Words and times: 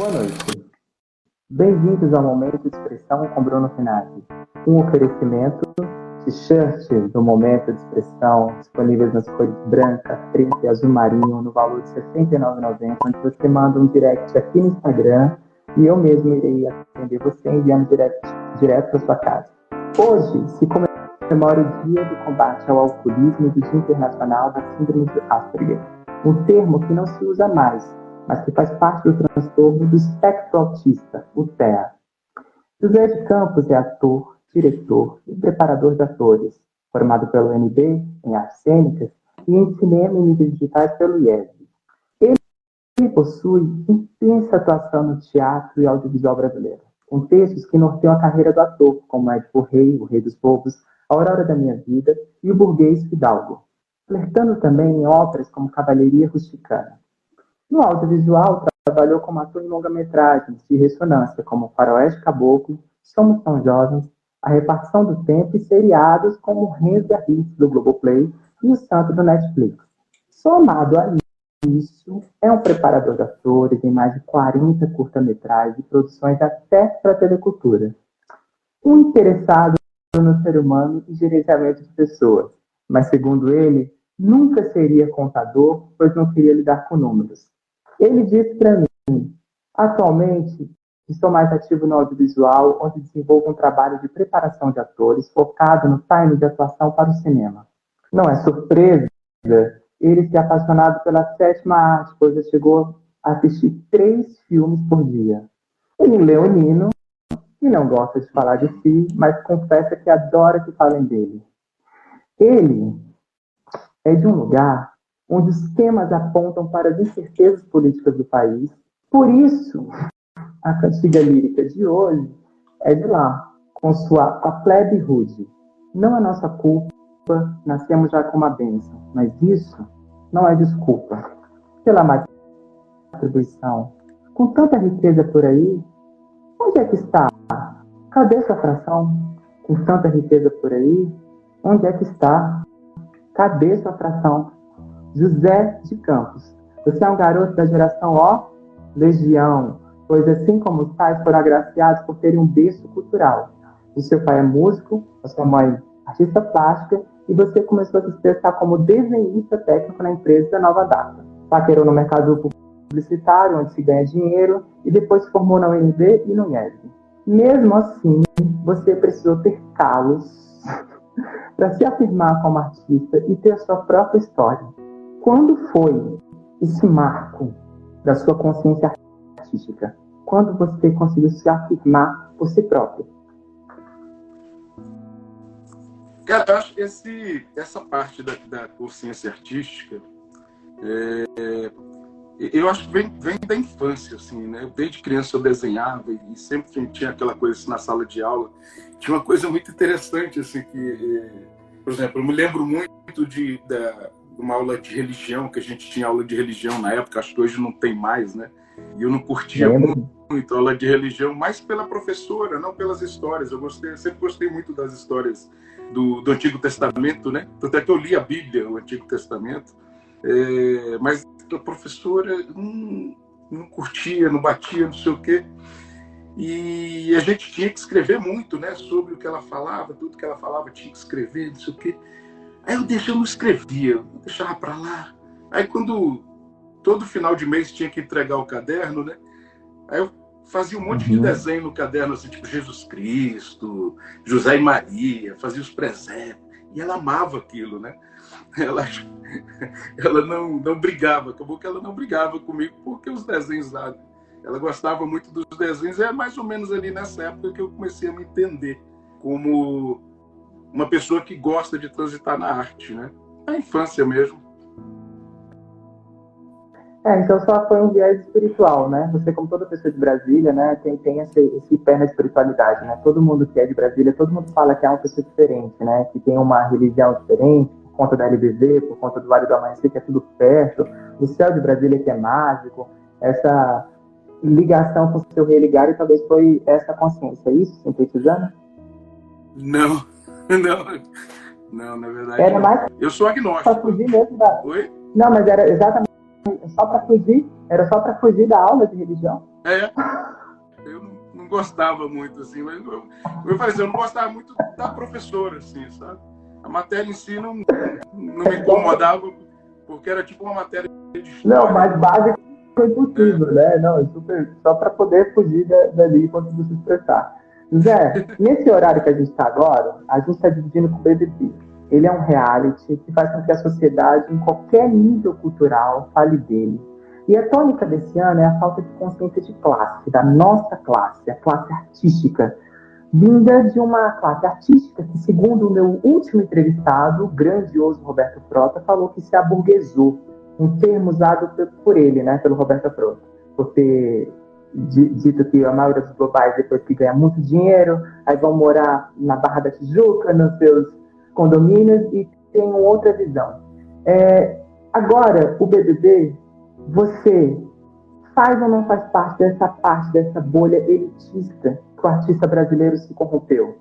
Boa 0.00 0.12
noite. 0.12 0.72
Bem-vindos 1.50 2.14
ao 2.14 2.22
Momento 2.22 2.58
de 2.58 2.68
Expressão 2.68 3.28
com 3.34 3.42
Bruno 3.42 3.68
Finazzi. 3.76 4.24
Um 4.66 4.78
oferecimento 4.78 5.60
t-shirt 6.24 6.88
do 7.12 7.22
Momento 7.22 7.70
de 7.70 7.78
Expressão, 7.80 8.46
disponíveis 8.60 9.12
nas 9.12 9.28
cores 9.28 9.54
branca, 9.66 10.16
preta 10.32 10.58
e 10.62 10.68
azul 10.68 10.88
marinho, 10.88 11.42
no 11.42 11.52
valor 11.52 11.82
de 11.82 11.90
R$ 11.90 12.00
69,90, 12.14 12.96
onde 13.04 13.18
você 13.18 13.46
manda 13.46 13.78
um 13.78 13.88
direct 13.88 14.38
aqui 14.38 14.58
no 14.58 14.68
Instagram 14.68 15.36
e 15.76 15.84
eu 15.84 15.98
mesmo 15.98 16.34
irei 16.34 16.66
atender 16.66 17.18
você 17.18 17.50
enviando 17.50 17.90
direct, 17.90 18.26
direto 18.58 18.92
para 18.92 19.00
sua 19.00 19.16
casa. 19.16 19.52
Hoje 19.98 20.48
se 20.48 20.66
comemora 20.66 21.60
o 21.60 21.84
Dia 21.84 22.06
do 22.06 22.24
Combate 22.24 22.70
ao 22.70 22.78
Alcoolismo 22.78 23.48
e 23.48 23.50
do 23.50 23.60
Dia 23.60 23.76
Internacional 23.76 24.50
da 24.52 24.62
Síndrome 24.78 25.04
de 25.04 25.20
Asperger, 25.28 25.78
um 26.24 26.42
termo 26.44 26.80
que 26.80 26.92
não 26.94 27.06
se 27.06 27.22
usa 27.22 27.46
mais, 27.48 27.84
mas 28.30 28.44
que 28.44 28.52
faz 28.52 28.70
parte 28.78 29.10
do 29.10 29.24
transtorno 29.24 29.88
do 29.88 29.96
espectro 29.96 30.60
autista, 30.60 31.26
o 31.34 31.48
TEA. 31.48 31.90
José 32.80 33.08
de 33.08 33.24
Campos 33.24 33.68
é 33.68 33.74
ator, 33.74 34.36
diretor 34.54 35.20
e 35.26 35.34
preparador 35.34 35.96
de 35.96 36.02
atores, 36.04 36.62
formado 36.92 37.26
pelo 37.26 37.48
UNB 37.48 38.06
em 38.24 38.34
artes 38.36 38.58
cênicas 38.58 39.10
e 39.48 39.56
em 39.56 39.76
cinema 39.78 40.16
e 40.16 40.22
mídias 40.22 40.52
digitais 40.52 40.92
pelo 40.92 41.18
IES. 41.18 41.50
Ele 42.20 43.08
possui 43.08 43.62
intensa 43.88 44.58
atuação 44.58 45.02
no 45.02 45.18
teatro 45.18 45.82
e 45.82 45.86
audiovisual 45.88 46.36
brasileiro, 46.36 46.82
com 47.08 47.26
textos 47.26 47.66
que 47.66 47.76
norteiam 47.76 48.14
a 48.14 48.20
carreira 48.20 48.52
do 48.52 48.60
ator, 48.60 49.02
como 49.08 49.32
Édipo 49.32 49.62
Rei, 49.62 49.98
O 49.98 50.04
Rei 50.04 50.20
dos 50.20 50.36
Bobos, 50.36 50.76
A 51.10 51.16
Aurora 51.16 51.44
da 51.44 51.56
Minha 51.56 51.78
Vida 51.78 52.16
e 52.44 52.52
O 52.52 52.54
Burguês 52.54 53.02
Fidalgo, 53.08 53.64
flertando 54.06 54.60
também 54.60 54.98
em 54.98 55.04
obras 55.04 55.50
como 55.50 55.68
Cavalheria 55.68 56.28
Rusticana. 56.28 57.00
No 57.70 57.82
audiovisual, 57.82 58.66
trabalhou 58.84 59.20
como 59.20 59.38
ator 59.38 59.62
em 59.62 59.68
longa-metragens 59.68 60.64
de 60.68 60.76
ressonância, 60.76 61.44
como 61.44 61.72
Faroeste 61.76 62.20
Caboclo, 62.20 62.82
Somos 63.00 63.42
Tão 63.44 63.62
Jovens, 63.62 64.10
A 64.42 64.50
Repartição 64.50 65.04
do 65.04 65.22
Tempo 65.24 65.56
e 65.56 65.60
seriados 65.60 66.36
como 66.38 66.70
Renzo 66.70 67.14
Hits 67.28 67.56
do 67.56 67.68
Globoplay 67.68 68.32
e 68.62 68.72
O 68.72 68.76
Santo 68.76 69.12
do 69.12 69.22
Netflix. 69.22 69.84
Somado 70.30 70.98
a 70.98 71.14
isso, 71.66 72.22
é 72.40 72.50
um 72.50 72.58
preparador 72.58 73.16
de 73.16 73.22
atores 73.22 73.84
em 73.84 73.90
mais 73.90 74.14
de 74.14 74.20
40 74.20 74.86
curta-metragens 74.88 75.78
e 75.78 75.82
produções 75.82 76.40
até 76.40 76.88
para 76.88 77.12
a 77.12 77.16
telecultura. 77.16 77.94
Um 78.84 78.96
interessado 78.96 79.74
no 80.16 80.42
ser 80.42 80.58
humano 80.58 81.04
e 81.06 81.14
gerenciamento 81.14 81.82
de 81.82 81.88
pessoas, 81.90 82.50
mas 82.88 83.06
segundo 83.08 83.52
ele, 83.54 83.94
nunca 84.18 84.72
seria 84.72 85.08
contador, 85.10 85.88
pois 85.96 86.14
não 86.16 86.32
queria 86.32 86.54
lidar 86.54 86.88
com 86.88 86.96
números. 86.96 87.49
Ele 88.00 88.24
disse 88.24 88.54
para 88.54 88.82
mim, 89.08 89.36
atualmente 89.74 90.70
estou 91.06 91.30
mais 91.30 91.52
ativo 91.52 91.86
no 91.86 91.96
audiovisual, 91.96 92.78
onde 92.80 93.00
desenvolvo 93.00 93.50
um 93.50 93.54
trabalho 93.54 94.00
de 94.00 94.08
preparação 94.08 94.70
de 94.70 94.80
atores 94.80 95.30
focado 95.32 95.86
no 95.86 95.98
time 95.98 96.36
de 96.38 96.46
atuação 96.46 96.90
para 96.92 97.10
o 97.10 97.14
cinema. 97.14 97.66
Não 98.10 98.24
é 98.24 98.36
surpresa 98.36 99.06
ele 100.00 100.28
se 100.28 100.36
apaixonado 100.38 101.04
pela 101.04 101.36
sétima 101.36 101.76
arte, 101.76 102.14
pois 102.18 102.34
já 102.34 102.42
chegou 102.44 102.98
a 103.22 103.32
assistir 103.32 103.70
três 103.90 104.40
filmes 104.48 104.80
por 104.88 105.04
dia. 105.04 105.44
Um 105.98 106.16
leonino, 106.24 106.88
que 107.58 107.68
não 107.68 107.86
gosta 107.86 108.18
de 108.18 108.26
falar 108.28 108.56
de 108.56 108.68
si, 108.80 109.08
mas 109.14 109.42
confessa 109.42 109.94
que 109.94 110.08
adora 110.08 110.60
que 110.60 110.72
falem 110.72 111.04
dele. 111.04 111.44
Ele 112.38 112.98
é 114.02 114.14
de 114.14 114.26
um 114.26 114.34
lugar 114.34 114.89
onde 115.30 115.50
os 115.50 115.70
temas 115.74 116.12
apontam 116.12 116.66
para 116.68 116.90
as 116.90 116.98
incertezas 116.98 117.62
políticas 117.64 118.16
do 118.16 118.24
país. 118.24 118.70
Por 119.10 119.30
isso, 119.30 119.86
a 120.62 120.74
cantiga 120.74 121.20
lírica 121.20 121.64
de 121.64 121.86
hoje 121.86 122.28
é 122.82 122.94
de 122.94 123.06
lá, 123.06 123.52
com 123.74 123.92
sua 123.92 124.40
A 124.42 124.52
Plebe 124.52 124.98
Rude. 124.98 125.48
Não 125.94 126.16
é 126.16 126.20
nossa 126.20 126.48
culpa 126.48 126.90
nascemos 127.64 128.10
já 128.10 128.24
com 128.24 128.36
uma 128.36 128.50
bênção, 128.50 128.94
mas 129.14 129.32
isso 129.42 129.86
não 130.32 130.48
é 130.48 130.54
desculpa. 130.56 131.22
Pela 131.84 132.04
má 132.04 132.24
distribuição, 133.12 133.92
com 134.34 134.48
tanta 134.48 134.78
riqueza 134.78 135.24
por 135.24 135.44
aí, 135.44 135.82
onde 136.60 136.80
é 136.80 136.84
que 136.84 136.94
está? 136.94 137.26
Cadê 138.10 138.40
sua 138.42 138.56
fração? 138.56 139.38
Com 139.62 139.84
tanta 139.84 140.08
riqueza 140.08 140.50
por 140.50 140.72
aí, 140.72 141.12
onde 141.62 141.86
é 141.86 141.92
que 141.92 142.04
está? 142.04 142.62
Cadê 143.34 143.76
sua 143.76 143.92
fração? 143.94 144.52
José 145.14 145.80
de 145.84 145.96
Campos, 145.96 146.54
você 146.84 147.04
é 147.04 147.10
um 147.10 147.16
garoto 147.16 147.54
da 147.54 147.66
geração 147.66 148.14
ó, 148.14 148.46
legião, 148.96 149.76
pois 150.08 150.26
assim 150.28 150.58
como 150.58 150.82
os 150.82 150.92
pais 150.94 151.22
foram 151.22 151.38
agraciados 151.38 152.02
por 152.02 152.16
terem 152.16 152.38
um 152.38 152.46
berço 152.46 152.86
cultural. 152.88 153.50
O 153.94 154.00
seu 154.00 154.24
pai 154.24 154.38
é 154.38 154.42
músico, 154.42 155.04
a 155.22 155.28
sua 155.28 155.44
mãe 155.44 155.78
artista 156.06 156.40
plástica 156.40 157.02
e 157.28 157.34
você 157.34 157.62
começou 157.62 158.00
a 158.00 158.02
se 158.02 158.10
expressar 158.10 158.52
como 158.52 158.78
desenhista 158.78 159.56
técnico 159.58 160.02
na 160.02 160.10
empresa 160.10 160.50
da 160.50 160.58
Nova 160.58 160.84
Data. 160.84 161.24
Paquerou 161.48 161.84
no 161.84 161.92
mercado 161.92 162.50
publicitário, 162.88 163.58
onde 163.58 163.72
se 163.72 163.82
ganha 163.82 164.04
dinheiro, 164.04 164.64
e 164.84 164.90
depois 164.90 165.24
se 165.24 165.30
formou 165.30 165.60
na 165.60 165.68
UNB 165.68 166.24
e 166.26 166.34
no 166.34 166.50
IESB. 166.50 166.90
Mesmo 167.26 167.74
assim, 167.76 168.22
você 168.64 168.96
precisou 168.96 169.36
ter 169.38 169.60
calos 169.74 170.60
para 171.56 171.72
se 171.74 171.84
afirmar 171.84 172.42
como 172.42 172.58
artista 172.58 173.18
e 173.28 173.36
ter 173.36 173.52
a 173.52 173.58
sua 173.58 173.76
própria 173.76 174.18
história. 174.18 174.66
Quando 175.20 175.56
foi 175.68 176.18
esse 176.62 176.86
marco 176.86 177.54
da 178.04 178.14
sua 178.14 178.34
consciência 178.34 178.92
artística? 179.38 179.96
Quando 180.24 180.56
você 180.56 180.90
conseguiu 180.92 181.30
se 181.30 181.48
afirmar 181.48 182.32
por 182.38 182.48
si 182.48 182.62
próprio? 182.62 183.06
Cara, 186.24 186.44
eu 186.48 186.56
acho 186.56 186.74
que 186.74 186.80
esse, 186.80 187.46
essa 187.56 187.80
parte 187.80 188.22
da, 188.22 188.36
da 188.46 188.68
consciência 188.68 189.30
artística, 189.30 190.00
é, 190.82 191.70
eu 192.38 192.70
acho 192.70 192.86
que 192.86 192.92
vem, 192.92 193.12
vem 193.18 193.38
da 193.46 193.56
infância, 193.56 194.16
assim, 194.16 194.46
né? 194.46 194.70
Desde 194.74 195.02
criança 195.02 195.36
eu 195.36 195.42
desenhava 195.42 196.12
e 196.12 196.36
sempre 196.38 196.86
tinha 196.86 197.10
aquela 197.10 197.34
coisa 197.34 197.58
assim, 197.58 197.68
na 197.68 197.78
sala 197.78 198.06
de 198.06 198.22
aula. 198.22 198.50
Tinha 198.98 199.16
uma 199.16 199.24
coisa 199.24 199.50
muito 199.50 199.70
interessante, 199.70 200.40
assim, 200.40 200.62
que, 200.62 200.78
é, 200.78 201.32
por 201.84 201.92
exemplo, 201.92 202.20
eu 202.20 202.24
me 202.24 202.32
lembro 202.32 202.64
muito 202.64 203.26
de, 203.26 203.60
da, 203.66 204.10
uma 204.38 204.54
aula 204.54 204.78
de 204.78 204.94
religião, 204.94 205.48
que 205.48 205.58
a 205.58 205.62
gente 205.62 205.90
tinha 205.90 206.06
aula 206.06 206.24
de 206.24 206.34
religião 206.34 206.80
na 206.80 206.92
época, 206.92 207.18
acho 207.18 207.34
que 207.34 207.40
hoje 207.40 207.60
não 207.60 207.72
tem 207.72 207.94
mais, 207.94 208.34
né? 208.34 208.50
E 208.98 209.02
eu 209.02 209.10
não 209.10 209.18
curtia 209.18 209.68
muito, 209.68 210.08
muito 210.30 210.54
aula 210.54 210.74
de 210.74 210.86
religião, 210.86 211.34
mais 211.34 211.60
pela 211.60 211.86
professora, 211.86 212.58
não 212.58 212.74
pelas 212.74 213.02
histórias. 213.02 213.52
Eu 213.52 213.60
gostei, 213.60 213.96
sempre 213.96 214.20
gostei 214.20 214.48
muito 214.48 214.72
das 214.72 214.92
histórias 214.92 215.50
do, 215.92 216.20
do 216.20 216.32
Antigo 216.32 216.58
Testamento, 216.58 217.30
né? 217.30 217.48
Tanto 217.58 217.76
é 217.76 217.80
que 217.80 217.90
eu 217.90 217.96
li 217.96 218.14
a 218.14 218.20
Bíblia, 218.20 218.68
o 218.68 218.76
Antigo 218.76 219.06
Testamento, 219.06 219.74
é, 220.24 220.98
mas 221.00 221.26
a 221.52 221.58
professora 221.58 222.44
não, 222.54 223.16
não 223.50 223.66
curtia, 223.68 224.30
não 224.30 224.40
batia, 224.40 224.86
não 224.86 224.92
sei 224.92 225.12
o 225.12 225.20
quê. 225.20 225.44
E 226.36 227.14
a 227.16 227.20
gente 227.20 227.52
tinha 227.52 227.68
que 227.68 227.78
escrever 227.78 228.20
muito, 228.20 228.58
né? 228.58 228.74
Sobre 228.74 229.14
o 229.14 229.16
que 229.16 229.26
ela 229.26 229.42
falava, 229.42 229.92
tudo 229.94 230.16
que 230.16 230.24
ela 230.24 230.36
falava 230.36 230.70
tinha 230.70 230.90
que 230.90 230.98
escrever, 230.98 231.48
não 231.48 231.56
sei 231.56 231.74
o 231.74 231.76
quê. 231.76 231.96
Aí 232.64 232.74
eu, 232.74 232.82
deixava, 232.82 233.10
eu 233.12 233.16
não 233.16 233.24
escrevia, 233.24 233.92
eu 233.92 234.02
deixava 234.24 234.54
para 234.54 234.76
lá. 234.76 235.14
Aí 235.50 235.66
quando 235.66 236.22
todo 236.82 237.04
final 237.04 237.34
de 237.34 237.46
mês 237.46 237.72
tinha 237.72 237.90
que 237.90 238.00
entregar 238.00 238.36
o 238.36 238.46
caderno, 238.46 239.04
né? 239.04 239.16
Aí 239.88 239.98
eu 239.98 240.10
fazia 240.50 240.78
um 240.78 240.84
monte 240.84 241.08
uhum. 241.08 241.16
de 241.16 241.20
desenho 241.20 241.62
no 241.62 241.72
caderno, 241.72 242.14
assim, 242.14 242.28
tipo 242.28 242.46
Jesus 242.46 242.84
Cristo, 242.84 243.96
José 244.24 244.56
e 244.56 244.60
Maria, 244.60 245.36
fazia 245.38 245.60
os 245.60 245.70
presépios. 245.70 246.50
E 246.74 246.80
ela 246.80 246.94
amava 246.94 247.38
aquilo, 247.38 247.80
né? 247.80 247.96
Ela, 248.56 248.86
ela 249.98 250.24
não, 250.24 250.58
não 250.58 250.78
brigava, 250.78 251.30
acabou 251.30 251.58
que 251.58 251.66
ela 251.66 251.80
não 251.80 251.94
brigava 251.94 252.38
comigo, 252.38 252.76
porque 252.84 253.10
os 253.10 253.24
desenhos 253.24 253.72
lá. 253.72 253.94
Ela 254.44 254.58
gostava 254.58 255.06
muito 255.06 255.32
dos 255.32 255.46
desenhos, 255.56 256.00
é 256.00 256.12
mais 256.12 256.38
ou 256.38 256.44
menos 256.44 256.72
ali 256.72 256.90
nessa 256.90 257.24
época 257.24 257.52
que 257.52 257.60
eu 257.60 257.70
comecei 257.70 258.08
a 258.08 258.12
me 258.12 258.22
entender 258.22 258.80
como 259.20 260.00
uma 260.72 260.88
pessoa 260.88 261.20
que 261.20 261.36
gosta 261.36 261.78
de 261.78 261.88
transitar 261.88 262.38
na 262.38 262.46
arte, 262.46 262.94
né? 262.94 263.10
Na 263.46 263.56
infância 263.56 264.04
mesmo. 264.04 264.38
É, 267.04 267.18
então 267.20 267.40
só 267.40 267.66
foi 267.66 267.80
um 267.80 267.88
viés 267.88 268.20
espiritual, 268.20 268.90
né? 268.90 269.08
Você, 269.14 269.32
como 269.32 269.48
toda 269.48 269.64
pessoa 269.64 269.90
de 269.90 269.98
Brasília, 269.98 270.52
né, 270.52 270.78
tem, 270.82 270.98
tem 270.98 271.18
esse, 271.20 271.40
esse 271.40 271.78
pé 271.78 271.96
na 271.96 272.04
espiritualidade, 272.04 272.86
né? 272.86 272.98
Todo 273.02 273.22
mundo 273.22 273.46
que 273.46 273.58
é 273.58 273.66
de 273.66 273.72
Brasília, 273.72 274.12
todo 274.12 274.32
mundo 274.32 274.52
fala 274.52 274.74
que 274.74 274.84
é 274.84 274.88
uma 274.88 274.98
pessoa 274.98 275.24
diferente, 275.24 275.74
né? 275.82 276.04
Que 276.12 276.20
tem 276.20 276.36
uma 276.36 276.68
religião 276.68 277.14
diferente, 277.14 277.70
por 277.84 277.92
conta 277.92 278.16
da 278.18 278.26
LBV, 278.26 278.82
por 278.82 278.98
conta 278.98 279.18
do 279.18 279.28
Vale 279.28 279.46
do 279.46 279.54
Amanhecer, 279.54 279.90
que 279.90 279.96
é 279.96 280.00
tudo 280.00 280.20
perto, 280.36 280.86
o 281.18 281.26
céu 281.26 281.52
de 281.52 281.60
Brasília 281.60 281.98
que 281.98 282.10
é 282.10 282.16
mágico, 282.16 282.86
essa 283.18 283.88
ligação 284.42 285.12
com 285.12 285.18
o 285.18 285.26
seu 285.32 285.46
religar 285.46 285.88
e 285.88 285.94
talvez 285.94 286.22
foi 286.26 286.62
essa 286.66 286.92
consciência, 286.94 287.48
é 287.48 287.52
isso, 287.52 287.74
sintetizando? 287.82 288.48
Não, 289.56 290.02
não, 290.58 290.84
não, 291.72 291.96
na 291.96 292.08
verdade. 292.08 292.42
Era 292.42 292.58
mais 292.58 292.86
eu 292.98 293.10
sou 293.10 293.28
agnóstico. 293.28 293.80
Fugir 293.80 294.10
mesmo 294.10 294.36
da... 294.36 294.60
Oi? 294.64 294.90
Não, 295.14 295.30
mas 295.30 295.46
era 295.46 295.68
exatamente 295.70 296.10
Só 296.68 296.86
para 296.86 297.00
fugir? 297.06 297.48
Era 297.68 297.88
só 297.88 298.00
para 298.00 298.16
fugir 298.16 298.48
da 298.48 298.58
aula 298.58 298.86
de 298.86 298.96
religião? 298.96 299.46
É. 299.64 299.90
Eu 300.84 301.02
não, 301.02 301.10
não 301.34 301.48
gostava 301.48 302.08
muito, 302.08 302.40
assim, 302.40 302.62
mas 302.62 302.84
eu, 302.84 303.04
eu, 303.46 303.56
falei 303.56 303.72
assim, 303.72 303.82
eu 303.82 303.86
não 303.86 303.94
gostava 303.94 304.32
muito 304.32 304.54
da 304.76 304.88
professora, 304.88 305.58
assim, 305.58 305.88
sabe? 305.90 306.18
A 306.62 306.68
matéria 306.68 307.08
em 307.08 307.12
si 307.12 307.38
não, 307.38 307.54
não 308.12 308.44
me 308.44 308.56
incomodava, 308.56 309.30
porque 309.86 310.10
era 310.10 310.22
tipo 310.22 310.44
uma 310.44 310.54
matéria 310.54 310.90
de 311.12 311.20
história. 311.20 311.58
Não, 311.58 311.72
mas 311.72 311.98
básico 311.98 312.40
foi 312.74 312.90
possível, 312.90 313.50
é. 313.50 313.52
né? 313.52 313.78
Não, 313.78 314.06
super, 314.12 314.56
só 314.62 314.74
para 314.74 314.90
poder 314.90 315.32
fugir 315.34 315.66
dali 315.94 316.24
e 316.24 316.28
conseguir 316.28 316.64
se 316.64 316.74
expressar. 316.74 317.39
Zé, 317.78 318.26
nesse 318.38 318.68
horário 318.68 319.02
que 319.02 319.10
a 319.10 319.12
gente 319.12 319.30
está 319.30 319.46
agora, 319.46 319.96
a 320.08 320.18
gente 320.18 320.32
está 320.32 320.48
dividindo 320.48 320.88
com 320.88 320.96
o 320.96 321.02
BBB. 321.02 321.52
Ele 321.90 322.06
é 322.06 322.12
um 322.12 322.20
reality 322.20 322.96
que 322.96 323.12
faz 323.12 323.30
com 323.32 323.42
que 323.42 323.52
a 323.52 323.58
sociedade, 323.58 324.32
em 324.32 324.38
qualquer 324.38 324.88
nível 324.88 325.34
cultural, 325.34 326.08
fale 326.12 326.36
dele. 326.38 326.80
E 327.28 327.36
a 327.36 327.48
tônica 327.48 327.86
desse 327.86 328.18
ano 328.18 328.40
é 328.40 328.46
a 328.46 328.58
falta 328.58 328.82
de 328.82 328.88
consciência 328.98 329.42
de 329.42 329.52
classe, 329.54 330.10
da 330.10 330.22
nossa 330.22 330.76
classe, 330.76 331.30
a 331.30 331.34
classe 331.36 331.72
artística, 331.72 332.56
vinda 333.12 333.64
de 333.64 333.78
uma 333.78 334.12
classe 334.12 334.46
artística 334.46 335.02
que, 335.02 335.18
segundo 335.18 335.68
o 335.68 335.70
meu 335.70 336.00
último 336.02 336.42
entrevistado, 336.42 337.24
o 337.24 337.28
grandioso 337.28 338.02
Roberto 338.02 338.40
Frota, 338.48 338.80
falou 338.80 339.10
que 339.10 339.20
se 339.20 339.34
aburguesou, 339.36 340.18
um 340.58 340.76
termo 340.76 341.10
usado 341.10 341.50
por 341.84 341.96
ele, 341.96 342.22
né, 342.22 342.38
pelo 342.38 342.54
Roberto 342.54 342.90
Frota, 342.90 343.20
por 343.56 343.72
ter 343.72 344.32
dito 344.74 345.44
que 345.46 345.64
a 345.64 345.72
maioria 345.72 346.02
dos 346.02 346.16
globais, 346.16 346.56
depois 346.56 346.82
que 346.84 346.94
ganha 346.94 347.12
muito 347.12 347.40
dinheiro, 347.40 348.02
aí 348.26 348.36
vão 348.36 348.56
morar 348.56 349.12
na 349.16 349.36
Barra 349.36 349.60
da 349.60 349.70
Tijuca, 349.70 350.32
nos 350.32 350.56
seus 350.58 350.88
condomínios 351.34 352.12
e 352.12 352.28
tem 352.52 352.72
outra 352.72 353.12
visão. 353.12 353.60
É, 354.04 354.60
agora, 354.92 355.56
o 355.58 355.66
BBB, 355.66 356.36
você 356.88 357.56
faz 358.34 358.60
ou 358.62 358.68
não 358.68 358.86
faz 358.86 359.02
parte 359.10 359.38
dessa 359.38 359.68
parte, 359.68 360.12
dessa 360.12 360.40
bolha 360.40 360.76
elitista 360.76 361.78
que 361.96 362.06
o 362.06 362.08
artista 362.08 362.46
brasileiro 362.46 362.96
se 362.96 363.12
corrompeu? 363.14 363.76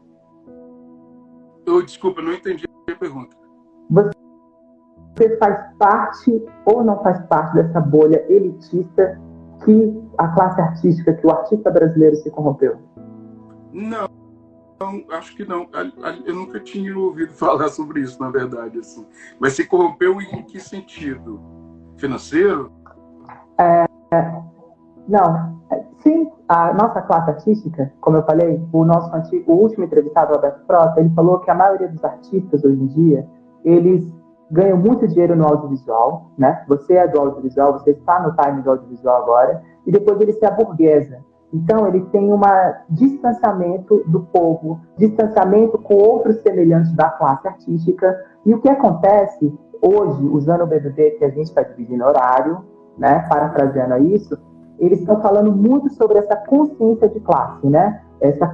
Eu, 1.65 1.83
desculpa, 1.83 2.21
não 2.21 2.33
entendi 2.33 2.65
a 2.89 2.95
pergunta. 2.95 3.35
Você 3.89 5.37
faz 5.37 5.75
parte 5.77 6.45
ou 6.65 6.83
não 6.83 7.01
faz 7.03 7.19
parte 7.27 7.55
dessa 7.55 7.79
bolha 7.79 8.25
elitista 8.27 9.19
que 9.63 10.09
a 10.17 10.27
classe 10.29 10.61
artística, 10.61 11.13
que 11.13 11.25
o 11.25 11.31
artista 11.31 11.71
brasileiro 11.71 12.15
se 12.17 12.29
corrompeu? 12.29 12.77
Não, 13.71 14.09
não 14.79 15.03
acho 15.11 15.35
que 15.35 15.45
não. 15.45 15.67
Eu 16.25 16.35
nunca 16.35 16.59
tinha 16.59 16.97
ouvido 16.97 17.33
falar 17.37 17.69
sobre 17.69 18.01
isso, 18.01 18.21
na 18.21 18.29
verdade. 18.29 18.79
Assim. 18.79 19.05
Mas 19.39 19.53
se 19.53 19.65
corrompeu 19.65 20.21
em 20.21 20.43
que 20.43 20.59
sentido? 20.59 21.39
Financeiro? 21.97 22.71
É, 23.59 23.85
não. 25.07 25.59
Sim, 25.99 26.31
a 26.47 26.73
nossa 26.73 27.01
classe 27.01 27.29
artística, 27.31 27.91
como 27.99 28.17
eu 28.17 28.23
falei, 28.23 28.65
o 28.71 28.85
nosso 28.85 29.13
antigo, 29.13 29.51
o 29.51 29.57
último 29.57 29.83
entrevistado, 29.83 30.33
Roberto 30.33 30.65
Frota, 30.65 30.99
ele 30.99 31.09
falou 31.09 31.39
que 31.39 31.51
a 31.51 31.55
maioria 31.55 31.89
dos 31.89 32.03
artistas 32.03 32.63
hoje 32.63 32.81
em 32.81 32.87
dia, 32.87 33.27
eles 33.65 34.18
ganham 34.51 34.77
muito 34.77 35.07
dinheiro 35.07 35.35
no 35.35 35.45
audiovisual, 35.45 36.31
né? 36.37 36.63
Você 36.67 36.93
é 36.93 37.07
do 37.07 37.19
audiovisual, 37.19 37.73
você 37.73 37.91
está 37.91 38.19
no 38.21 38.35
time 38.35 38.61
do 38.61 38.71
audiovisual 38.71 39.23
agora, 39.23 39.61
e 39.85 39.91
depois 39.91 40.19
ele 40.19 40.33
se 40.33 40.45
aburguesa. 40.45 41.19
Então, 41.53 41.87
ele 41.87 42.01
tem 42.11 42.31
um 42.31 42.39
distanciamento 42.89 44.03
do 44.07 44.21
povo, 44.21 44.79
distanciamento 44.97 45.79
com 45.79 45.95
outros 45.95 46.37
semelhantes 46.41 46.93
da 46.93 47.09
classe 47.09 47.47
artística. 47.47 48.15
E 48.45 48.53
o 48.53 48.61
que 48.61 48.69
acontece 48.69 49.51
hoje, 49.81 50.23
usando 50.25 50.61
o 50.61 50.67
BBB, 50.67 51.11
que 51.11 51.25
a 51.25 51.29
gente 51.29 51.45
está 51.47 51.63
dividindo 51.63 52.05
horário, 52.05 52.63
né, 52.97 53.25
parafraseando 53.29 53.97
isso, 53.97 54.37
eles 54.77 54.99
estão 54.99 55.19
falando 55.21 55.51
muito 55.51 55.89
sobre 55.93 56.19
essa 56.19 56.35
consciência 56.35 57.09
de 57.09 57.19
classe, 57.19 57.67
né? 57.67 58.01
Essa, 58.21 58.45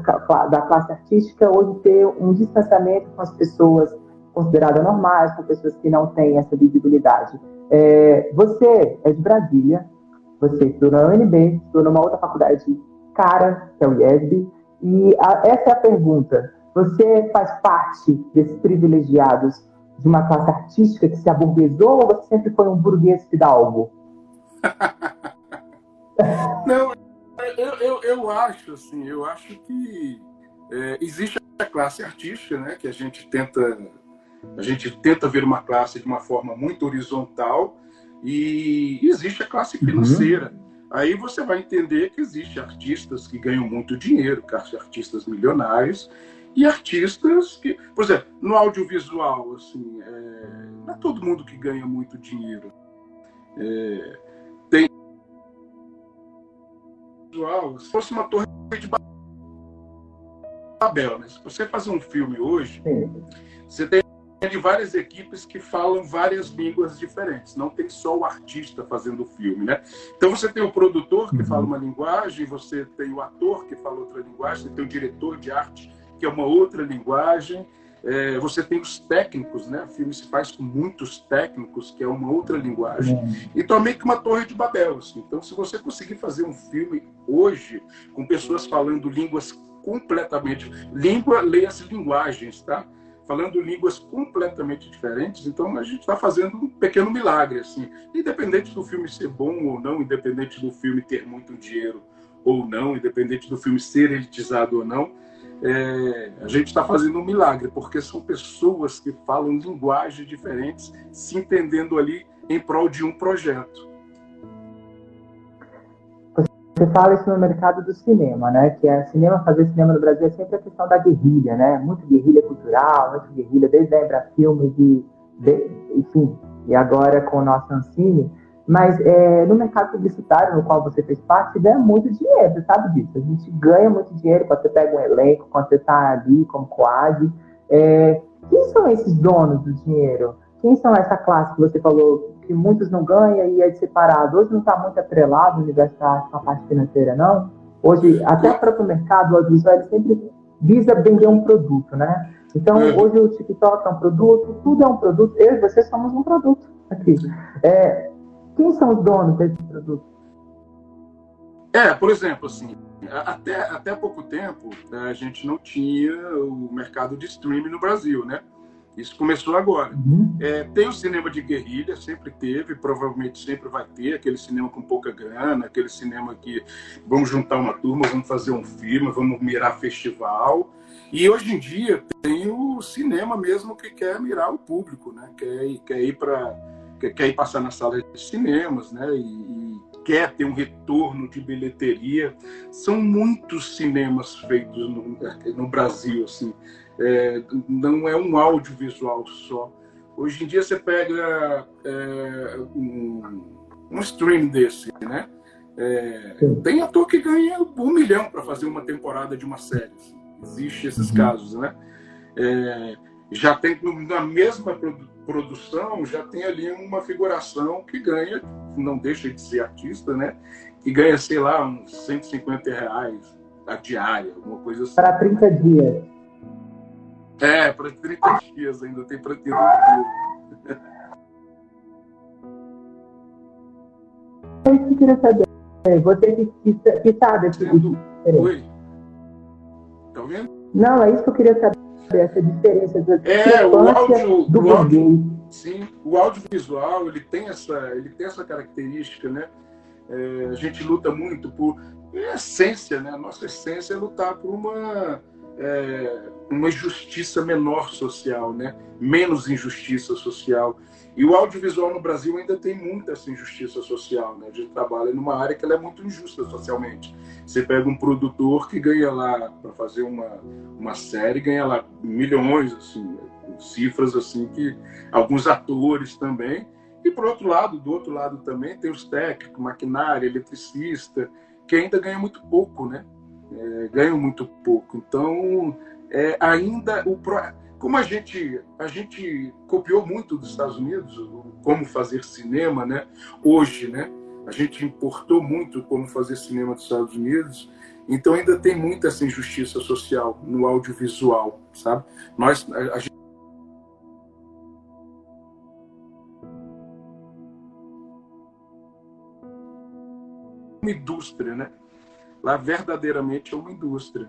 da 0.50 0.62
classe 0.62 0.92
artística 0.92 1.50
hoje 1.50 1.80
ter 1.80 2.06
um 2.06 2.34
distanciamento 2.34 3.10
com 3.16 3.22
as 3.22 3.32
pessoas 3.32 3.96
consideradas 4.36 4.84
normais, 4.84 5.34
com 5.36 5.44
pessoas 5.44 5.76
que 5.78 5.90
não 5.90 6.08
têm 6.08 6.38
essa 6.38 6.56
visibilidade. 6.56 7.40
É, 7.72 8.32
você 8.34 9.00
é 9.04 9.12
de 9.12 9.22
Brasília, 9.22 9.90
você 10.40 10.66
estudou 10.66 10.92
na 10.92 11.08
UNB, 11.08 11.56
estudou 11.56 11.86
numa 11.86 12.02
outra 12.02 12.20
faculdade 12.20 12.64
cara, 13.16 13.72
que 13.78 13.84
é 13.84 13.88
o 13.88 14.00
IESB, 14.00 14.48
e 14.84 15.16
a, 15.20 15.48
essa 15.48 15.70
é 15.70 15.72
a 15.72 15.78
pergunta. 15.78 16.54
Você 16.76 17.30
faz 17.32 17.60
parte 17.62 18.14
desses 18.34 18.60
privilegiados 18.60 19.66
de 19.98 20.08
uma 20.08 20.28
classe 20.28 20.52
artística 20.52 21.08
que 21.08 21.16
se 21.16 21.30
aburguesou 21.30 22.02
ou 22.02 22.08
você 22.08 22.28
sempre 22.28 22.54
foi 22.54 22.68
um 22.68 22.76
burguês 22.76 23.26
fidalgo? 23.30 23.90
Não, 26.68 26.92
eu, 27.58 27.74
eu, 27.76 28.04
eu 28.04 28.30
acho 28.30 28.74
assim, 28.74 29.08
eu 29.08 29.24
acho 29.26 29.58
que 29.60 30.22
é, 30.72 30.98
existe 31.02 31.40
a 31.60 31.66
classe 31.66 32.04
artística, 32.04 32.60
né, 32.60 32.76
que 32.76 32.88
a 32.88 32.92
gente 32.92 33.30
tenta 33.30 33.78
a 34.58 34.62
gente 34.62 34.92
tenta 35.00 35.28
ver 35.28 35.44
uma 35.44 35.62
classe 35.62 36.00
de 36.00 36.06
uma 36.06 36.20
forma 36.20 36.56
muito 36.56 36.86
horizontal 36.86 37.78
e 38.24 39.00
existe 39.04 39.44
a 39.44 39.48
classe 39.48 39.78
uhum. 39.78 39.86
financeira. 39.86 40.52
Uhum. 40.54 40.88
Aí 40.92 41.14
você 41.16 41.44
vai 41.44 41.60
entender 41.60 42.12
que 42.12 42.22
existe 42.22 42.60
artistas 42.60 43.28
que 43.28 43.38
ganham 43.38 43.68
muito 43.68 43.98
dinheiro, 43.98 44.44
artistas 44.52 45.26
milionários, 45.26 46.10
e 46.56 46.66
artistas 46.66 47.58
que, 47.58 47.74
por 47.94 48.06
exemplo, 48.06 48.28
no 48.42 48.56
audiovisual, 48.56 49.56
assim, 49.56 50.02
é, 50.02 50.70
não 50.86 50.94
é 50.94 50.98
todo 50.98 51.24
mundo 51.24 51.44
que 51.44 51.58
ganha 51.58 51.86
muito 51.86 52.18
dinheiro. 52.18 52.72
É, 53.58 54.20
tem 54.70 54.88
se 57.80 57.92
fosse 57.92 58.14
uma 58.14 58.24
torre 58.30 58.46
de 58.80 58.90
Babel, 60.80 61.20
né? 61.20 61.28
Se 61.28 61.44
você 61.44 61.66
fazer 61.66 61.90
um 61.90 62.00
filme 62.00 62.40
hoje, 62.40 62.82
você 63.68 63.86
tem 63.86 64.05
de 64.42 64.58
várias 64.58 64.94
equipes 64.94 65.46
que 65.46 65.60
falam 65.60 66.04
várias 66.04 66.50
línguas 66.50 67.00
diferentes. 67.00 67.56
Não 67.56 67.70
tem 67.70 67.90
só 67.90 68.18
o 68.18 68.26
artista 68.26 68.84
fazendo 68.84 69.24
o 69.24 69.26
filme, 69.26 69.66
né? 69.66 69.82
Então 70.18 70.30
você 70.30 70.52
tem 70.52 70.62
o 70.62 70.72
produtor 70.72 71.30
que 71.32 71.38
uhum. 71.38 71.46
fala 71.46 71.66
uma 71.66 71.78
linguagem, 71.78 72.46
você 72.46 72.86
tem 72.98 73.12
o 73.12 73.22
ator 73.22 73.66
que 73.66 73.76
fala 73.76 74.02
outra 74.02 74.22
linguagem, 74.22 74.66
você 74.66 74.70
tem 74.70 74.86
o 74.86 74.88
diretor 74.88 75.38
de 75.38 75.52
arte 75.52 75.92
que 76.20 76.26
é 76.26 76.30
uma 76.30 76.46
outra 76.46 76.84
linguagem. 76.84 77.68
É, 78.04 78.38
você 78.38 78.62
tem 78.62 78.80
os 78.80 79.00
técnicos, 79.00 79.68
né? 79.68 79.84
O 79.84 79.88
filme 79.88 80.14
se 80.14 80.28
faz 80.30 80.52
com 80.52 80.62
muitos 80.62 81.20
técnicos, 81.22 81.90
que 81.90 82.04
é 82.04 82.08
uma 82.08 82.32
outra 82.32 82.56
linguagem. 82.56 83.16
Uhum. 83.16 83.50
Então, 83.56 83.80
meio 83.80 83.98
que 83.98 84.06
uma 84.06 84.18
torre 84.18 84.46
de 84.46 84.54
Babel. 84.54 85.00
Assim. 85.00 85.24
Então, 85.28 85.42
se 85.42 85.56
você 85.56 85.80
conseguir 85.80 86.16
fazer 86.16 86.46
um 86.46 86.54
filme 86.54 87.04
hoje 87.28 87.82
com 88.14 88.28
pessoas 88.28 88.68
falando 88.68 89.10
línguas 89.10 89.52
completamente... 89.84 90.70
Língua, 90.94 91.42
leia-se 91.42 91.84
linguagens, 91.86 92.62
tá? 92.62 92.86
Falando 93.28 93.62
línguas 93.62 94.00
completamente 94.00 94.90
diferentes, 94.90 95.48
então 95.48 95.78
a 95.78 95.84
gente 95.84 96.02
está 96.02 96.16
fazendo 96.16 96.58
um 96.58 96.70
pequeno 96.70 97.10
milagre, 97.10 97.60
assim. 97.60 97.90
Independente 98.14 98.74
do 98.74 98.84
filme 98.84 99.10
ser 99.10 99.28
bom 99.28 99.66
ou 99.66 99.80
não, 99.80 100.02
independente 100.02 100.62
do 100.62 100.72
filme 100.72 101.02
ter 101.02 101.26
muito 101.26 101.56
dinheiro 101.56 102.04
ou 102.44 102.68
não, 102.68 102.96
independente 102.96 103.50
do 103.50 103.58
filme 103.58 103.80
ser 103.80 104.12
elitizado 104.12 104.78
ou 104.78 104.86
não, 104.86 105.12
é, 105.64 106.32
a 106.42 106.48
gente 106.48 106.68
está 106.68 106.84
fazendo 106.84 107.18
um 107.20 107.26
milagre, 107.26 107.70
porque 107.70 108.02
são 108.02 108.22
pessoas 108.22 109.00
que 109.00 109.16
falam 109.26 109.58
linguagens 109.58 110.28
diferentes, 110.28 110.94
se 111.12 111.38
entendendo 111.38 111.98
ali 111.98 112.26
em 112.48 112.60
prol 112.60 112.88
de 112.88 113.04
um 113.04 113.12
projeto. 113.12 113.95
Você 116.76 116.88
fala 116.88 117.14
isso 117.14 117.30
no 117.30 117.38
mercado 117.38 117.86
do 117.86 117.94
cinema, 117.94 118.52
né? 118.52 118.72
Que 118.72 118.88
é 118.88 119.06
cinema, 119.06 119.40
fazer 119.46 119.66
cinema 119.68 119.94
no 119.94 120.00
Brasil 120.02 120.28
é 120.28 120.30
sempre 120.32 120.58
a 120.58 120.60
questão 120.60 120.86
da 120.90 120.98
guerrilha, 120.98 121.56
né? 121.56 121.78
Muito 121.78 122.06
guerrilha 122.06 122.42
cultural, 122.42 123.12
muito 123.12 123.32
guerrilha 123.32 123.70
desde 123.70 123.96
a 123.96 124.04
Embra 124.04 124.28
Filmes 124.36 124.76
de, 124.76 125.06
enfim, 125.96 126.38
e 126.68 126.76
agora 126.76 127.22
com 127.22 127.38
o 127.38 127.46
nosso 127.46 127.74
Ancine. 127.74 128.30
Mas 128.68 129.00
é, 129.00 129.46
no 129.46 129.56
mercado 129.56 129.92
publicitário, 129.92 130.56
no 130.58 130.64
qual 130.64 130.84
você 130.84 131.02
fez 131.02 131.22
parte, 131.22 131.60
ganha 131.60 131.80
muito 131.80 132.12
dinheiro, 132.12 132.56
você 132.56 132.62
sabe 132.64 132.94
disso. 132.94 133.12
A 133.16 133.22
gente 133.22 133.50
ganha 133.52 133.90
muito 133.90 134.14
dinheiro 134.16 134.46
quando 134.46 134.62
você 134.62 134.70
pega 134.70 134.98
um 134.98 135.00
elenco, 135.00 135.48
quando 135.50 135.70
você 135.70 135.76
está 135.76 136.12
ali 136.12 136.44
como 136.46 136.68
coad. 136.68 137.32
É, 137.70 138.22
quem 138.50 138.64
são 138.66 138.90
esses 138.90 139.14
donos 139.14 139.62
do 139.62 139.74
dinheiro? 139.76 140.36
Quem 140.66 140.76
são 140.78 140.96
essa 140.96 141.16
classe 141.16 141.54
que 141.54 141.62
você 141.62 141.80
falou 141.80 142.34
que 142.42 142.52
muitos 142.52 142.90
não 142.90 143.06
ganham 143.06 143.50
e 143.50 143.62
é 143.62 143.72
separado. 143.74 144.36
Hoje 144.36 144.52
não 144.52 144.62
está 144.62 144.76
muito 144.80 145.00
atrelado 145.00 145.60
o 145.60 145.64
universo 145.64 145.96
da 146.00 146.10
arte 146.10 146.32
com 146.32 146.38
a 146.38 146.40
parte 146.40 146.68
financeira, 146.68 147.16
não. 147.16 147.52
Hoje, 147.84 148.20
até 148.26 148.50
o 148.50 148.60
próprio 148.60 148.84
mercado 148.84 149.34
o 149.34 149.38
audiovisual, 149.38 149.84
sempre 149.84 150.32
visa 150.60 150.96
vender 150.96 151.28
um 151.28 151.44
produto, 151.44 151.96
né? 151.96 152.34
Então, 152.56 152.82
é. 152.82 153.00
hoje 153.00 153.20
o 153.20 153.28
TikTok 153.28 153.88
é 153.88 153.92
um 153.92 154.00
produto, 154.00 154.56
tudo 154.64 154.84
é 154.84 154.88
um 154.88 154.98
produto. 154.98 155.36
Eu 155.38 155.54
e 155.54 155.60
você 155.60 155.84
somos 155.84 156.12
um 156.14 156.24
produto 156.24 156.68
aqui. 156.90 157.16
É, 157.62 158.10
quem 158.56 158.72
são 158.72 158.90
os 158.90 159.04
donos 159.04 159.38
desse 159.38 159.62
produto? 159.66 160.04
É, 161.74 161.94
por 161.94 162.10
exemplo, 162.10 162.48
assim, 162.48 162.76
até, 163.08 163.70
até 163.70 163.96
pouco 163.96 164.24
tempo 164.24 164.72
a 164.92 165.14
gente 165.14 165.46
não 165.46 165.60
tinha 165.60 166.12
o 166.40 166.74
mercado 166.74 167.16
de 167.16 167.28
streaming 167.28 167.70
no 167.70 167.80
Brasil, 167.80 168.26
né? 168.26 168.40
Isso 168.98 169.16
começou 169.18 169.58
agora. 169.58 169.94
Uhum. 169.94 170.38
É, 170.40 170.64
tem 170.64 170.88
o 170.88 170.94
cinema 170.94 171.30
de 171.30 171.42
guerrilha, 171.42 171.96
sempre 171.96 172.32
teve, 172.32 172.76
provavelmente 172.76 173.44
sempre 173.44 173.68
vai 173.68 173.86
ter, 173.86 174.14
aquele 174.14 174.38
cinema 174.38 174.70
com 174.70 174.82
pouca 174.82 175.12
grana, 175.12 175.66
aquele 175.66 175.90
cinema 175.90 176.34
que 176.34 176.64
vamos 177.06 177.30
juntar 177.30 177.58
uma 177.58 177.74
turma, 177.74 178.08
vamos 178.08 178.28
fazer 178.28 178.52
um 178.52 178.64
filme, 178.64 179.12
vamos 179.12 179.42
mirar 179.42 179.80
festival. 179.80 180.74
E 181.12 181.30
hoje 181.30 181.54
em 181.54 181.60
dia 181.60 182.04
tem 182.22 182.50
o 182.50 182.82
cinema 182.82 183.36
mesmo 183.36 183.76
que 183.76 183.90
quer 183.90 184.20
mirar 184.20 184.54
o 184.54 184.58
público, 184.58 185.12
né? 185.12 185.30
Quer, 185.38 185.78
quer 185.86 186.02
ir 186.02 186.18
para 186.18 186.56
quer, 187.00 187.14
quer, 187.14 187.28
ir 187.28 187.34
passar 187.34 187.60
na 187.60 187.72
sala 187.72 188.02
de 188.02 188.22
cinemas, 188.22 188.94
né? 188.94 189.14
E, 189.14 189.20
e, 189.20 189.76
quer 190.06 190.36
ter 190.36 190.46
um 190.46 190.54
retorno 190.54 191.28
de 191.28 191.42
bilheteria. 191.42 192.36
São 192.72 193.02
muitos 193.02 193.76
cinemas 193.76 194.36
feitos 194.42 194.78
no, 194.78 195.18
no 195.56 195.68
Brasil, 195.68 196.26
assim 196.26 196.54
é, 197.00 197.44
não 197.68 198.08
é 198.08 198.16
um 198.16 198.38
audiovisual 198.38 199.26
só. 199.26 199.72
Hoje 200.18 200.44
em 200.44 200.48
dia 200.48 200.64
você 200.64 200.80
pega 200.80 201.68
é, 201.84 202.58
um, 202.76 203.52
um 203.92 204.00
stream 204.00 204.48
desse, 204.48 204.92
né? 205.02 205.30
É, 205.78 206.36
tem 206.64 206.82
ator 206.82 207.06
que 207.06 207.20
ganha 207.20 207.60
um 207.62 207.94
milhão 207.94 208.26
para 208.26 208.42
fazer 208.42 208.66
uma 208.66 208.82
temporada 208.82 209.36
de 209.36 209.46
uma 209.46 209.58
série. 209.58 209.92
Assim. 209.94 210.16
Existe 210.42 210.88
esses 210.88 211.10
uhum. 211.10 211.18
casos, 211.18 211.54
né? 211.56 211.76
É, 212.38 212.96
já 213.32 213.56
tem 213.56 213.78
na 214.08 214.22
mesma 214.22 214.78
produção 215.26 216.06
já 216.06 216.24
tem 216.24 216.44
ali 216.44 216.72
uma 216.72 217.02
figuração 217.02 217.84
que 217.84 218.00
ganha, 218.00 218.42
não 218.78 218.98
deixa 218.98 219.30
de 219.30 219.42
ser 219.42 219.62
artista, 219.62 220.16
né? 220.16 220.38
Que 220.82 220.92
ganha, 220.92 221.18
sei 221.18 221.40
lá, 221.40 221.66
uns 221.66 222.06
150 222.06 222.70
reais 222.70 223.36
a 223.66 223.76
diária, 223.76 224.32
alguma 224.36 224.60
coisa 224.60 224.84
assim. 224.84 224.96
Para 224.96 225.14
30 225.14 225.52
dias. 225.52 226.04
É, 227.42 227.72
para 227.72 227.92
30 227.92 228.40
dias 228.56 228.84
ainda, 228.84 229.04
tem 229.04 229.22
para 229.22 229.36
30 229.36 229.50
dias. 229.50 230.80
Eu 234.66 234.98
queria 234.98 235.20
saber, 235.20 235.46
você 236.02 236.32
que, 236.64 236.74
que, 236.74 237.18
sabe 237.20 237.52
tipo 237.52 237.98
Oi? 238.42 238.64
Tá 240.14 240.22
ouvindo? 240.22 240.50
Não, 240.74 241.04
é 241.04 241.12
isso 241.12 241.24
que 241.24 241.30
eu 241.30 241.34
queria 241.34 241.60
saber, 241.60 241.78
essa 242.14 242.42
diferença 242.42 242.98
é, 243.26 243.66
o 243.66 243.78
áudio, 243.78 244.44
do 244.50 244.66
o 244.66 244.72
áudio, 244.72 245.36
Sim, 245.50 245.88
o 246.04 246.18
audiovisual, 246.18 247.08
ele 247.08 247.20
tem 247.20 247.48
essa, 247.48 247.92
ele 247.96 248.10
tem 248.10 248.26
essa 248.28 248.44
característica, 248.44 249.30
né? 249.30 249.48
É, 250.10 250.48
a 250.50 250.54
gente 250.54 250.84
luta 250.84 251.12
muito 251.12 251.50
por 251.52 251.76
essência, 252.14 253.00
né? 253.00 253.12
A 253.12 253.18
nossa 253.18 253.46
essência 253.46 253.94
é 253.94 253.98
lutar 253.98 254.38
por 254.38 254.54
uma 254.54 255.22
é, 255.58 256.30
uma 256.50 256.70
injustiça 256.70 257.44
menor 257.44 257.90
social, 257.90 258.54
né? 258.54 258.76
menos 259.00 259.50
injustiça 259.50 260.16
social. 260.16 260.78
E 261.16 261.24
o 261.24 261.34
audiovisual 261.34 261.94
no 261.94 262.02
Brasil 262.02 262.38
ainda 262.38 262.58
tem 262.58 262.76
muita 262.76 263.14
essa 263.14 263.32
injustiça 263.32 263.82
social. 263.82 264.38
Né? 264.38 264.48
A 264.48 264.52
gente 264.52 264.72
trabalha 264.72 265.14
numa 265.14 265.36
área 265.36 265.56
que 265.56 265.66
é 265.66 265.78
muito 265.78 266.06
injusta 266.06 266.44
socialmente. 266.46 267.16
Você 267.46 267.62
pega 267.62 267.88
um 267.88 267.98
produtor 267.98 268.70
que 268.70 268.80
ganha 268.80 269.12
lá, 269.12 269.50
para 269.62 269.72
fazer 269.74 270.02
uma, 270.02 270.42
uma 270.78 270.94
série, 270.94 271.40
ganha 271.40 271.66
lá 271.66 271.86
milhões, 272.04 272.74
assim, 272.74 273.18
cifras 273.58 274.16
assim, 274.16 274.48
que 274.48 274.78
alguns 275.12 275.48
atores 275.48 276.18
também. 276.18 276.68
E, 277.04 277.12
por 277.12 277.26
outro 277.26 277.48
lado, 277.48 277.80
do 277.80 277.92
outro 277.92 278.12
lado 278.12 278.40
também, 278.40 278.78
tem 278.78 278.92
os 278.92 279.06
técnicos, 279.06 279.62
maquinária, 279.62 280.26
eletricista, 280.26 281.30
que 281.68 281.76
ainda 281.76 282.00
ganha 282.00 282.18
muito 282.18 282.42
pouco, 282.48 282.88
né? 282.88 283.06
É, 283.58 283.88
ganham 283.90 284.20
muito 284.20 284.46
pouco. 284.64 284.98
Então, 284.98 285.78
é, 286.10 286.38
ainda 286.40 287.04
o 287.08 287.18
como 287.78 287.98
a 287.98 288.04
gente 288.04 288.62
a 288.80 288.88
gente 288.88 289.54
copiou 289.68 290.06
muito 290.06 290.38
dos 290.38 290.52
Estados 290.52 290.78
Unidos 290.78 291.30
como 291.64 291.86
fazer 291.86 292.24
cinema, 292.24 292.86
né? 292.86 293.08
Hoje, 293.44 293.88
né? 293.88 294.10
A 294.48 294.52
gente 294.52 294.86
importou 294.86 295.44
muito 295.44 295.84
como 295.84 296.08
fazer 296.08 296.36
cinema 296.36 296.74
dos 296.74 296.84
Estados 296.84 297.16
Unidos. 297.16 297.72
Então 298.08 298.34
ainda 298.34 298.58
tem 298.58 298.76
muita 298.76 299.08
essa 299.08 299.26
injustiça 299.26 299.80
social 299.80 300.40
no 300.46 300.68
audiovisual, 300.68 301.60
sabe? 301.74 302.06
Nós 302.38 302.68
a, 302.72 302.96
a 302.96 303.00
gente 303.00 303.16
indústria, 310.88 311.56
né? 311.56 311.72
Lá 312.46 312.58
verdadeiramente 312.58 313.56
é 313.56 313.58
uma 313.58 313.72
indústria. 313.72 314.28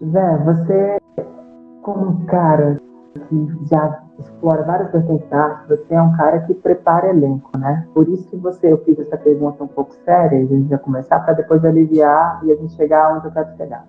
Zé, 0.00 0.38
você, 0.44 1.00
como 1.82 2.10
um 2.10 2.26
cara 2.26 2.76
que 3.28 3.66
já 3.68 4.00
explora 4.20 4.62
várias 4.62 4.92
vertentes 4.92 5.28
da 5.28 5.64
você 5.68 5.94
é 5.94 6.00
um 6.00 6.16
cara 6.16 6.38
que 6.42 6.54
prepara 6.54 7.08
elenco, 7.08 7.50
né? 7.58 7.88
Por 7.92 8.08
isso 8.08 8.28
que 8.28 8.36
você, 8.36 8.72
eu 8.72 8.78
fiz 8.84 8.96
essa 9.00 9.16
pergunta 9.16 9.64
um 9.64 9.66
pouco 9.66 9.92
séria, 10.04 10.38
a 10.38 10.46
gente 10.46 10.68
vai 10.68 10.78
começar 10.78 11.18
para 11.18 11.34
depois 11.34 11.64
aliviar 11.64 12.42
e 12.44 12.52
a 12.52 12.54
gente 12.54 12.74
chegar 12.74 13.16
onde 13.16 13.26
eu 13.26 13.32
quero 13.32 13.56
chegar. 13.56 13.84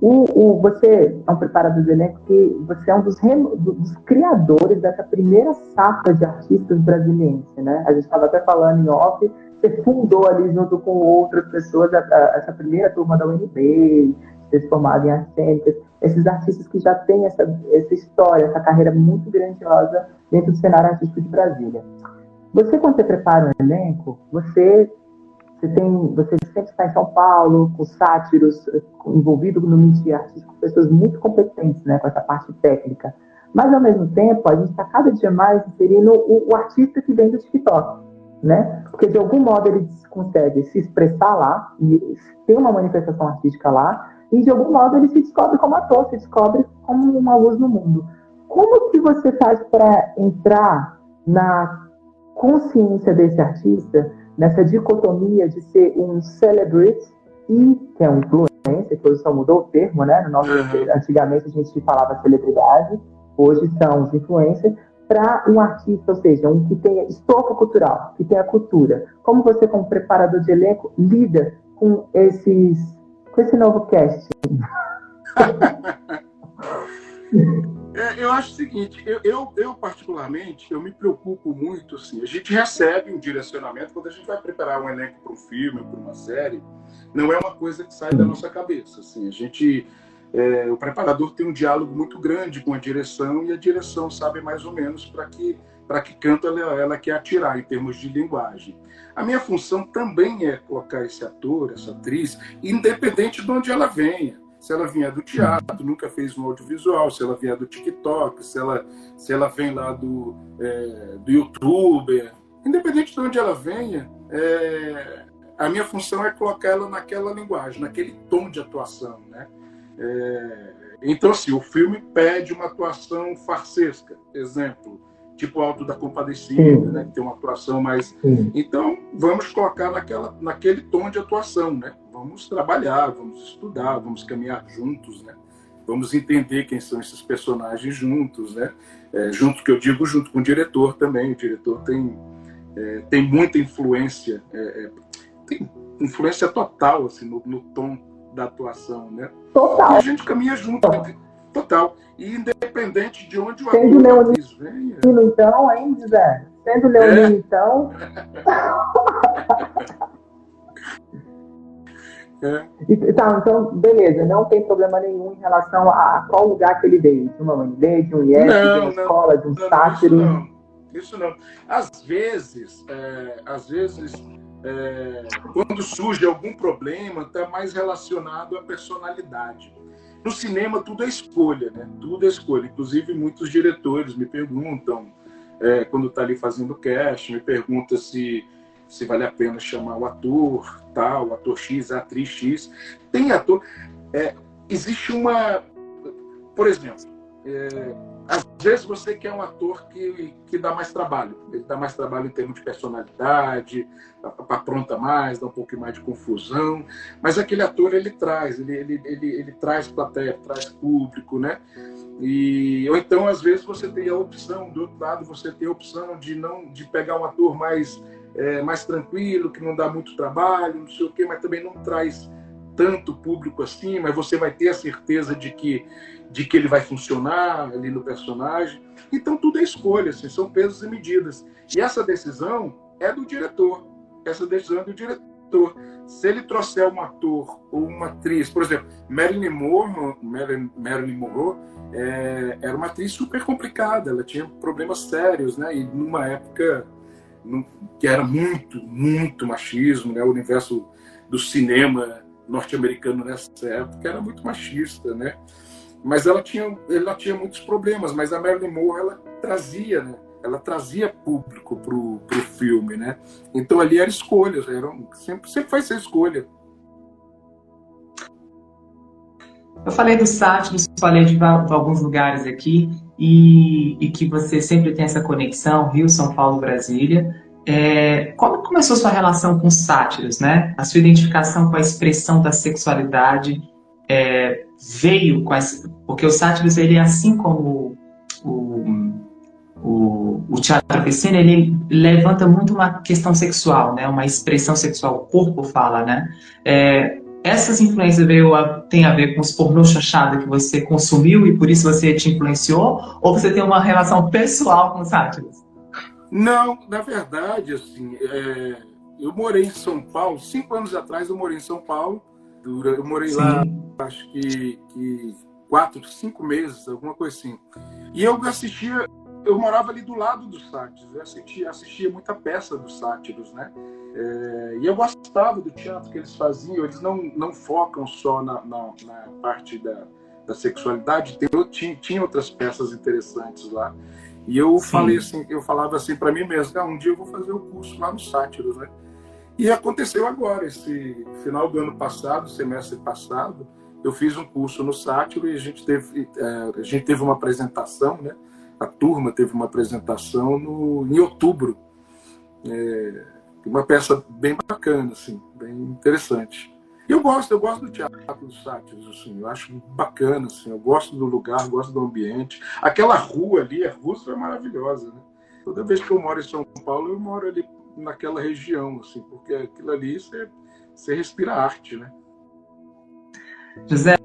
O, 0.00 0.24
o, 0.34 0.60
você 0.60 1.20
é 1.24 1.30
um 1.30 1.36
preparador 1.36 1.84
de 1.84 1.90
elenco 1.92 2.18
que 2.26 2.64
você 2.66 2.90
é 2.90 2.94
um 2.96 3.02
dos, 3.02 3.16
dos, 3.20 3.96
criadores 3.98 4.80
dessa 4.80 5.04
primeira 5.04 5.54
safra 5.54 6.14
de 6.14 6.24
artistas 6.24 6.80
brasileiros, 6.80 7.46
né? 7.56 7.84
A 7.86 7.92
gente 7.92 8.04
estava 8.04 8.26
até 8.26 8.40
falando 8.40 8.84
em 8.84 8.88
off 8.88 9.28
você 9.60 9.82
fundou 9.82 10.26
ali 10.28 10.52
junto 10.52 10.78
com 10.78 10.90
outras 10.90 11.46
pessoas 11.48 11.92
a, 11.92 11.98
a, 11.98 12.36
essa 12.36 12.52
primeira 12.52 12.90
turma 12.90 13.18
da 13.18 13.26
UNB, 13.26 14.14
se 14.50 14.68
formado 14.68 15.06
em 15.06 15.10
artes 15.10 15.76
esses 16.00 16.26
artistas 16.26 16.68
que 16.68 16.78
já 16.78 16.94
têm 16.94 17.26
essa, 17.26 17.42
essa 17.72 17.92
história, 17.92 18.44
essa 18.44 18.60
carreira 18.60 18.94
muito 18.94 19.28
grandiosa 19.30 20.06
dentro 20.30 20.52
do 20.52 20.58
cenário 20.58 20.90
artístico 20.90 21.20
de 21.20 21.28
Brasília. 21.28 21.84
Você, 22.54 22.78
quando 22.78 22.96
você 22.96 23.04
prepara 23.04 23.46
um 23.46 23.64
elenco, 23.64 24.16
você, 24.30 24.90
você, 25.58 25.68
tem, 25.68 26.14
você 26.14 26.36
sempre 26.54 26.70
está 26.70 26.86
em 26.86 26.92
São 26.92 27.06
Paulo, 27.06 27.72
com 27.76 27.84
sátiros, 27.84 28.64
envolvido 29.06 29.60
no 29.60 29.76
meio 29.76 30.16
artístico, 30.16 30.54
pessoas 30.60 30.88
muito 30.88 31.18
competentes 31.18 31.82
né, 31.84 31.98
com 31.98 32.06
essa 32.06 32.20
parte 32.20 32.52
técnica. 32.54 33.12
Mas, 33.52 33.72
ao 33.72 33.80
mesmo 33.80 34.06
tempo, 34.08 34.48
a 34.48 34.54
gente 34.54 34.70
está 34.70 34.84
cada 34.84 35.10
dia 35.10 35.32
mais 35.32 35.66
inserindo 35.66 36.12
o, 36.12 36.48
o 36.48 36.56
artista 36.56 37.02
que 37.02 37.12
vem 37.12 37.30
do 37.30 37.38
TikTok 37.38 38.07
né? 38.42 38.84
Porque 38.90 39.06
de 39.06 39.18
algum 39.18 39.40
modo 39.40 39.68
ele 39.68 39.88
consegue 40.10 40.64
se 40.64 40.78
expressar 40.78 41.34
lá 41.34 41.72
e 41.80 42.16
ter 42.46 42.56
uma 42.56 42.72
manifestação 42.72 43.28
artística 43.28 43.70
lá 43.70 44.10
e 44.32 44.42
de 44.42 44.50
algum 44.50 44.72
modo 44.72 44.96
ele 44.96 45.08
se 45.08 45.20
descobre 45.20 45.58
como 45.58 45.76
ator, 45.76 46.06
se 46.10 46.16
descobre 46.16 46.64
como 46.82 47.16
uma 47.18 47.36
luz 47.36 47.58
no 47.58 47.68
mundo. 47.68 48.04
Como 48.48 48.90
que 48.90 49.00
você 49.00 49.32
faz 49.32 49.62
para 49.70 50.14
entrar 50.16 50.98
na 51.26 51.86
consciência 52.34 53.12
desse 53.14 53.40
artista, 53.40 54.10
nessa 54.36 54.64
dicotomia 54.64 55.48
de 55.48 55.60
ser 55.62 55.94
um 55.96 56.20
celebrity 56.20 57.12
e 57.48 57.74
que 57.96 58.04
é 58.04 58.10
um 58.10 58.18
influencer, 58.18 59.00
que 59.00 59.08
hoje 59.08 59.20
só 59.22 59.32
mudou 59.32 59.60
o 59.60 59.62
termo, 59.64 60.04
né? 60.04 60.22
No 60.22 60.30
nosso, 60.30 60.50
uhum. 60.50 60.86
Antigamente 60.94 61.46
a 61.46 61.50
gente 61.50 61.80
falava 61.80 62.20
celebridade, 62.22 63.00
hoje 63.36 63.68
são 63.82 64.02
os 64.04 64.14
influencers, 64.14 64.74
para 65.08 65.44
um 65.48 65.58
artista, 65.58 66.12
ou 66.12 66.20
seja, 66.20 66.48
um 66.48 66.68
que 66.68 66.76
tenha 66.76 67.04
estofo 67.04 67.54
cultural, 67.54 68.12
que 68.16 68.24
tenha 68.24 68.44
cultura. 68.44 69.06
Como 69.22 69.42
você, 69.42 69.66
como 69.66 69.88
preparador 69.88 70.40
de 70.40 70.52
elenco, 70.52 70.92
lida 70.98 71.54
com 71.74 72.06
esses, 72.12 72.78
com 73.32 73.40
esse 73.40 73.56
novo 73.56 73.86
casting? 73.86 74.60
É, 77.98 78.22
eu 78.22 78.30
acho 78.30 78.52
o 78.52 78.54
seguinte, 78.54 79.02
eu, 79.04 79.20
eu, 79.24 79.52
eu, 79.56 79.74
particularmente, 79.74 80.72
eu 80.72 80.80
me 80.80 80.92
preocupo 80.92 81.52
muito, 81.52 81.96
assim, 81.96 82.22
a 82.22 82.26
gente 82.26 82.54
recebe 82.54 83.12
um 83.12 83.18
direcionamento 83.18 83.92
quando 83.92 84.06
a 84.06 84.10
gente 84.10 84.24
vai 84.24 84.40
preparar 84.40 84.80
um 84.80 84.88
elenco 84.88 85.20
para 85.20 85.32
um 85.32 85.36
filme, 85.36 85.82
para 85.82 85.98
uma 85.98 86.14
série, 86.14 86.62
não 87.12 87.32
é 87.32 87.38
uma 87.38 87.56
coisa 87.56 87.82
que 87.82 87.92
sai 87.92 88.12
da 88.14 88.24
nossa 88.24 88.48
cabeça, 88.48 89.00
assim, 89.00 89.26
a 89.26 89.32
gente 89.32 89.84
é, 90.32 90.70
o 90.70 90.76
preparador 90.76 91.34
tem 91.34 91.46
um 91.46 91.52
diálogo 91.52 91.94
muito 91.94 92.18
grande 92.18 92.60
com 92.60 92.74
a 92.74 92.78
direção 92.78 93.44
e 93.44 93.52
a 93.52 93.56
direção 93.56 94.10
sabe 94.10 94.40
mais 94.40 94.64
ou 94.64 94.72
menos 94.72 95.06
para 95.06 95.26
que 95.26 95.58
para 95.88 96.02
que 96.02 96.14
canto 96.16 96.46
ela, 96.46 96.78
ela 96.78 96.98
quer 96.98 97.12
atirar 97.12 97.58
em 97.58 97.62
termos 97.62 97.96
de 97.96 98.10
linguagem. 98.10 98.78
A 99.16 99.24
minha 99.24 99.40
função 99.40 99.86
também 99.86 100.46
é 100.46 100.58
colocar 100.58 101.02
esse 101.02 101.24
ator, 101.24 101.72
essa 101.72 101.92
atriz, 101.92 102.38
independente 102.62 103.42
de 103.42 103.50
onde 103.50 103.72
ela 103.72 103.86
venha. 103.86 104.38
Se 104.60 104.70
ela 104.70 104.86
vier 104.86 105.10
do 105.10 105.22
teatro, 105.22 105.86
nunca 105.86 106.10
fez 106.10 106.36
um 106.36 106.44
audiovisual, 106.44 107.10
se 107.10 107.22
ela 107.22 107.34
vier 107.34 107.56
do 107.56 107.64
TikTok, 107.64 108.44
se 108.44 108.58
ela, 108.58 108.84
se 109.16 109.32
ela 109.32 109.48
vem 109.48 109.72
lá 109.72 109.92
do, 109.92 110.36
é, 110.60 111.16
do 111.24 111.30
YouTube, 111.30 112.30
independente 112.66 113.14
de 113.14 113.20
onde 113.20 113.38
ela 113.38 113.54
venha, 113.54 114.10
é, 114.30 115.24
a 115.56 115.70
minha 115.70 115.84
função 115.84 116.24
é 116.24 116.30
colocar 116.30 116.68
ela 116.68 116.88
naquela 116.88 117.32
linguagem, 117.32 117.80
naquele 117.80 118.12
tom 118.28 118.50
de 118.50 118.60
atuação, 118.60 119.20
né? 119.28 119.48
É, 119.98 120.72
então, 121.02 121.30
assim, 121.30 121.52
o 121.52 121.60
filme 121.60 122.00
pede 122.14 122.52
uma 122.52 122.66
atuação 122.66 123.36
farsesca, 123.36 124.16
exemplo, 124.34 125.00
tipo 125.36 125.60
Alto 125.60 125.84
da 125.84 125.94
Compadecida, 125.94 126.90
né, 126.90 127.04
que 127.04 127.12
tem 127.12 127.22
uma 127.22 127.32
atuação 127.32 127.80
mais. 127.80 128.16
Sim. 128.20 128.50
Então, 128.54 128.98
vamos 129.14 129.48
colocar 129.52 129.90
naquela, 129.90 130.36
naquele 130.40 130.82
tom 130.82 131.10
de 131.10 131.18
atuação, 131.18 131.72
né? 131.72 131.94
Vamos 132.12 132.48
trabalhar, 132.48 133.08
vamos 133.10 133.40
estudar, 133.50 133.98
vamos 133.98 134.24
caminhar 134.24 134.64
juntos, 134.68 135.22
né? 135.22 135.34
vamos 135.88 136.12
entender 136.12 136.64
quem 136.64 136.78
são 136.78 137.00
esses 137.00 137.22
personagens 137.22 137.94
juntos, 137.94 138.54
né? 138.54 138.70
É, 139.10 139.32
junto 139.32 139.64
que 139.64 139.70
eu 139.70 139.78
digo 139.78 140.04
junto 140.04 140.30
com 140.30 140.40
o 140.40 140.42
diretor 140.42 140.94
também. 140.94 141.32
O 141.32 141.36
diretor 141.36 141.82
tem 141.82 142.14
é, 142.76 143.00
tem 143.08 143.26
muita 143.26 143.58
influência, 143.58 144.42
é, 144.52 144.84
é, 144.84 144.90
tem 145.46 145.68
influência 145.98 146.46
total 146.46 147.06
assim 147.06 147.26
no, 147.26 147.42
no, 147.46 147.60
tom 147.74 147.96
da 148.38 148.44
atuação, 148.44 149.10
né? 149.10 149.28
Total. 149.52 149.94
E 149.94 149.96
a 149.96 150.00
gente 150.00 150.24
caminha 150.24 150.54
junto, 150.54 150.88
total. 151.52 151.96
E 152.16 152.36
independente 152.36 153.28
de 153.28 153.38
onde 153.38 153.64
o 153.66 153.70
Sendo 153.70 154.00
Leonino, 154.00 154.46
venha. 154.60 154.96
então, 155.24 155.72
hein, 155.72 155.96
Zé? 156.08 156.46
Sendo 156.62 156.88
Leonino, 156.88 157.26
é. 157.26 157.30
então. 157.30 157.92
É. 162.40 163.12
Tá, 163.14 163.36
então, 163.42 163.74
beleza, 163.74 164.24
não 164.24 164.44
tem 164.44 164.64
problema 164.64 165.00
nenhum 165.00 165.32
em 165.32 165.40
relação 165.40 165.90
a 165.90 166.24
qual 166.30 166.46
lugar 166.46 166.80
que 166.80 166.86
ele 166.86 167.00
veio. 167.00 167.28
De 167.30 167.42
uma 167.42 167.54
ONG, 167.54 168.02
de 168.04 168.14
um 168.14 168.22
IES, 168.22 168.44
de 168.44 168.78
uma 168.78 168.90
escola, 168.90 169.36
de 169.36 169.48
um 169.48 169.54
não, 169.54 169.68
sátiro. 169.68 170.14
Isso 170.14 170.24
não, 170.24 170.48
isso 170.94 171.18
não. 171.18 171.34
Às 171.68 172.00
vezes, 172.02 172.84
é, 172.88 173.40
às 173.44 173.68
vezes, 173.68 174.12
é, 174.64 175.28
quando 175.52 175.82
surge 175.82 176.24
algum 176.26 176.52
problema, 176.52 177.22
está 177.22 177.48
mais 177.48 177.72
relacionado 177.72 178.56
à 178.56 178.62
personalidade. 178.62 179.72
No 180.24 180.30
cinema, 180.30 180.82
tudo 180.82 181.04
é 181.04 181.08
escolha, 181.08 181.70
né? 181.70 181.88
Tudo 182.00 182.26
é 182.26 182.28
escolha. 182.28 182.66
Inclusive, 182.66 183.14
muitos 183.14 183.50
diretores 183.50 184.16
me 184.16 184.26
perguntam, 184.26 185.12
é, 185.60 185.84
quando 185.84 186.08
está 186.08 186.22
ali 186.22 186.36
fazendo 186.36 186.74
cast, 186.74 187.32
me 187.32 187.40
pergunta 187.40 187.96
se 187.96 188.44
se 188.88 189.04
vale 189.04 189.24
a 189.24 189.30
pena 189.30 189.60
chamar 189.60 189.98
o 189.98 190.06
ator 190.06 190.82
tal, 190.94 191.28
o 191.28 191.34
ator 191.34 191.58
X, 191.58 191.92
a 191.92 191.98
atriz 191.98 192.28
X. 192.30 192.72
Tem 193.12 193.30
ator. 193.30 193.62
É, 194.12 194.34
existe 194.68 195.12
uma. 195.12 195.62
Por 196.56 196.66
exemplo, 196.66 197.04
é, 197.44 197.94
às 198.28 198.46
vezes 198.60 198.84
você 198.84 199.16
quer 199.16 199.32
um 199.32 199.40
ator 199.40 199.86
que, 199.88 200.34
que 200.46 200.58
dá 200.58 200.74
mais 200.74 200.92
trabalho. 200.92 201.38
Ele 201.52 201.64
dá 201.64 201.76
mais 201.76 201.94
trabalho 201.94 202.26
em 202.26 202.30
termos 202.30 202.56
de 202.56 202.64
personalidade, 202.64 203.88
apronta 204.48 204.98
mais, 204.98 205.38
dá 205.38 205.46
um 205.46 205.50
pouco 205.50 205.76
mais 205.78 205.94
de 205.94 206.00
confusão. 206.00 206.84
Mas 207.22 207.38
aquele 207.38 207.62
ator 207.62 207.94
ele 207.94 208.10
traz, 208.10 208.58
ele, 208.58 208.74
ele, 208.74 209.00
ele, 209.04 209.26
ele 209.28 209.52
traz 209.52 209.88
plateia, 209.88 210.38
traz 210.42 210.66
público, 210.66 211.38
né? 211.38 211.60
E, 212.20 212.86
ou 212.90 212.96
então, 212.96 213.28
às 213.28 213.40
vezes, 213.40 213.64
você 213.64 213.88
tem 213.88 214.08
a 214.08 214.16
opção, 214.16 214.70
do 214.70 214.82
outro 214.82 214.98
lado, 214.98 215.24
você 215.24 215.52
tem 215.52 215.68
a 215.68 215.70
opção 215.70 216.18
de 216.18 216.34
não 216.34 216.70
de 216.72 216.84
pegar 216.88 217.18
um 217.18 217.24
ator 217.24 217.56
mais 217.56 218.02
é, 218.34 218.62
mais 218.62 218.84
tranquilo, 218.84 219.50
que 219.50 219.62
não 219.62 219.74
dá 219.74 219.88
muito 219.88 220.14
trabalho, 220.16 220.80
não 220.80 220.88
sei 220.88 221.06
o 221.06 221.12
quê, 221.12 221.24
mas 221.26 221.40
também 221.40 221.62
não 221.62 221.72
traz 221.82 222.30
tanto 222.78 223.12
público 223.12 223.64
assim, 223.64 223.98
mas 223.98 224.14
você 224.14 224.36
vai 224.36 224.52
ter 224.52 224.68
a 224.68 224.74
certeza 224.74 225.34
de 225.34 225.50
que, 225.50 225.84
de 226.30 226.44
que 226.44 226.56
ele 226.56 226.68
vai 226.68 226.80
funcionar 226.80 227.72
ali 227.72 227.90
no 227.90 228.04
personagem. 228.04 228.80
Então 229.12 229.36
tudo 229.36 229.58
é 229.58 229.64
escolha, 229.64 230.10
assim, 230.10 230.28
são 230.28 230.48
pesos 230.48 230.84
e 230.84 230.88
medidas. 230.88 231.44
E 231.76 231.80
essa 231.80 232.04
decisão 232.04 232.72
é 233.00 233.12
do 233.12 233.26
diretor. 233.26 233.84
Essa 234.24 234.46
decisão 234.46 234.78
é 234.78 234.84
do 234.84 234.94
diretor. 234.94 235.74
Se 236.06 236.28
ele 236.28 236.42
trouxer 236.42 236.86
um 236.86 237.00
ator 237.00 237.60
ou 237.72 237.84
uma 237.84 238.06
atriz, 238.06 238.48
por 238.48 238.62
exemplo, 238.62 238.86
Marilyn 239.08 239.50
Monroe, 239.50 240.14
Marilyn, 240.22 241.16
Monroe 241.16 241.56
é, 241.92 242.58
era 242.62 242.76
uma 242.76 242.86
atriz 242.86 243.10
super 243.10 243.42
complicada, 243.44 244.10
ela 244.10 244.22
tinha 244.22 244.46
problemas 244.60 245.00
sérios, 245.00 245.58
né? 245.58 245.74
E 245.74 245.84
numa 245.84 246.26
época 246.28 246.86
que 247.98 248.06
era 248.06 248.22
muito, 248.22 248.80
muito 248.82 249.46
machismo, 249.46 250.12
né? 250.12 250.22
O 250.22 250.30
universo 250.30 250.86
do 251.28 251.38
cinema 251.38 252.27
norte-americano 252.48 253.24
nessa 253.24 253.50
época 253.68 254.08
era 254.08 254.20
muito 254.20 254.44
machista, 254.44 255.14
né? 255.14 255.36
Mas 256.02 256.26
ela 256.26 256.42
tinha, 256.42 256.76
ela 256.88 257.14
tinha 257.14 257.34
muitos 257.34 257.60
problemas, 257.60 258.12
mas 258.12 258.32
a 258.32 258.40
Marilyn 258.40 258.70
Monroe 258.70 259.00
ela 259.00 259.14
trazia, 259.40 260.02
né? 260.02 260.14
Ela 260.42 260.58
trazia 260.58 261.08
público 261.08 261.76
pro, 261.76 262.20
pro 262.20 262.40
filme, 262.40 262.96
né? 262.96 263.18
Então 263.52 263.80
ali 263.80 263.98
era 263.98 264.08
escolha, 264.08 264.60
era, 264.68 264.90
sempre, 265.14 265.50
sempre 265.50 265.70
vai 265.70 265.80
escolha. 265.80 266.46
Eu 269.84 269.92
falei 269.92 270.16
do 270.16 270.26
Sátiros, 270.26 270.86
falei 270.98 271.24
de, 271.24 271.36
de 271.36 271.44
alguns 271.44 272.02
lugares 272.02 272.46
aqui, 272.46 272.90
e, 273.18 273.96
e, 274.04 274.10
que 274.10 274.28
você 274.28 274.60
sempre 274.60 274.92
tem 274.92 275.04
essa 275.04 275.22
conexão, 275.22 275.88
Rio, 275.88 276.08
São 276.08 276.34
Paulo, 276.34 276.60
Brasília. 276.60 277.47
É, 277.70 278.32
como 278.38 278.62
começou 278.62 278.96
sua 278.96 279.10
relação 279.10 279.58
com 279.58 279.68
sátiros, 279.68 280.40
né? 280.40 280.74
A 280.78 280.84
sua 280.86 281.00
identificação 281.00 281.68
com 281.68 281.76
a 281.76 281.80
expressão 281.80 282.40
da 282.40 282.50
sexualidade 282.50 283.60
é, 284.08 284.64
veio 285.02 285.44
com 285.44 285.52
essa, 285.52 285.86
porque 286.06 286.24
o 286.24 286.30
sátiros 286.30 286.78
ele 286.78 286.94
é 286.94 287.00
assim 287.00 287.36
como 287.36 287.94
o, 288.42 289.04
o, 289.82 290.44
o 290.48 290.60
teatro 290.62 291.02
piscina, 291.02 291.36
ele 291.36 291.76
levanta 291.90 292.48
muito 292.48 292.72
uma 292.72 293.00
questão 293.00 293.34
sexual, 293.34 293.94
né? 293.94 294.08
Uma 294.08 294.24
expressão 294.24 294.74
sexual, 294.74 295.16
o 295.16 295.18
corpo 295.26 295.62
fala, 295.62 296.06
né? 296.06 296.26
É, 296.64 297.18
essas 297.44 297.82
influências 297.82 298.26
veio 298.26 298.54
a, 298.54 298.80
tem 298.80 299.04
a 299.04 299.14
ver 299.14 299.34
com 299.34 299.42
os 299.42 299.52
pornô 299.52 299.84
chachada 299.84 300.38
que 300.38 300.48
você 300.48 300.80
consumiu 300.80 301.46
e 301.46 301.58
por 301.58 301.68
isso 301.68 301.82
você 301.82 302.14
te 302.14 302.30
influenciou? 302.30 303.18
Ou 303.20 303.38
você 303.38 303.52
tem 303.52 303.62
uma 303.62 303.78
relação 303.78 304.30
pessoal 304.30 304.94
com 304.94 305.02
os 305.02 305.08
sátiros? 305.08 305.57
Não, 306.30 306.78
na 306.88 307.00
verdade, 307.00 307.74
assim, 307.74 308.16
é, 308.16 308.82
eu 309.18 309.32
morei 309.32 309.64
em 309.64 309.70
São 309.70 310.00
Paulo, 310.02 310.38
cinco 310.38 310.74
anos 310.74 310.94
atrás 310.94 311.28
eu 311.28 311.36
morei 311.36 311.56
em 311.56 311.60
São 311.60 311.80
Paulo, 311.80 312.22
eu 312.64 313.04
morei 313.04 313.30
Sim. 313.30 313.36
lá, 313.36 313.62
acho 314.00 314.30
que, 314.32 314.78
que 314.92 315.36
quatro, 315.68 316.04
cinco 316.06 316.44
meses, 316.44 316.86
alguma 316.88 317.14
coisa 317.14 317.36
assim. 317.36 317.58
E 318.14 318.22
eu 318.22 318.40
assistia, 318.44 319.06
eu 319.44 319.58
morava 319.58 319.90
ali 319.90 320.02
do 320.02 320.14
lado 320.14 320.46
dos 320.46 320.70
sátiros, 320.70 321.14
eu 321.14 321.22
assistia, 321.22 321.70
assistia 321.70 322.10
muita 322.10 322.34
peça 322.34 322.76
dos 322.76 322.98
sátiros, 322.98 323.52
né? 323.52 323.72
É, 324.14 324.78
e 324.80 324.86
eu 324.86 324.94
gostava 324.96 325.60
do 325.60 325.70
teatro 325.70 326.10
que 326.10 326.18
eles 326.18 326.34
faziam, 326.34 326.84
eles 326.84 327.00
não, 327.00 327.16
não 327.36 327.52
focam 327.52 328.06
só 328.06 328.42
na, 328.42 328.64
na, 328.64 328.92
na 329.04 329.14
parte 329.40 329.78
da, 329.78 330.06
da 330.46 330.54
sexualidade, 330.54 331.38
tem, 331.38 331.48
tinha, 331.70 331.96
tinha 331.96 332.22
outras 332.22 332.50
peças 332.50 332.92
interessantes 332.92 333.70
lá. 333.70 333.94
E 334.48 334.56
eu 334.56 334.78
Sim. 334.78 334.88
falei 334.88 335.18
assim, 335.18 335.46
eu 335.48 335.60
falava 335.60 335.94
assim 335.96 336.16
para 336.16 336.32
mim 336.32 336.44
mesmo, 336.44 336.80
ah, 336.80 336.84
um 336.84 336.96
dia 336.96 337.12
eu 337.12 337.16
vou 337.16 337.26
fazer 337.26 337.52
o 337.52 337.60
curso 337.60 338.00
lá 338.00 338.10
no 338.10 338.18
Sátiros, 338.18 338.76
né? 338.78 338.88
E 339.58 339.70
aconteceu 339.70 340.26
agora, 340.26 340.64
esse 340.64 341.26
final 341.44 341.68
do 341.68 341.78
ano 341.78 341.96
passado, 341.96 342.48
semestre 342.48 342.96
passado, 342.98 343.66
eu 344.02 344.12
fiz 344.12 344.36
um 344.36 344.44
curso 344.44 344.82
no 344.82 344.92
Sátiro 344.92 345.48
e 345.48 345.54
a 345.54 345.58
gente 345.58 345.84
teve, 345.84 346.28
é, 346.36 346.70
a 346.76 346.82
gente 346.82 347.04
teve 347.04 347.22
uma 347.22 347.34
apresentação, 347.34 348.16
né? 348.22 348.34
A 348.78 348.86
turma 348.86 349.32
teve 349.32 349.52
uma 349.52 349.64
apresentação 349.64 350.58
no, 350.58 351.06
em 351.06 351.18
outubro. 351.18 351.76
É, 352.64 353.24
uma 353.66 353.84
peça 353.84 354.24
bem 354.28 354.56
bacana, 354.68 355.12
assim, 355.12 355.42
bem 355.56 355.74
interessante. 355.74 356.72
Eu 357.08 357.22
gosto, 357.22 357.52
eu 357.52 357.58
gosto 357.58 357.86
do 357.86 357.90
teatro 357.90 358.20
dos 358.46 358.62
sátiros, 358.62 359.08
assim, 359.08 359.40
eu 359.40 359.48
acho 359.48 359.82
bacana, 359.96 360.46
assim, 360.46 360.70
eu 360.70 360.78
gosto 360.78 361.16
do 361.16 361.24
lugar, 361.24 361.66
gosto 361.68 361.90
do 361.90 362.00
ambiente. 362.00 362.60
Aquela 362.82 363.16
rua 363.16 363.62
ali, 363.62 363.86
a 363.86 363.92
Rússia 363.92 364.32
é 364.32 364.36
maravilhosa, 364.36 365.08
né? 365.08 365.20
Toda 365.64 365.84
vez 365.84 366.04
que 366.04 366.10
eu 366.10 366.20
moro 366.20 366.38
em 366.38 366.42
São 366.42 366.64
Paulo, 366.84 367.12
eu 367.12 367.18
moro 367.18 367.48
ali 367.48 367.64
naquela 367.96 368.42
região, 368.42 369.00
assim, 369.00 369.22
porque 369.22 369.54
aquilo 369.54 369.90
ali 369.90 370.20
você, 370.20 370.48
você 370.94 371.14
respira 371.14 371.54
arte, 371.54 371.96
né? 371.96 372.12
José, 373.86 374.16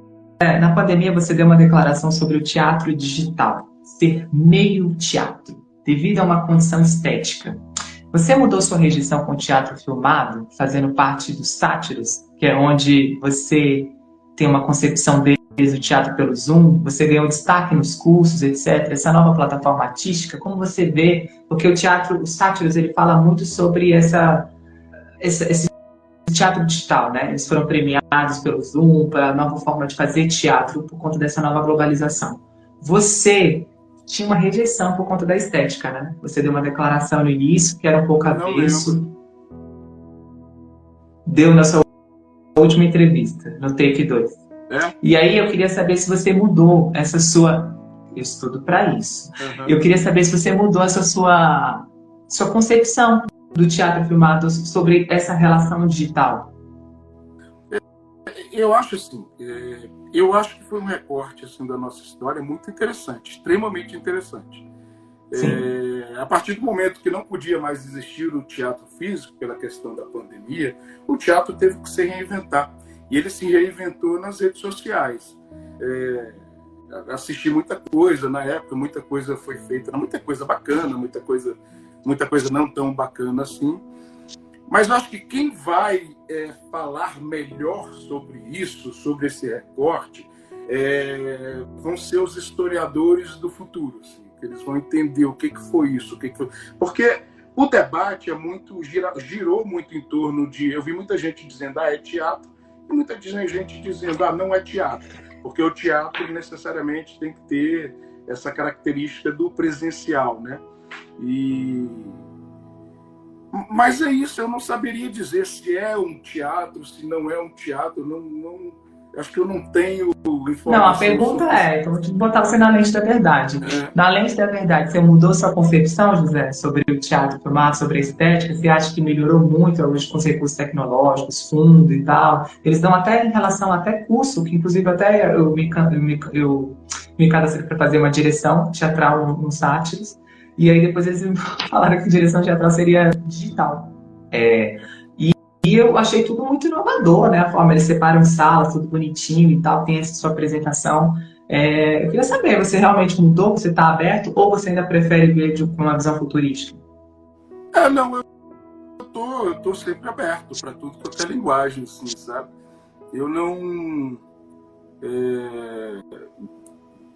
na 0.60 0.76
pandemia 0.76 1.14
você 1.14 1.34
deu 1.34 1.46
uma 1.46 1.56
declaração 1.56 2.12
sobre 2.12 2.36
o 2.36 2.44
teatro 2.44 2.94
digital, 2.94 3.68
ser 3.82 4.28
meio 4.34 4.94
teatro, 4.96 5.66
devido 5.86 6.20
a 6.20 6.24
uma 6.24 6.46
condição 6.46 6.82
estética. 6.82 7.58
Você 8.12 8.36
mudou 8.36 8.62
sua 8.62 8.78
rejeição 8.78 9.26
com 9.26 9.32
o 9.32 9.36
teatro 9.36 9.76
filmado, 9.76 10.48
fazendo 10.56 10.94
parte 10.94 11.34
dos 11.34 11.50
sátiros, 11.50 12.24
que 12.44 12.48
é 12.48 12.54
onde 12.54 13.18
você 13.22 13.90
tem 14.36 14.46
uma 14.46 14.66
concepção 14.66 15.24
desde 15.24 15.78
o 15.78 15.80
teatro 15.80 16.14
pelo 16.18 16.36
Zoom, 16.36 16.84
você 16.84 17.08
ganhou 17.08 17.26
destaque 17.26 17.74
nos 17.74 17.96
cursos, 17.96 18.44
etc. 18.44 18.92
Essa 18.92 19.14
nova 19.14 19.34
plataforma 19.34 19.86
artística, 19.86 20.38
como 20.38 20.58
você 20.58 20.92
vê? 20.92 21.30
Porque 21.48 21.66
o 21.66 21.74
teatro, 21.74 22.22
os 22.22 22.32
sátiros, 22.32 22.76
ele 22.76 22.92
fala 22.92 23.16
muito 23.16 23.46
sobre 23.46 23.94
essa, 23.94 24.50
essa 25.22 25.50
esse 25.50 25.70
teatro 26.34 26.66
digital, 26.66 27.14
né? 27.14 27.30
Eles 27.30 27.48
foram 27.48 27.66
premiados 27.66 28.40
pelo 28.40 28.62
Zoom, 28.62 29.10
pela 29.10 29.34
nova 29.34 29.56
forma 29.62 29.88
de 29.88 29.96
fazer 29.96 30.28
teatro 30.28 30.84
por 30.84 31.00
conta 31.00 31.18
dessa 31.18 31.42
nova 31.42 31.62
globalização. 31.62 32.42
Você 32.82 33.66
tinha 34.06 34.28
uma 34.28 34.36
rejeição 34.36 34.98
por 34.98 35.08
conta 35.08 35.26
da 35.26 35.38
estética, 35.38 35.94
né? 35.94 36.14
Você 36.22 36.42
deu 36.42 36.52
uma 36.52 36.62
declaração 36.62 37.24
no 37.24 37.30
início 37.30 37.80
que 37.80 37.88
era 37.88 38.04
um 38.04 38.06
pouco 38.06 38.28
avesso. 38.28 39.10
Deu 41.26 41.56
na 41.56 41.64
sua 41.64 41.83
última 42.62 42.86
entrevista, 42.86 43.58
no 43.60 43.70
take 43.76 44.04
2. 44.04 44.32
É? 44.72 44.94
E 45.02 45.16
aí 45.16 45.38
eu 45.38 45.48
queria 45.48 45.70
saber 45.70 45.98
se 45.98 46.10
você 46.10 46.34
mudou 46.34 46.92
essa 46.96 47.20
sua. 47.20 47.74
Eu 48.16 48.22
estudo 48.22 48.62
para 48.62 48.96
isso. 48.96 49.32
Uhum. 49.32 49.66
Eu 49.68 49.80
queria 49.80 49.98
saber 49.98 50.24
se 50.24 50.38
você 50.38 50.52
mudou 50.52 50.82
essa 50.82 51.02
sua, 51.04 51.86
sua 52.28 52.52
concepção 52.52 53.24
do 53.54 53.68
teatro 53.68 54.06
filmado 54.06 54.50
sobre 54.50 55.08
essa 55.10 55.34
relação 55.34 55.86
digital. 55.88 56.54
eu 58.52 58.74
acho 58.74 58.96
assim, 58.96 59.26
é, 59.40 59.90
eu 60.14 60.34
acho 60.34 60.58
que 60.58 60.64
foi 60.64 60.80
um 60.80 60.86
recorte 60.86 61.46
assim 61.46 61.66
da 61.66 61.78
nossa 61.78 62.02
história 62.04 62.42
muito 62.42 62.70
interessante, 62.70 63.32
extremamente 63.32 63.96
interessante. 63.96 64.73
É, 65.34 66.20
a 66.20 66.26
partir 66.26 66.54
do 66.54 66.62
momento 66.62 67.00
que 67.02 67.10
não 67.10 67.24
podia 67.24 67.60
mais 67.60 67.86
existir 67.86 68.34
o 68.36 68.44
teatro 68.44 68.86
físico 68.86 69.34
pela 69.38 69.56
questão 69.56 69.96
da 69.96 70.06
pandemia, 70.06 70.78
o 71.08 71.18
teatro 71.18 71.56
teve 71.56 71.80
que 71.80 71.90
se 71.90 72.06
reinventar 72.06 72.74
e 73.10 73.18
ele 73.18 73.30
se 73.30 73.50
reinventou 73.52 74.20
nas 74.20 74.40
redes 74.40 74.62
sociais. 74.62 75.38
É, 75.82 76.34
assisti 77.10 77.50
muita 77.50 77.76
coisa 77.76 78.30
na 78.30 78.44
época, 78.44 78.76
muita 78.76 79.02
coisa 79.02 79.36
foi 79.36 79.58
feita, 79.58 79.96
muita 79.98 80.20
coisa 80.20 80.46
bacana, 80.46 80.96
muita 80.96 81.20
coisa, 81.20 81.58
muita 82.06 82.28
coisa 82.28 82.52
não 82.52 82.72
tão 82.72 82.94
bacana 82.94 83.42
assim. 83.44 83.82
Mas 84.70 84.90
acho 84.90 85.10
que 85.10 85.20
quem 85.20 85.52
vai 85.52 86.16
é, 86.30 86.54
falar 86.72 87.20
melhor 87.22 87.92
sobre 87.94 88.40
isso, 88.50 88.94
sobre 88.94 89.28
esse 89.28 89.48
recorte, 89.48 90.30
é, 90.70 91.64
vão 91.78 91.98
ser 91.98 92.18
os 92.18 92.38
historiadores 92.38 93.36
do 93.38 93.50
futuro. 93.50 94.00
Assim, 94.02 94.23
eles 94.46 94.62
vão 94.62 94.78
entender 94.78 95.26
o 95.26 95.34
que, 95.34 95.50
que 95.50 95.62
foi 95.72 95.90
isso, 95.90 96.16
o 96.16 96.20
que, 96.20 96.30
que 96.30 96.38
foi. 96.38 96.50
Porque 96.80 97.24
o 97.56 97.68
debate 97.68 98.30
é 98.30 98.34
muito 98.34 98.82
gira, 98.84 99.14
girou 99.20 99.66
muito 99.66 99.96
em 99.96 100.02
torno 100.02 100.50
de. 100.50 100.72
Eu 100.72 100.82
vi 100.82 100.94
muita 100.94 101.18
gente 101.18 101.48
dizendo, 101.48 101.80
ah, 101.80 101.94
é 101.94 101.98
teatro, 101.98 102.50
e 102.90 102.94
muita 102.94 103.20
gente 103.22 103.82
dizendo, 103.82 104.24
ah, 104.24 104.32
não 104.32 104.54
é 104.54 104.62
teatro. 104.62 105.08
Porque 105.42 105.62
o 105.62 105.72
teatro 105.72 106.32
necessariamente 106.32 107.20
tem 107.20 107.34
que 107.34 107.42
ter 107.42 107.96
essa 108.28 108.52
característica 108.52 109.32
do 109.32 109.52
presencial, 109.52 110.42
né? 110.42 110.60
E 111.20 111.88
mas 113.70 114.02
é 114.02 114.12
isso, 114.12 114.42
eu 114.42 114.48
não 114.48 114.60
saberia 114.60 115.08
dizer 115.10 115.46
se 115.46 115.78
é 115.78 115.96
um 115.96 116.20
teatro, 116.20 116.84
se 116.84 117.06
não 117.06 117.30
é 117.30 117.40
um 117.40 117.50
teatro, 117.50 118.04
não, 118.04 118.20
não 118.20 118.74
acho 119.18 119.32
que 119.32 119.40
eu 119.40 119.46
não 119.46 119.62
tenho 119.72 120.12
informação. 120.50 120.72
Não, 120.72 120.86
a 120.86 120.98
pergunta 120.98 121.44
é, 121.46 121.82
então 121.82 121.94
vou 121.94 122.14
botar 122.14 122.44
você 122.44 122.58
na 122.58 122.70
lente 122.70 122.92
da 122.92 123.00
verdade. 123.00 123.58
É. 123.58 123.90
Na 123.94 124.10
lente 124.10 124.36
da 124.36 124.46
verdade, 124.46 124.92
você 124.92 125.00
mudou 125.00 125.34
sua 125.34 125.54
concepção, 125.54 126.16
José, 126.16 126.52
sobre 126.52 126.84
o 126.90 127.00
teatro 127.00 127.40
formato, 127.40 127.78
sobre 127.78 127.98
a 127.98 128.02
estética? 128.02 128.54
Você 128.54 128.68
acha 128.68 128.94
que 128.94 129.02
melhorou 129.02 129.40
muito 129.40 129.84
hoje 129.84 130.10
com 130.10 130.18
os 130.18 130.26
recursos 130.26 130.58
tecnológicos, 130.58 131.50
fundo 131.50 131.92
e 131.92 132.04
tal? 132.04 132.50
Eles 132.64 132.80
dão 132.80 132.94
até 132.94 133.26
em 133.26 133.32
relação 133.32 133.72
até 133.72 134.04
curso, 134.04 134.44
que 134.44 134.56
inclusive 134.56 134.88
até 134.90 135.36
eu 135.36 135.52
me, 135.54 135.70
me, 136.00 136.20
eu 136.32 136.78
me 137.18 137.30
cadastrei 137.30 137.66
para 137.66 137.78
fazer 137.78 138.00
uma 138.00 138.10
direção 138.10 138.72
teatral 138.72 139.28
no, 139.28 139.38
no 139.38 139.52
Sátiros, 139.52 140.20
e 140.58 140.70
aí 140.70 140.82
depois 140.82 141.08
eles 141.08 141.24
falaram 141.70 142.02
que 142.02 142.10
direção 142.10 142.42
teatral 142.42 142.72
seria 142.72 143.10
digital. 143.28 143.92
É, 144.32 144.78
e, 145.74 145.78
eu 145.78 145.98
achei 145.98 146.24
tudo 146.24 146.44
muito 146.46 146.68
inovador, 146.68 147.30
né? 147.30 147.40
A 147.40 147.52
forma 147.52 147.74
eles 147.74 147.84
separam 147.84 148.24
salas, 148.24 148.74
tudo 148.74 148.88
bonitinho 148.88 149.52
e 149.52 149.62
tal, 149.62 149.86
tem 149.86 150.00
essa 150.00 150.14
sua 150.14 150.32
apresentação. 150.32 151.16
É, 151.50 152.06
eu 152.06 152.08
queria 152.08 152.24
saber, 152.24 152.58
você 152.58 152.78
realmente 152.78 153.22
mudou, 153.22 153.58
você 153.58 153.70
está 153.70 153.90
aberto, 153.90 154.32
ou 154.36 154.50
você 154.50 154.70
ainda 154.70 154.84
prefere 154.84 155.32
ver 155.32 155.54
de 155.54 155.64
uma 155.64 155.96
visão 155.96 156.18
futurística? 156.18 156.80
É, 157.76 157.90
não, 157.90 158.18
eu 158.18 158.24
tô, 159.12 159.46
eu 159.48 159.56
tô 159.56 159.74
sempre 159.74 160.10
aberto 160.10 160.60
para 160.60 160.72
tudo 160.74 160.98
quanto 160.98 161.24
é 161.24 161.26
linguagem, 161.28 161.84
assim, 161.84 162.08
sabe? 162.08 162.50
Eu 163.14 163.28
não. 163.28 164.18
É, 165.02 166.02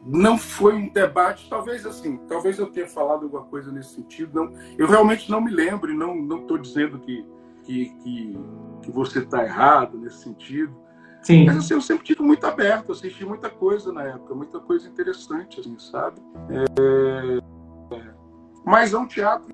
não 0.06 0.38
foi 0.38 0.74
um 0.74 0.90
debate, 0.90 1.50
talvez 1.50 1.86
assim, 1.86 2.18
talvez 2.28 2.58
eu 2.58 2.68
tenha 2.68 2.88
falado 2.88 3.24
alguma 3.24 3.44
coisa 3.44 3.72
nesse 3.72 3.96
sentido. 3.96 4.32
Não, 4.34 4.54
eu 4.78 4.88
realmente 4.88 5.30
não 5.30 5.42
me 5.42 5.52
lembro, 5.52 5.94
não 5.94 6.40
estou 6.40 6.58
dizendo 6.58 7.00
que 7.00 7.26
que, 7.68 7.90
que, 8.02 8.40
que 8.82 8.92
você 8.92 9.20
está 9.20 9.44
errado 9.44 9.98
nesse 9.98 10.24
sentido. 10.24 10.74
Sim. 11.22 11.46
Mas 11.46 11.58
assim, 11.58 11.74
eu 11.74 11.82
sempre 11.82 12.06
tive 12.06 12.22
muito 12.22 12.46
aberto, 12.46 12.94
assisti 12.94 13.26
muita 13.26 13.50
coisa 13.50 13.92
na 13.92 14.04
época, 14.04 14.34
muita 14.34 14.60
coisa 14.60 14.88
interessante, 14.88 15.60
assim, 15.60 15.78
sabe? 15.78 16.22
É, 16.50 17.38
é, 17.96 18.14
mas 18.66 18.94
é 18.94 18.98
um 18.98 19.08
teatro 19.08 19.54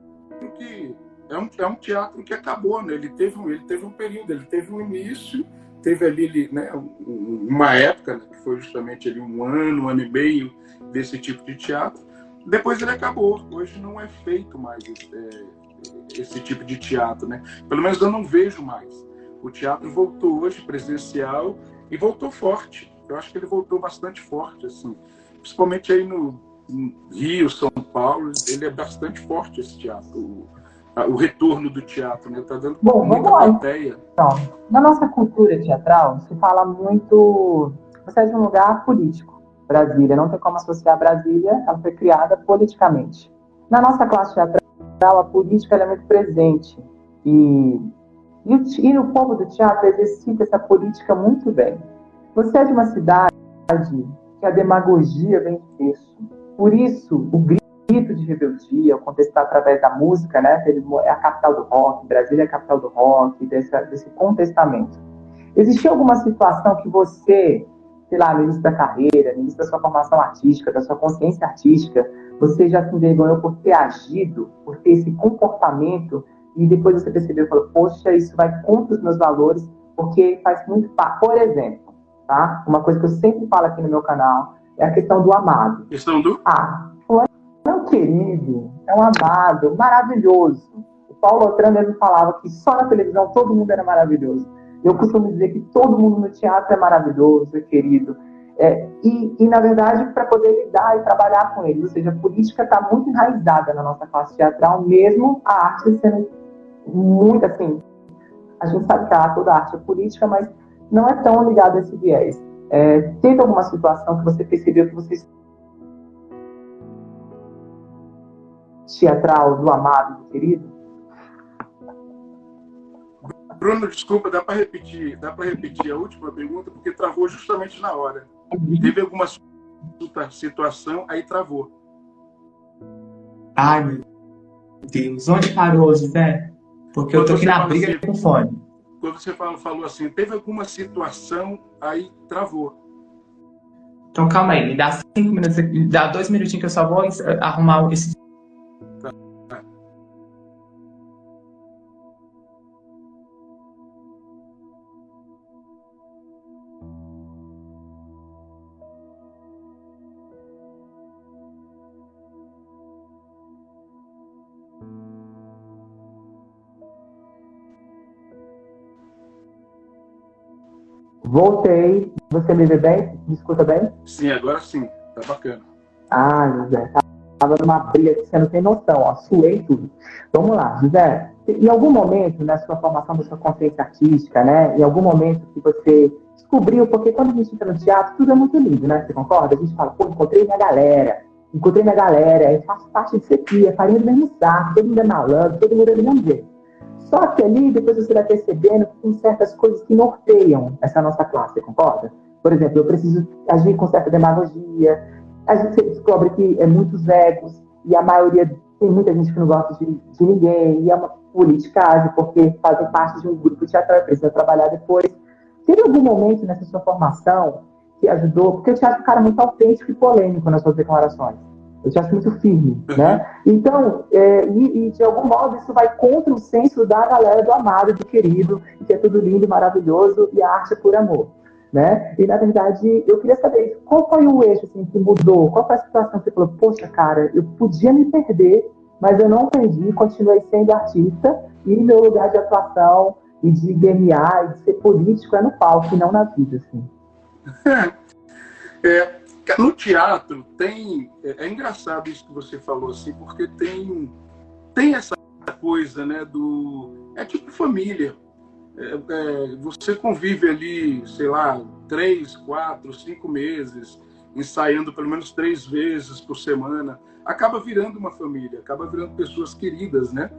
que 0.57 0.95
é 1.29 1.37
um, 1.37 1.49
é 1.57 1.65
um 1.65 1.75
teatro 1.75 2.23
que 2.23 2.33
acabou, 2.33 2.83
né? 2.83 2.93
Ele 2.93 3.09
teve 3.09 3.39
um, 3.39 3.49
ele 3.49 3.63
teve 3.65 3.85
um 3.85 3.91
período, 3.91 4.31
ele 4.31 4.45
teve 4.45 4.71
um 4.71 4.81
início 4.81 5.45
teve 5.83 6.05
ali 6.05 6.49
né, 6.51 6.71
uma 7.05 7.75
época, 7.75 8.17
né, 8.17 8.23
que 8.31 8.37
foi 8.37 8.59
justamente 8.61 9.09
ali 9.09 9.19
um 9.19 9.43
ano, 9.43 9.83
um 9.83 9.89
ano 9.89 10.01
e 10.01 10.09
meio 10.09 10.51
desse 10.91 11.19
tipo 11.19 11.43
de 11.45 11.55
teatro. 11.57 12.01
Depois 12.47 12.81
ele 12.81 12.91
acabou. 12.91 13.45
Hoje 13.51 13.79
não 13.79 13.99
é 13.99 14.07
feito 14.23 14.57
mais 14.57 14.83
é, 15.13 15.45
esse 16.15 16.39
tipo 16.39 16.63
de 16.63 16.77
teatro, 16.77 17.27
né? 17.27 17.41
Pelo 17.67 17.81
menos 17.81 18.01
eu 18.01 18.11
não 18.11 18.23
vejo 18.23 18.63
mais. 18.63 19.05
O 19.41 19.49
teatro 19.49 19.91
voltou 19.91 20.41
hoje 20.41 20.61
presencial 20.61 21.57
e 21.89 21.97
voltou 21.97 22.31
forte. 22.31 22.93
Eu 23.09 23.17
acho 23.17 23.31
que 23.31 23.37
ele 23.37 23.45
voltou 23.45 23.79
bastante 23.79 24.21
forte, 24.21 24.65
assim. 24.65 24.95
Principalmente 25.41 25.91
aí 25.91 26.05
no, 26.05 26.39
Rio, 27.11 27.49
São 27.49 27.69
Paulo, 27.69 28.31
ele 28.47 28.65
é 28.65 28.69
bastante 28.69 29.19
forte 29.21 29.59
esse 29.61 29.77
teatro 29.77 30.47
o 31.09 31.15
retorno 31.15 31.71
do 31.71 31.81
teatro, 31.81 32.29
né? 32.29 32.41
Tá 32.41 32.55
dando 32.55 32.77
Bom, 32.81 33.03
muita 33.03 33.29
vamos 33.29 33.45
plateia. 33.45 33.97
Então, 34.13 34.29
na 34.69 34.79
nossa 34.79 35.07
cultura 35.07 35.59
teatral, 35.59 36.19
se 36.21 36.35
fala 36.35 36.65
muito. 36.65 37.73
Você 38.05 38.19
é 38.19 38.25
de 38.25 38.35
um 38.35 38.41
lugar 38.41 38.85
político, 38.85 39.41
Brasília. 39.67 40.15
Não 40.15 40.29
tem 40.29 40.39
como 40.39 40.57
associar 40.57 40.99
Brasília, 40.99 41.63
ela 41.67 41.79
foi 41.79 41.93
criada 41.93 42.37
politicamente. 42.37 43.31
Na 43.71 43.81
nossa 43.81 44.05
classe 44.05 44.35
teatral, 44.35 44.62
a 45.09 45.23
política 45.23 45.75
é 45.75 45.85
muito 45.85 46.05
presente. 46.05 46.77
E, 47.25 47.81
e, 48.45 48.55
o, 48.55 48.63
e 48.79 48.97
o 48.97 49.07
povo 49.07 49.35
do 49.35 49.45
teatro 49.47 49.87
exercita 49.87 50.43
essa 50.43 50.59
política 50.59 51.15
muito 51.15 51.51
bem. 51.51 51.77
Você 52.35 52.57
é 52.57 52.63
de 52.63 52.73
uma 52.73 52.85
cidade 52.85 53.33
que 54.39 54.45
a 54.45 54.51
demagogia 54.51 55.39
vem 55.39 55.61
berço. 55.77 56.17
Por 56.57 56.73
isso, 56.73 57.15
o 57.15 57.37
grito 57.37 58.15
de 58.15 58.25
rebeldia, 58.25 58.97
contestar 58.97 59.43
através 59.43 59.81
da 59.81 59.89
música, 59.91 60.41
né? 60.41 60.63
É 61.03 61.09
a 61.09 61.15
capital 61.15 61.55
do 61.55 61.63
rock, 61.63 62.07
Brasília 62.07 62.43
é 62.43 62.45
a 62.45 62.49
capital 62.49 62.79
do 62.79 62.87
rock, 62.89 63.45
desse, 63.45 64.09
contestamento. 64.11 64.99
Existiu 65.55 65.91
alguma 65.91 66.15
situação 66.15 66.75
que 66.77 66.89
você, 66.89 67.65
sei 68.09 68.17
lá, 68.17 68.33
no 68.33 68.43
início 68.43 68.61
da 68.61 68.71
carreira, 68.71 69.33
no 69.33 69.41
início 69.41 69.57
da 69.57 69.65
sua 69.65 69.79
formação 69.79 70.19
artística, 70.19 70.71
da 70.71 70.81
sua 70.81 70.95
consciência 70.95 71.45
artística, 71.45 72.09
você 72.39 72.69
já 72.69 72.87
se 72.89 72.95
envergonhou 72.95 73.39
por 73.39 73.55
ter 73.57 73.73
agido, 73.73 74.49
por 74.65 74.77
ter 74.77 74.91
esse 74.91 75.11
comportamento, 75.13 76.23
e 76.55 76.67
depois 76.67 77.01
você 77.01 77.11
percebeu 77.11 77.45
e 77.45 77.49
falou, 77.49 77.69
poxa, 77.73 78.13
isso 78.13 78.35
vai 78.35 78.61
contra 78.61 78.95
os 78.95 79.01
meus 79.01 79.17
valores, 79.17 79.69
porque 79.95 80.39
faz 80.43 80.65
muito 80.67 80.89
parte. 80.89 81.19
Por 81.19 81.35
exemplo, 81.35 81.93
tá? 82.27 82.63
Uma 82.67 82.81
coisa 82.81 82.99
que 82.99 83.05
eu 83.05 83.09
sempre 83.09 83.47
falo 83.47 83.67
aqui 83.67 83.81
no 83.81 83.89
meu 83.89 84.01
canal 84.01 84.55
é 84.77 84.85
a 84.85 84.91
questão 84.91 85.21
do 85.23 85.33
amado. 85.33 85.85
Questão 85.85 86.21
do? 86.21 86.39
Ah, 86.45 86.91
é 87.65 87.71
um 87.71 87.85
querido, 87.85 88.71
é 88.87 88.93
um 88.93 89.03
amado, 89.03 89.75
maravilhoso. 89.77 90.69
O 91.09 91.13
Paulo 91.15 91.45
Otrando 91.45 91.79
ele 91.79 91.93
falava 91.93 92.33
que 92.41 92.49
só 92.49 92.75
na 92.75 92.85
televisão 92.85 93.31
todo 93.31 93.55
mundo 93.55 93.71
era 93.71 93.83
maravilhoso. 93.83 94.45
Eu 94.83 94.95
costumo 94.95 95.31
dizer 95.31 95.49
que 95.49 95.61
todo 95.71 95.97
mundo 95.97 96.19
no 96.19 96.29
teatro 96.29 96.73
é 96.73 96.77
maravilhoso, 96.77 97.55
é 97.55 97.61
querido. 97.61 98.17
É, 98.57 98.87
e, 99.03 99.35
e, 99.39 99.47
na 99.47 99.59
verdade, 99.59 100.05
para 100.13 100.25
poder 100.25 100.65
lidar 100.65 100.97
e 100.97 101.03
trabalhar 101.03 101.55
com 101.55 101.65
eles, 101.65 101.83
ou 101.83 101.89
seja, 101.89 102.11
a 102.11 102.15
política 102.15 102.63
está 102.63 102.87
muito 102.91 103.09
enraizada 103.09 103.73
na 103.73 103.81
nossa 103.81 104.05
classe 104.05 104.35
teatral, 104.37 104.83
mesmo 104.83 105.41
a 105.43 105.65
arte 105.65 105.97
sendo 105.97 106.29
muito 106.85 107.45
assim. 107.45 107.81
A 108.59 108.67
gente 108.67 108.85
sabe 108.85 109.07
que 109.07 109.13
a, 109.13 109.29
toda 109.29 109.53
arte 109.53 109.75
é 109.75 109.79
política, 109.79 110.27
mas 110.27 110.49
não 110.91 111.07
é 111.07 111.13
tão 111.23 111.49
ligada 111.49 111.79
a 111.79 111.81
esse 111.81 111.95
viés. 111.97 112.41
É, 112.69 113.01
teve 113.21 113.41
alguma 113.41 113.63
situação 113.63 114.19
que 114.19 114.25
você 114.25 114.43
percebeu 114.43 114.87
que 114.87 114.95
você 114.95 115.15
teatral 119.03 119.57
do 119.57 119.69
amado, 119.69 120.23
do 120.23 120.29
querido? 120.29 120.71
Bruno, 123.57 123.87
desculpa, 123.87 124.29
dá 124.29 124.41
para 124.41 124.55
repetir, 124.55 125.17
dá 125.17 125.31
para 125.31 125.45
repetir 125.45 125.91
a 125.91 125.97
última 125.97 126.31
pergunta 126.31 126.71
porque 126.71 126.91
travou 126.91 127.27
justamente 127.27 127.81
na 127.81 127.93
hora. 127.93 128.27
Teve 128.81 129.01
alguma 129.01 129.25
situação, 130.29 131.05
aí 131.09 131.23
travou. 131.23 131.71
Ai, 133.55 133.83
meu 133.83 134.03
Deus, 134.91 135.27
onde 135.29 135.53
parou, 135.53 135.93
José? 135.95 136.51
Porque 136.93 137.17
quando 137.17 137.21
eu 137.21 137.25
tô 137.25 137.33
aqui 137.33 137.45
na 137.45 137.67
briga 137.67 137.87
assim, 137.89 137.99
com 137.99 138.13
fone. 138.13 138.61
Quando 138.99 139.19
você 139.19 139.33
falou, 139.33 139.57
falou 139.57 139.85
assim, 139.85 140.09
teve 140.09 140.33
alguma 140.33 140.65
situação, 140.65 141.59
aí 141.81 142.11
travou. 142.27 142.81
Então 144.11 144.29
calma 144.29 144.53
aí, 144.53 144.67
me 144.67 144.77
dá 144.77 144.91
cinco 144.91 145.33
minutos, 145.33 145.57
me 145.57 145.87
dá 145.87 146.07
dois 146.07 146.29
minutinhos 146.29 146.59
que 146.59 146.65
eu 146.65 146.69
só 146.69 146.87
vou 146.87 147.03
arrumar 147.41 147.91
esse 147.91 148.15
Voltei. 171.33 172.13
Você 172.29 172.53
me 172.53 172.63
vê 172.67 172.77
bem? 172.77 173.19
Me 173.27 173.33
escuta 173.33 173.63
bem? 173.63 173.91
Sim, 174.05 174.29
agora 174.29 174.59
sim. 174.59 174.87
Tá 175.15 175.21
bacana. 175.27 175.61
Ah, 176.11 176.47
José. 176.47 176.91
Tava 177.39 177.55
numa 177.59 177.79
briga 177.79 178.13
que 178.13 178.27
você 178.27 178.37
não 178.37 178.45
tem 178.45 178.61
noção, 178.61 178.97
ó. 178.99 179.15
Suei 179.15 179.63
tudo. 179.63 179.89
Vamos 180.31 180.55
lá, 180.55 180.77
José. 180.79 181.31
Em 181.47 181.67
algum 181.67 181.89
momento, 181.89 182.45
na 182.45 182.59
sua 182.59 182.77
formação 182.77 183.15
da 183.15 183.23
sua 183.23 183.37
consciência 183.37 183.83
artística, 183.83 184.43
né? 184.43 184.77
Em 184.77 184.83
algum 184.83 185.01
momento 185.01 185.43
que 185.55 185.59
você 185.59 186.15
descobriu, 186.35 186.85
porque 186.85 187.11
quando 187.11 187.31
a 187.31 187.33
gente 187.33 187.55
entra 187.55 187.73
no 187.73 187.79
teatro, 187.79 188.15
tudo 188.15 188.31
é 188.31 188.35
muito 188.35 188.55
lindo, 188.59 188.87
né? 188.87 189.03
Você 189.03 189.13
concorda? 189.13 189.55
A 189.55 189.57
gente 189.57 189.75
fala, 189.75 189.89
pô, 189.89 190.05
encontrei 190.05 190.43
minha 190.43 190.57
galera, 190.57 191.23
encontrei 191.51 191.81
minha 191.81 191.95
galera, 191.95 192.53
eu 192.53 192.61
faço 192.61 192.87
parte 192.89 193.17
disso 193.17 193.33
aqui, 193.33 193.65
é 193.65 193.71
farinha 193.71 193.99
do 193.99 194.05
mesmo 194.05 194.29
saco, 194.39 194.75
todo 194.75 194.87
mundo 194.87 195.01
é 195.01 195.03
malandro, 195.03 195.57
todo 195.57 195.75
mundo 195.75 195.89
é 195.89 195.95
do 195.95 196.03
mesmo 196.03 196.23
jeito. 196.27 196.52
Só 197.05 197.27
que 197.27 197.43
ali, 197.43 197.71
depois 197.71 197.97
você 197.97 198.13
vai 198.13 198.23
percebendo 198.23 198.85
que 198.85 198.97
tem 199.01 199.13
certas 199.13 199.53
coisas 199.55 199.83
que 199.83 199.95
norteiam 199.95 200.77
essa 200.81 201.01
nossa 201.01 201.23
classe, 201.25 201.61
concorda? 201.61 202.11
Por 202.41 202.51
exemplo, 202.51 202.79
eu 202.79 202.85
preciso 202.85 203.27
agir 203.49 203.75
com 203.75 203.87
certa 203.87 204.09
demagogia, 204.09 205.03
a 205.45 205.55
gente 205.55 205.81
descobre 205.83 206.29
que 206.31 206.57
é 206.59 206.65
muitos 206.65 207.07
egos, 207.07 207.61
e 207.85 207.95
a 207.95 208.01
maioria, 208.01 208.49
tem 208.79 208.89
muita 208.89 209.13
gente 209.13 209.31
que 209.31 209.39
não 209.39 209.47
gosta 209.47 209.73
de, 209.75 209.85
de 209.85 210.25
ninguém, 210.25 210.81
e 210.81 210.91
é 210.91 210.95
uma 210.95 211.09
politicagem, 211.33 212.11
porque 212.15 212.57
fazem 212.61 212.87
parte 212.91 213.21
de 213.21 213.27
um 213.27 213.35
grupo 213.35 213.65
teatral 213.65 213.99
e 213.99 214.03
precisa 214.03 214.29
trabalhar 214.29 214.67
depois. 214.69 215.05
Teve 215.65 215.81
algum 215.81 216.01
momento 216.01 216.45
nessa 216.45 216.63
sua 216.65 216.79
formação 216.79 217.61
que 217.99 218.07
ajudou? 218.07 218.53
Porque 218.53 218.71
eu 218.71 218.75
te 218.75 218.85
acho 218.85 219.01
um 219.01 219.03
cara 219.03 219.21
muito 219.21 219.39
autêntico 219.39 219.91
e 219.91 219.93
polêmico 219.93 220.49
nas 220.49 220.61
suas 220.61 220.75
declarações. 220.75 221.37
Eu 221.83 221.91
te 221.91 221.99
acho 221.99 222.11
muito 222.11 222.31
firme, 222.39 222.83
uhum. 222.89 222.97
né? 222.97 223.25
Então, 223.45 224.05
é, 224.11 224.45
e, 224.47 224.87
e, 224.87 224.91
de 224.91 225.03
algum 225.03 225.27
modo 225.27 225.57
isso 225.57 225.73
vai 225.73 225.93
contra 225.95 226.33
o 226.33 226.39
senso 226.39 226.85
da 226.85 227.05
galera 227.05 227.43
do 227.43 227.51
amado, 227.51 227.93
do 227.93 228.05
querido, 228.05 228.61
que 228.85 228.93
é 228.93 228.97
tudo 228.97 229.19
lindo 229.19 229.43
e 229.43 229.47
maravilhoso 229.47 230.29
e 230.33 230.41
a 230.41 230.49
arte 230.49 230.73
é 230.73 230.77
por 230.77 230.95
amor, 230.95 231.27
né? 231.71 232.15
E 232.17 232.25
na 232.25 232.37
verdade, 232.37 233.03
eu 233.05 233.19
queria 233.19 233.35
saber 233.35 233.81
qual 233.85 234.07
foi 234.07 234.25
o 234.25 234.43
eixo 234.43 234.65
assim, 234.65 234.85
que 234.85 234.97
mudou, 234.97 235.51
qual 235.51 235.67
foi 235.67 235.75
a 235.75 235.79
situação 235.79 236.19
que 236.19 236.25
você 236.25 236.31
falou, 236.31 236.53
poxa, 236.57 236.87
cara, 236.87 237.29
eu 237.33 237.43
podia 237.57 237.91
me 237.91 238.05
perder, 238.05 238.71
mas 239.01 239.19
eu 239.19 239.27
não 239.27 239.47
perdi, 239.47 239.91
continuei 239.91 240.41
sendo 240.49 240.71
artista 240.71 241.37
e 241.65 241.75
meu 241.75 241.99
lugar 241.99 242.29
de 242.29 242.37
atuação 242.37 243.15
e 243.43 243.51
de 243.51 243.73
DNA 243.73 244.45
e 244.45 244.53
de 244.53 244.59
ser 244.63 244.73
político 244.75 245.35
é 245.35 245.41
no 245.41 245.51
palco 245.51 245.93
e 245.93 245.97
não 245.97 246.11
na 246.11 246.23
vida, 246.23 246.57
assim. 246.57 246.83
É, 248.85 249.22
no 249.57 249.71
teatro 249.71 250.43
tem. 250.57 251.11
É, 251.23 251.45
é, 251.45 251.49
engraçado 251.49 252.09
isso 252.09 252.25
que 252.25 252.33
você 252.33 252.59
falou, 252.59 252.91
assim, 252.91 253.13
porque 253.13 253.47
tem, 253.47 254.11
tem 254.73 254.95
essa 254.95 255.15
coisa, 255.59 256.05
né, 256.05 256.25
do. 256.25 257.13
É 257.15 257.25
tipo 257.25 257.51
família. 257.51 258.15
É, 258.77 258.93
é, 258.93 259.55
você 259.57 259.95
convive 259.95 260.49
ali, 260.49 261.07
sei 261.07 261.27
lá, 261.27 261.61
três, 261.87 262.35
quatro, 262.35 262.91
cinco 262.91 263.27
meses, 263.27 264.01
ensaiando 264.35 264.91
pelo 264.93 265.09
menos 265.09 265.31
três 265.31 265.65
vezes 265.65 266.19
por 266.19 266.35
semana, 266.35 266.99
acaba 267.25 267.59
virando 267.59 267.99
uma 267.99 268.11
família, 268.11 268.59
acaba 268.59 268.87
virando 268.87 269.15
pessoas 269.15 269.53
queridas, 269.53 270.11
né? 270.11 270.31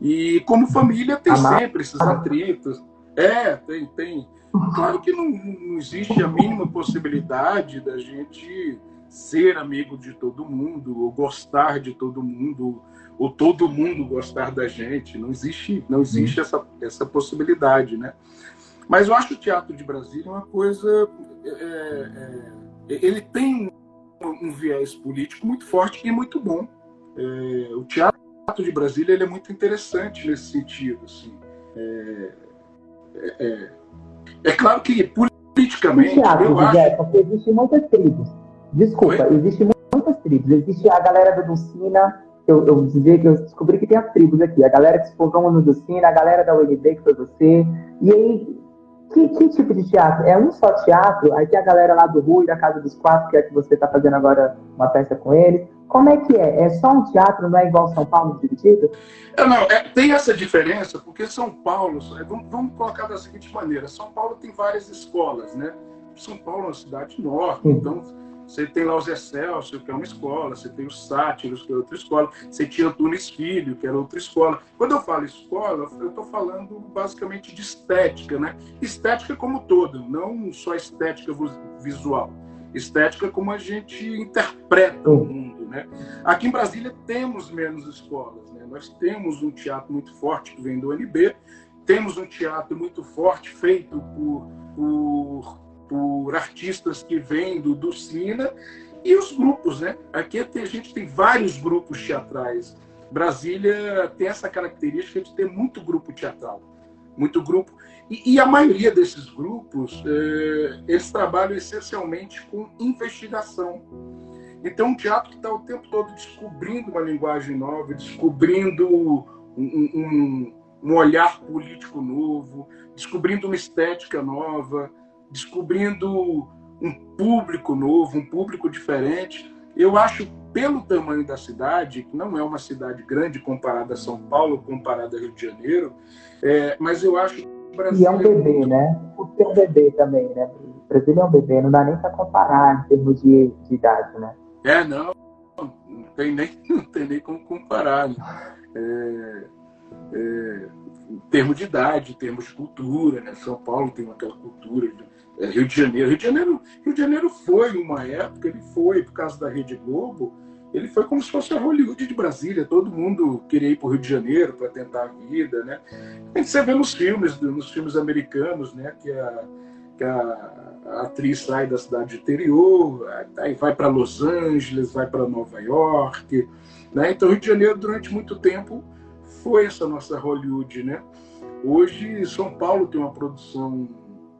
E 0.00 0.40
como 0.40 0.66
família 0.66 1.16
tem 1.16 1.36
sempre 1.36 1.82
esses 1.82 2.00
atritos. 2.00 2.82
É, 3.16 3.56
tem, 3.56 3.86
tem. 3.86 4.28
Claro 4.74 5.00
que 5.00 5.10
não, 5.12 5.28
não 5.30 5.76
existe 5.78 6.22
a 6.22 6.28
mínima 6.28 6.66
possibilidade 6.66 7.80
da 7.80 7.98
gente 7.98 8.80
ser 9.08 9.56
amigo 9.58 9.98
de 9.98 10.14
todo 10.14 10.44
mundo, 10.44 11.02
ou 11.02 11.10
gostar 11.10 11.80
de 11.80 11.92
todo 11.92 12.22
mundo, 12.22 12.80
ou 13.18 13.30
todo 13.30 13.68
mundo 13.68 14.04
gostar 14.04 14.52
da 14.52 14.68
gente. 14.68 15.18
Não 15.18 15.30
existe, 15.30 15.84
não 15.88 16.00
existe 16.00 16.38
essa, 16.38 16.64
essa 16.80 17.04
possibilidade, 17.04 17.96
né? 17.96 18.14
Mas 18.88 19.08
eu 19.08 19.14
acho 19.14 19.34
o 19.34 19.36
teatro 19.36 19.74
de 19.74 19.82
Brasília 19.82 20.30
uma 20.30 20.42
coisa. 20.42 21.08
É, 21.44 21.50
é, 21.50 22.52
ele 22.88 23.20
tem 23.22 23.72
um, 24.22 24.48
um, 24.48 24.52
viés 24.52 24.94
político 24.94 25.46
muito 25.46 25.66
forte 25.66 26.06
e 26.06 26.12
muito 26.12 26.38
bom. 26.40 26.68
É, 27.16 27.74
o 27.74 27.84
teatro 27.84 28.20
de 28.58 28.70
Brasília 28.70 29.14
ele 29.14 29.24
é 29.24 29.28
muito 29.28 29.50
interessante 29.50 30.28
nesse 30.28 30.52
sentido. 30.52 31.00
Assim. 31.04 31.36
É, 34.44 34.52
claro 34.52 34.80
que 34.82 35.04
politicamente. 35.04 36.14
Teatro, 36.14 36.44
eu 36.44 36.56
José, 36.56 36.86
acho... 36.86 36.96
porque 36.96 37.18
existem 37.18 37.54
muitas 37.54 37.82
tribos. 37.88 38.28
Desculpa, 38.72 39.24
Oi? 39.24 39.36
existem 39.36 39.68
muitas 39.92 40.16
tribos. 40.18 40.50
Existe 40.50 40.88
a 40.88 41.00
galera 41.00 41.36
da 41.36 41.42
Dulcina, 41.42 42.22
eu, 42.46 42.66
eu 42.66 42.86
dizer 42.86 43.20
que 43.20 43.28
eu 43.28 43.36
descobri 43.36 43.78
que 43.78 43.86
tem 43.86 43.96
as 43.96 44.12
tribos 44.12 44.40
aqui. 44.40 44.62
A 44.64 44.68
galera 44.68 44.98
que 44.98 45.08
se 45.08 45.16
fogão 45.16 45.50
no 45.50 45.62
Dulcina, 45.62 46.08
a 46.08 46.12
galera 46.12 46.44
da 46.44 46.54
UNB, 46.54 46.96
que 46.96 47.02
foi 47.02 47.14
você. 47.14 47.66
E 48.02 48.12
aí, 48.12 48.58
que, 49.14 49.28
que, 49.28 49.48
tipo 49.50 49.72
de 49.72 49.88
teatro? 49.88 50.26
É 50.26 50.36
um 50.36 50.50
só 50.50 50.72
teatro? 50.84 51.32
Aí 51.34 51.46
tem 51.46 51.58
a 51.58 51.62
galera 51.62 51.94
lá 51.94 52.06
do 52.06 52.20
Rui, 52.20 52.44
da 52.44 52.56
Casa 52.56 52.80
dos 52.80 52.94
Quatro, 52.96 53.30
que 53.30 53.36
é 53.36 53.42
que 53.42 53.54
você 53.54 53.74
está 53.74 53.86
fazendo 53.86 54.14
agora 54.14 54.58
uma 54.74 54.88
peça 54.88 55.14
com 55.14 55.32
eles. 55.32 55.66
Como 55.86 56.10
é 56.10 56.16
que 56.16 56.36
é? 56.36 56.62
É 56.62 56.70
só 56.70 56.90
um 56.90 57.04
teatro, 57.04 57.48
não 57.48 57.58
é 57.58 57.68
igual 57.68 57.88
São 57.88 58.04
Paulo 58.04 58.40
dividido? 58.40 58.90
É, 59.36 59.44
não, 59.44 59.62
é, 59.62 59.84
tem 59.94 60.12
essa 60.12 60.34
diferença, 60.34 60.98
porque 60.98 61.26
São 61.26 61.50
Paulo, 61.50 62.00
é, 62.18 62.24
vamos, 62.24 62.46
vamos, 62.50 62.74
colocar 62.76 63.06
da 63.06 63.16
seguinte 63.16 63.52
maneira: 63.54 63.86
São 63.86 64.10
Paulo 64.10 64.36
tem 64.40 64.50
várias 64.50 64.88
escolas, 64.88 65.54
né? 65.54 65.72
São 66.16 66.36
Paulo 66.36 66.62
é 66.62 66.66
uma 66.66 66.74
cidade 66.74 67.20
enorme, 67.20 67.72
então 67.72 68.02
você 68.46 68.66
tem 68.66 68.84
lá 68.84 68.96
os 68.96 69.08
Excelsior, 69.08 69.82
que 69.82 69.90
é 69.90 69.94
uma 69.94 70.04
escola, 70.04 70.54
você 70.54 70.68
tem 70.68 70.86
os 70.86 71.06
Sátiros, 71.06 71.62
que 71.62 71.72
é 71.72 71.76
outra 71.76 71.96
escola, 71.96 72.30
você 72.50 72.66
tinha 72.66 72.90
Tunis 72.90 73.30
Filho, 73.30 73.76
que 73.76 73.86
era 73.86 73.96
outra 73.96 74.18
escola. 74.18 74.60
Quando 74.76 74.92
eu 74.92 75.00
falo 75.00 75.24
escola, 75.24 75.90
eu 75.98 76.08
estou 76.08 76.24
falando 76.24 76.78
basicamente 76.78 77.54
de 77.54 77.62
estética, 77.62 78.38
né? 78.38 78.56
Estética 78.80 79.34
como 79.34 79.60
todo, 79.60 80.00
não 80.08 80.52
só 80.52 80.74
estética 80.74 81.32
visual. 81.80 82.32
Estética 82.74 83.30
como 83.30 83.50
a 83.50 83.58
gente 83.58 84.06
interpreta 84.06 85.08
o 85.08 85.24
mundo, 85.24 85.66
né? 85.66 85.88
Aqui 86.24 86.48
em 86.48 86.50
Brasília 86.50 86.94
temos 87.06 87.50
menos 87.50 87.86
escolas, 87.86 88.50
né? 88.52 88.66
Nós 88.68 88.88
temos 88.88 89.42
um 89.42 89.50
teatro 89.50 89.92
muito 89.92 90.14
forte 90.16 90.54
que 90.54 90.62
vem 90.62 90.78
do 90.78 90.90
UNB, 90.90 91.34
temos 91.86 92.16
um 92.16 92.26
teatro 92.26 92.76
muito 92.76 93.02
forte 93.02 93.50
feito 93.50 94.00
por, 94.00 94.48
por 94.74 95.63
por 95.94 96.34
artistas 96.34 97.04
que 97.04 97.20
vêm 97.20 97.60
do, 97.60 97.72
do 97.72 97.92
Sina 97.92 98.52
e 99.04 99.14
os 99.14 99.30
grupos, 99.30 99.80
né? 99.80 99.96
Aqui 100.12 100.40
a 100.40 100.64
gente 100.64 100.92
tem 100.92 101.06
vários 101.06 101.56
grupos 101.56 102.04
teatrais. 102.04 102.76
Brasília 103.12 104.12
tem 104.18 104.26
essa 104.26 104.48
característica 104.48 105.20
de 105.20 105.32
ter 105.36 105.46
muito 105.46 105.80
grupo 105.80 106.12
teatral, 106.12 106.60
muito 107.16 107.40
grupo. 107.40 107.72
E, 108.10 108.34
e 108.34 108.40
a 108.40 108.46
maioria 108.46 108.90
desses 108.90 109.26
grupos, 109.30 110.02
é, 110.04 110.82
eles 110.88 111.12
trabalham 111.12 111.56
essencialmente 111.56 112.44
com 112.46 112.68
investigação. 112.80 113.80
Então, 114.64 114.88
um 114.88 114.96
teatro 114.96 115.30
que 115.30 115.36
está 115.36 115.52
o 115.54 115.60
tempo 115.60 115.88
todo 115.90 116.12
descobrindo 116.12 116.90
uma 116.90 117.02
linguagem 117.02 117.56
nova, 117.56 117.94
descobrindo 117.94 118.88
um, 118.88 119.24
um, 119.56 120.54
um 120.82 120.96
olhar 120.96 121.40
político 121.42 122.02
novo, 122.02 122.68
descobrindo 122.96 123.46
uma 123.46 123.54
estética 123.54 124.20
nova, 124.20 124.90
descobrindo 125.34 126.48
um 126.80 126.92
público 127.18 127.74
novo, 127.74 128.16
um 128.16 128.24
público 128.24 128.70
diferente. 128.70 129.52
Eu 129.76 129.98
acho, 129.98 130.30
pelo 130.52 130.82
tamanho 130.82 131.26
da 131.26 131.36
cidade, 131.36 132.04
que 132.04 132.16
não 132.16 132.38
é 132.38 132.42
uma 132.42 132.56
cidade 132.56 133.02
grande 133.02 133.40
comparada 133.40 133.94
a 133.94 133.96
São 133.96 134.16
Paulo, 134.16 134.62
comparada 134.62 135.16
a 135.16 135.20
Rio 135.20 135.32
de 135.32 135.44
Janeiro, 135.44 135.92
é, 136.40 136.76
mas 136.78 137.02
eu 137.02 137.16
acho 137.16 137.34
que 137.34 137.46
o 137.46 137.76
Brasil. 137.76 138.02
E 138.02 138.06
é 138.06 138.10
um 138.10 138.18
bebê, 138.18 138.64
né? 138.64 139.00
O 139.18 139.26
seu 139.36 139.52
bebê 139.52 139.90
também, 139.90 140.28
né? 140.34 140.46
O 140.46 140.88
Brasil 140.88 141.20
é 141.20 141.24
um 141.24 141.30
bebê, 141.30 141.60
não 141.60 141.70
dá 141.72 141.82
nem 141.82 141.96
para 141.96 142.10
comparar 142.10 142.84
em 142.84 142.88
termos 142.90 143.20
de, 143.20 143.48
de 143.48 143.74
idade, 143.74 144.16
né? 144.20 144.32
É, 144.64 144.84
não, 144.84 145.12
não 145.58 146.04
tem 146.14 146.32
nem, 146.32 146.48
não 146.70 146.84
tem 146.84 147.08
nem 147.08 147.18
como 147.18 147.40
comparar. 147.40 148.08
Né? 148.08 148.14
É, 148.76 149.44
é, 150.12 150.68
em 151.10 151.18
termos 151.30 151.56
de 151.56 151.64
idade, 151.64 152.12
em 152.12 152.16
termos 152.16 152.44
de 152.44 152.54
cultura, 152.54 153.20
né? 153.20 153.34
São 153.34 153.56
Paulo 153.56 153.90
tem 153.90 154.08
aquela 154.08 154.36
cultura 154.36 154.86
de 154.86 155.02
é, 155.02 155.13
Rio 155.38 155.66
de 155.66 155.76
Janeiro. 155.76 156.08
Rio 156.08 156.18
de 156.18 156.24
Janeiro, 156.24 156.60
Rio 156.84 156.94
de 156.94 157.00
Janeiro 157.00 157.28
foi 157.28 157.76
uma 157.76 158.06
época, 158.06 158.48
ele 158.48 158.60
foi 158.72 159.02
por 159.02 159.12
causa 159.12 159.38
da 159.38 159.48
Rede 159.48 159.76
Globo, 159.76 160.32
ele 160.72 160.88
foi 160.88 161.04
como 161.04 161.22
se 161.22 161.30
fosse 161.30 161.54
a 161.54 161.60
Hollywood 161.60 162.06
de 162.06 162.14
Brasília. 162.14 162.64
Todo 162.64 162.90
mundo 162.90 163.42
queria 163.48 163.70
ir 163.70 163.76
para 163.76 163.86
o 163.86 163.90
Rio 163.90 164.00
de 164.00 164.08
Janeiro 164.08 164.54
para 164.54 164.68
tentar 164.68 165.04
a 165.04 165.06
vida, 165.06 165.64
né? 165.64 165.80
Gente 166.36 166.60
vê 166.62 166.74
nos 166.74 166.92
filmes, 166.92 167.40
nos 167.40 167.70
filmes 167.70 167.96
americanos, 167.96 168.74
né? 168.74 168.92
Que 169.00 169.12
a, 169.12 169.44
que 169.96 170.02
a 170.02 171.02
atriz 171.02 171.42
sai 171.42 171.68
da 171.68 171.78
cidade 171.78 172.16
interior, 172.16 173.08
aí 173.38 173.54
vai 173.54 173.74
para 173.74 173.86
Los 173.86 174.20
Angeles, 174.20 174.92
vai 174.92 175.06
para 175.06 175.28
Nova 175.28 175.60
York, 175.60 176.48
né? 176.92 177.12
Então 177.12 177.28
Rio 177.28 177.40
de 177.40 177.46
Janeiro 177.46 177.78
durante 177.78 178.12
muito 178.12 178.36
tempo 178.40 178.82
foi 179.42 179.66
essa 179.66 179.86
nossa 179.86 180.18
Hollywood, 180.18 180.82
né? 180.82 181.00
Hoje 181.62 182.26
São 182.26 182.52
Paulo 182.52 182.88
tem 182.88 183.00
uma 183.00 183.12
produção 183.12 183.88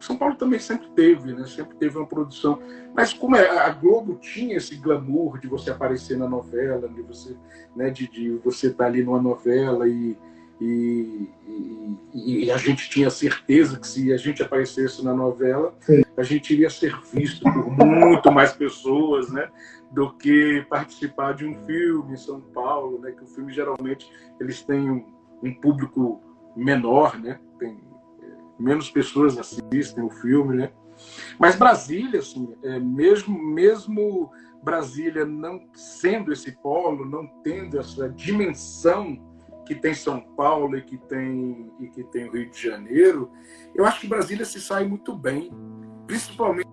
são 0.05 0.19
Paulo 0.19 0.35
também 0.35 0.59
sempre 0.59 0.87
teve, 0.89 1.33
né? 1.33 1.47
Sempre 1.47 1.77
teve 1.77 1.97
uma 1.97 2.07
produção. 2.07 2.61
Mas 2.95 3.15
como 3.15 3.37
é, 3.37 3.59
a 3.59 3.71
Globo 3.71 4.17
tinha 4.17 4.57
esse 4.57 4.77
glamour 4.77 5.39
de 5.39 5.49
você 5.49 5.71
aparecer 5.71 6.19
na 6.19 6.29
novela, 6.29 6.87
de 6.89 7.01
você, 7.01 7.35
né, 7.75 7.89
de, 7.89 8.07
de 8.09 8.31
você 8.45 8.67
estar 8.67 8.85
tá 8.85 8.91
ali 8.91 9.03
numa 9.03 9.21
novela 9.21 9.89
e, 9.89 10.17
e, 10.61 11.29
E, 12.13 12.45
e, 12.45 12.51
a 12.51 12.59
gente 12.59 12.89
tinha 12.91 13.09
certeza 13.09 13.81
que 13.81 13.89
se 13.89 14.13
a 14.13 14.17
gente 14.17 14.43
aparecesse 14.43 15.03
na 15.03 15.15
novela, 15.15 15.75
Sim. 15.81 16.03
a 16.17 16.23
gente 16.23 16.53
iria 16.53 16.69
ser 16.69 16.95
visto 17.13 17.43
por 17.43 17.71
muito 17.71 18.31
mais 18.31 18.53
pessoas, 18.53 19.33
né? 19.33 19.49
Do 19.91 20.13
que 20.13 20.67
participar 20.69 21.33
de 21.33 21.47
um 21.47 21.57
filme 21.65 22.13
em 22.13 22.17
São 22.19 22.41
Paulo, 22.41 22.99
né? 23.01 23.11
Que 23.11 23.25
o 23.25 23.27
filme 23.27 23.53
geralmente 23.53 24.07
eles 24.39 24.63
têm 24.63 24.91
um, 24.91 25.07
um 25.43 25.55
público 25.55 26.21
menor, 26.55 27.19
né? 27.19 27.41
Tem 27.59 27.94
menos 28.59 28.91
pessoas 28.91 29.39
assistem 29.39 30.05
o 30.05 30.11
filme, 30.11 30.57
né? 30.57 30.73
Mas 31.39 31.57
Brasília, 31.57 32.21
assim, 32.21 32.55
é, 32.63 32.79
mesmo 32.79 33.37
mesmo 33.37 34.31
Brasília 34.63 35.27
não 35.27 35.67
sendo 35.75 36.33
esse 36.33 36.53
polo, 36.53 37.05
não 37.05 37.27
tendo 37.43 37.79
essa 37.79 38.09
dimensão 38.09 39.19
que 39.67 39.75
tem 39.75 39.95
São 39.95 40.21
Paulo 40.21 40.77
e 40.77 40.83
que 40.83 40.97
tem, 40.97 41.71
e 41.81 41.89
que 41.89 42.05
tem 42.05 42.29
o 42.29 42.33
Rio 42.33 42.51
de 42.51 42.63
Janeiro, 42.63 43.31
eu 43.75 43.85
acho 43.85 44.01
que 44.01 44.07
Brasília 44.07 44.45
se 44.45 44.61
sai 44.61 44.87
muito 44.87 45.15
bem, 45.15 45.51
principalmente 46.07 46.69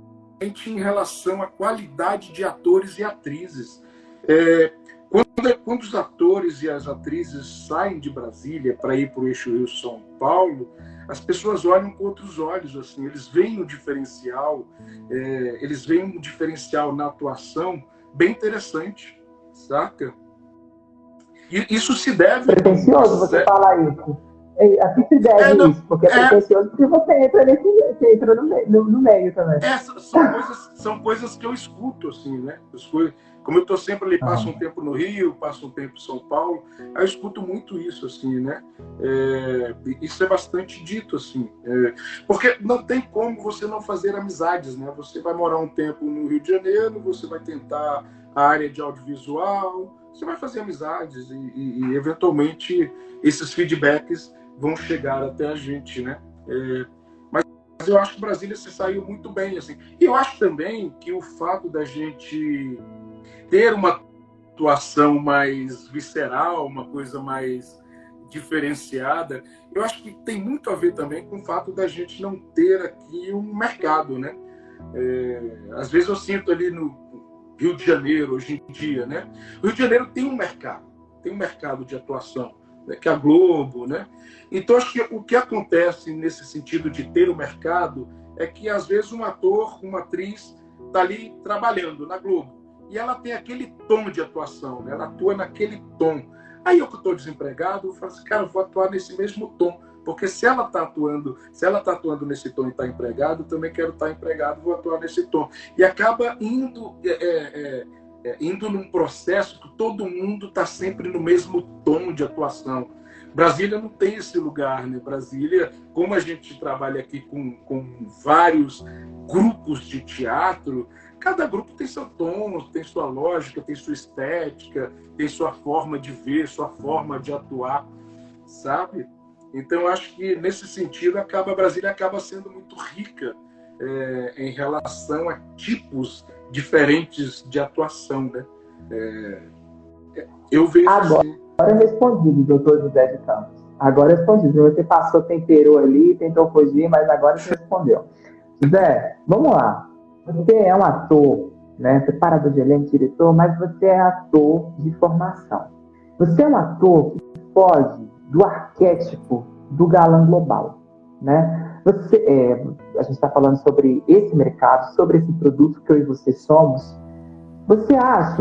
em 0.67 0.80
relação 0.80 1.41
à 1.41 1.48
qualidade 1.48 2.32
de 2.34 2.44
atores 2.44 2.98
e 2.98 3.04
atrizes. 3.04 3.82
É, 4.28 4.74
quando, 5.10 5.58
quando, 5.60 5.82
os 5.82 5.96
atores 5.96 6.62
e 6.63 6.70
as 6.70 6.88
atrizes 6.88 7.67
saem 7.67 8.00
de 8.00 8.10
Brasília 8.10 8.78
para 8.80 8.96
ir 8.96 9.12
para 9.12 9.24
o 9.24 9.28
eixo 9.28 9.52
Rio-São 9.52 10.02
Paulo, 10.20 10.74
as 11.12 11.19
pessoas 11.19 11.65
olham 11.65 11.91
com 11.91 12.06
outros 12.06 12.39
olhos, 12.39 12.78
assim, 12.78 13.06
eles 13.06 13.28
veem 13.28 13.62
um 13.62 13.65
diferencial, 13.65 14.65
é, 15.10 15.60
eles 15.62 15.86
veem 15.86 16.06
um 16.06 16.21
diferencial 16.21 16.95
na 16.95 17.08
atuação 17.08 17.84
bem 18.13 18.32
interessante, 18.32 19.21
saca? 19.52 20.13
E 21.52 21.65
isso 21.69 21.93
se 21.95 22.13
deve. 22.13 22.45
Pretencioso 22.45 23.19
você 23.19 23.43
falar 23.43 23.78
isso. 23.82 24.17
É, 24.56 24.82
a 24.82 24.93
que 24.93 25.04
se 25.10 25.19
deve 25.19 25.41
é, 25.41 25.54
não, 25.54 25.71
isso? 25.71 25.84
Porque 25.86 26.08
é, 26.08 26.12
é 26.12 26.28
pretencioso 26.30 26.69
porque 26.69 26.86
você 26.86 27.13
entra 27.13 27.43
nesse 27.43 27.62
você 27.63 28.13
entra 28.13 28.36
no, 28.36 28.43
meio, 28.43 28.71
no, 28.71 28.84
no 28.86 29.02
meio 29.02 29.34
também. 29.34 29.58
É, 29.58 29.78
são, 29.80 30.32
coisas, 30.32 30.71
são 30.76 31.00
coisas 31.02 31.36
que 31.36 31.45
eu 31.45 31.54
escuto, 31.54 32.08
assim, 32.08 32.39
né? 32.39 32.58
Como 33.43 33.58
eu 33.58 33.62
estou 33.63 33.77
sempre 33.77 34.08
ali, 34.08 34.19
passo 34.19 34.49
um 34.49 34.58
tempo 34.58 34.82
no 34.82 34.91
Rio, 34.91 35.34
passo 35.36 35.67
um 35.67 35.71
tempo 35.71 35.95
em 35.95 35.99
São 35.99 36.19
Paulo, 36.19 36.63
eu 36.95 37.04
escuto 37.04 37.41
muito 37.41 37.80
isso, 37.80 38.06
assim, 38.06 38.39
né? 38.39 38.63
É, 38.99 39.75
isso 40.01 40.23
é 40.23 40.27
bastante 40.27 40.84
dito, 40.84 41.15
assim. 41.15 41.49
É, 41.63 41.95
porque 42.27 42.58
não 42.62 42.84
tem 42.84 43.01
como 43.01 43.41
você 43.41 43.65
não 43.65 43.82
fazer 43.82 44.15
amizades, 44.15 44.77
né? 44.77 44.91
Você 44.95 45.21
vai 45.21 45.34
morar 45.34 45.58
um 45.58 45.67
tempo 45.67 46.06
no 46.06 46.27
Rio 46.27 46.39
de 46.39 46.51
Janeiro, 46.51 46.99
você 46.99 47.25
vai 47.25 47.39
tentar 47.39 48.06
a 48.36 48.43
área 48.43 48.69
de 48.69 48.80
audiovisual, 48.80 49.97
você 50.13 50.23
vai 50.23 50.38
fazer 50.38 50.62
amizades 50.62 51.30
e, 51.32 51.36
e, 51.56 51.80
e 51.80 51.95
eventualmente 51.95 52.91
esses 53.23 53.54
feedbacks 53.54 54.34
vão 54.58 54.75
chegar 54.75 55.23
até 55.23 55.47
a 55.47 55.56
gente, 55.56 56.01
né? 56.01 56.21
É, 56.47 56.86
mas 57.32 57.43
eu 57.88 57.97
acho 57.97 58.15
que 58.15 58.21
Brasília 58.21 58.56
se 58.56 58.69
saiu 58.71 59.04
muito 59.04 59.32
bem, 59.32 59.58
assim. 59.58 59.75
E 59.99 60.06
eu 60.06 60.13
acho 60.13 60.38
também 60.38 60.91
que 60.99 61.12
o 61.12 61.21
fato 61.21 61.67
da 61.67 61.84
gente 61.84 62.77
ter 63.52 63.74
uma 63.74 64.02
atuação 64.54 65.20
mais 65.20 65.90
visceral, 65.90 66.66
uma 66.66 66.88
coisa 66.88 67.22
mais 67.22 67.78
diferenciada, 68.30 69.44
eu 69.76 69.84
acho 69.84 70.02
que 70.02 70.14
tem 70.24 70.42
muito 70.42 70.70
a 70.70 70.76
ver 70.76 70.94
também 70.94 71.28
com 71.28 71.42
o 71.42 71.46
fato 71.46 71.74
da 71.74 71.86
gente 71.86 72.22
não 72.22 72.40
ter 72.40 72.82
aqui 72.82 73.34
um 73.34 73.54
mercado, 73.54 74.18
né? 74.18 74.34
É, 74.96 75.54
às 75.74 75.92
vezes 75.92 76.08
eu 76.08 76.16
sinto 76.16 76.50
ali 76.50 76.72
no, 76.72 76.98
Rio 77.60 77.76
de 77.76 77.86
Janeiro 77.86 78.34
hoje 78.34 78.64
em 78.68 78.72
dia, 78.72 79.06
né? 79.06 79.30
O 79.62 79.68
Rio 79.68 79.74
de 79.74 79.84
Janeiro 79.84 80.08
tem 80.08 80.26
um 80.26 80.36
mercado, 80.36 80.86
tem 81.22 81.32
um 81.32 81.38
mercado 81.38 81.86
de 81.86 81.96
atuação, 81.96 82.56
né? 82.88 82.96
que 82.96 83.08
é 83.08 83.12
a 83.12 83.16
Globo, 83.16 83.86
né? 83.86 84.08
Então 84.50 84.78
acho 84.78 84.94
que 84.94 85.02
o 85.14 85.22
que 85.22 85.36
acontece 85.36 86.12
nesse 86.14 86.46
sentido 86.46 86.90
de 86.90 87.04
ter 87.12 87.30
o 87.30 87.34
um 87.34 87.36
mercado 87.36 88.08
é 88.38 88.48
que 88.48 88.70
às 88.70 88.88
vezes 88.88 89.12
um 89.12 89.24
ator, 89.24 89.84
uma 89.84 90.00
atriz 90.00 90.58
está 90.88 91.02
ali 91.02 91.36
trabalhando 91.44 92.08
na 92.08 92.18
Globo 92.18 92.61
e 92.91 92.97
ela 92.97 93.15
tem 93.15 93.34
aquele 93.34 93.73
tom 93.88 94.12
de 94.12 94.21
atuação, 94.21 94.84
né? 94.84 94.91
Ela 94.91 95.06
atua 95.06 95.36
naquele 95.36 95.82
tom. 95.97 96.23
Aí 96.63 96.77
eu 96.77 96.88
que 96.88 96.97
estou 96.97 97.15
desempregado, 97.15 97.88
eu 97.88 97.93
falo 97.93 98.12
assim, 98.12 98.23
cara, 98.23 98.43
eu 98.43 98.49
vou 98.49 98.62
atuar 98.62 98.91
nesse 98.91 99.17
mesmo 99.17 99.56
tom 99.58 99.82
porque 100.04 100.27
se 100.27 100.45
ela 100.45 100.65
está 100.65 100.84
atuando, 100.84 101.38
se 101.51 101.65
ela 101.65 101.80
está 101.80 101.93
atuando 101.93 102.25
nesse 102.25 102.49
tom 102.51 102.67
e 102.67 102.69
está 102.69 102.88
empregado, 102.88 103.43
também 103.43 103.71
quero 103.71 103.91
estar 103.91 104.08
tá 104.08 104.12
empregado, 104.12 104.62
vou 104.62 104.73
atuar 104.73 104.99
nesse 104.99 105.27
tom. 105.27 105.49
E 105.77 105.84
acaba 105.84 106.38
indo, 106.39 106.95
é, 107.04 107.10
é, 107.10 107.86
é, 108.23 108.30
é 108.32 108.38
indo 108.39 108.69
num 108.69 108.89
processo 108.89 109.62
que 109.62 109.69
todo 109.77 110.10
mundo 110.10 110.47
está 110.47 110.65
sempre 110.65 111.08
no 111.10 111.19
mesmo 111.19 111.62
tom 111.84 112.13
de 112.13 112.23
atuação. 112.23 112.89
Brasília 113.34 113.80
não 113.80 113.88
tem 113.88 114.15
esse 114.15 114.38
lugar, 114.38 114.86
né? 114.86 114.99
Brasília, 114.99 115.71
como 115.93 116.13
a 116.13 116.19
gente 116.19 116.60
trabalha 116.60 116.99
aqui 116.99 117.21
com, 117.21 117.56
com 117.58 118.08
vários 118.23 118.84
grupos 119.30 119.82
de 119.82 120.01
teatro, 120.01 120.89
cada 121.21 121.45
grupo 121.45 121.73
tem 121.73 121.88
seu 121.88 122.05
tom, 122.05 122.60
tem 122.73 122.84
sua 122.84 123.05
lógica, 123.05 123.62
tem 123.62 123.75
sua 123.75 123.93
estética, 123.93 124.91
tem 125.15 125.27
sua 125.27 125.53
forma 125.53 125.97
de 125.97 126.12
ver, 126.12 126.47
sua 126.47 126.67
forma 126.67 127.19
de 127.19 127.31
atuar, 127.31 127.88
sabe? 128.45 129.07
Então, 129.53 129.88
acho 129.88 130.15
que 130.15 130.36
nesse 130.36 130.67
sentido, 130.67 131.17
acaba, 131.17 131.51
a 131.51 131.55
Brasília 131.55 131.91
acaba 131.91 132.19
sendo 132.19 132.49
muito 132.49 132.75
rica 132.75 133.36
é, 133.79 134.34
em 134.38 134.51
relação 134.51 135.29
a 135.29 135.39
tipos 135.55 136.25
diferentes 136.51 137.45
de 137.49 137.60
atuação. 137.60 138.23
Né? 138.23 138.45
É, 138.91 139.41
eu 140.51 140.67
vejo 140.67 140.89
Agora, 140.89 141.21
assim... 141.21 141.39
agora 141.57 141.77
respondido, 141.77 142.43
doutor 142.43 142.81
José 142.81 143.07
de 143.07 143.17
Campos. 143.25 143.62
Agora 143.79 144.15
respondido. 144.15 144.63
Você 144.63 144.84
passou, 144.84 145.21
temperou 145.23 145.77
ali, 145.77 146.15
tentou 146.15 146.49
fugir, 146.51 146.89
mas 146.89 147.10
agora 147.10 147.38
você 147.38 147.51
respondeu. 147.51 148.05
José, 148.63 149.17
vamos 149.27 149.51
lá. 149.51 149.90
Você 150.34 150.56
é 150.56 150.76
um 150.76 150.84
ator, 150.84 151.52
né? 151.78 152.00
Preparador 152.02 152.52
de 152.52 152.60
elenco, 152.60 152.91
diretor, 152.91 153.34
mas 153.34 153.58
você 153.58 153.86
é 153.86 154.00
ator 154.00 154.72
de 154.80 154.91
formação. 154.96 155.65
Você 156.20 156.44
é 156.44 156.48
um 156.48 156.56
ator 156.56 157.12
que 157.12 157.39
pode 157.54 158.10
do 158.30 158.44
arquétipo 158.46 159.46
do 159.72 159.88
galã 159.88 160.26
global, 160.26 160.78
né? 161.22 161.80
Você, 161.84 162.17
é, 162.17 162.54
a 162.98 163.04
gente 163.04 163.13
está 163.13 163.30
falando 163.30 163.58
sobre 163.58 164.04
esse 164.08 164.36
mercado, 164.36 164.94
sobre 164.96 165.17
esse 165.17 165.32
produto 165.34 165.82
que 165.82 165.91
eu 165.91 165.98
e 165.98 166.04
você 166.04 166.32
somos. 166.32 166.98
Você 167.67 167.96
acha 167.96 168.39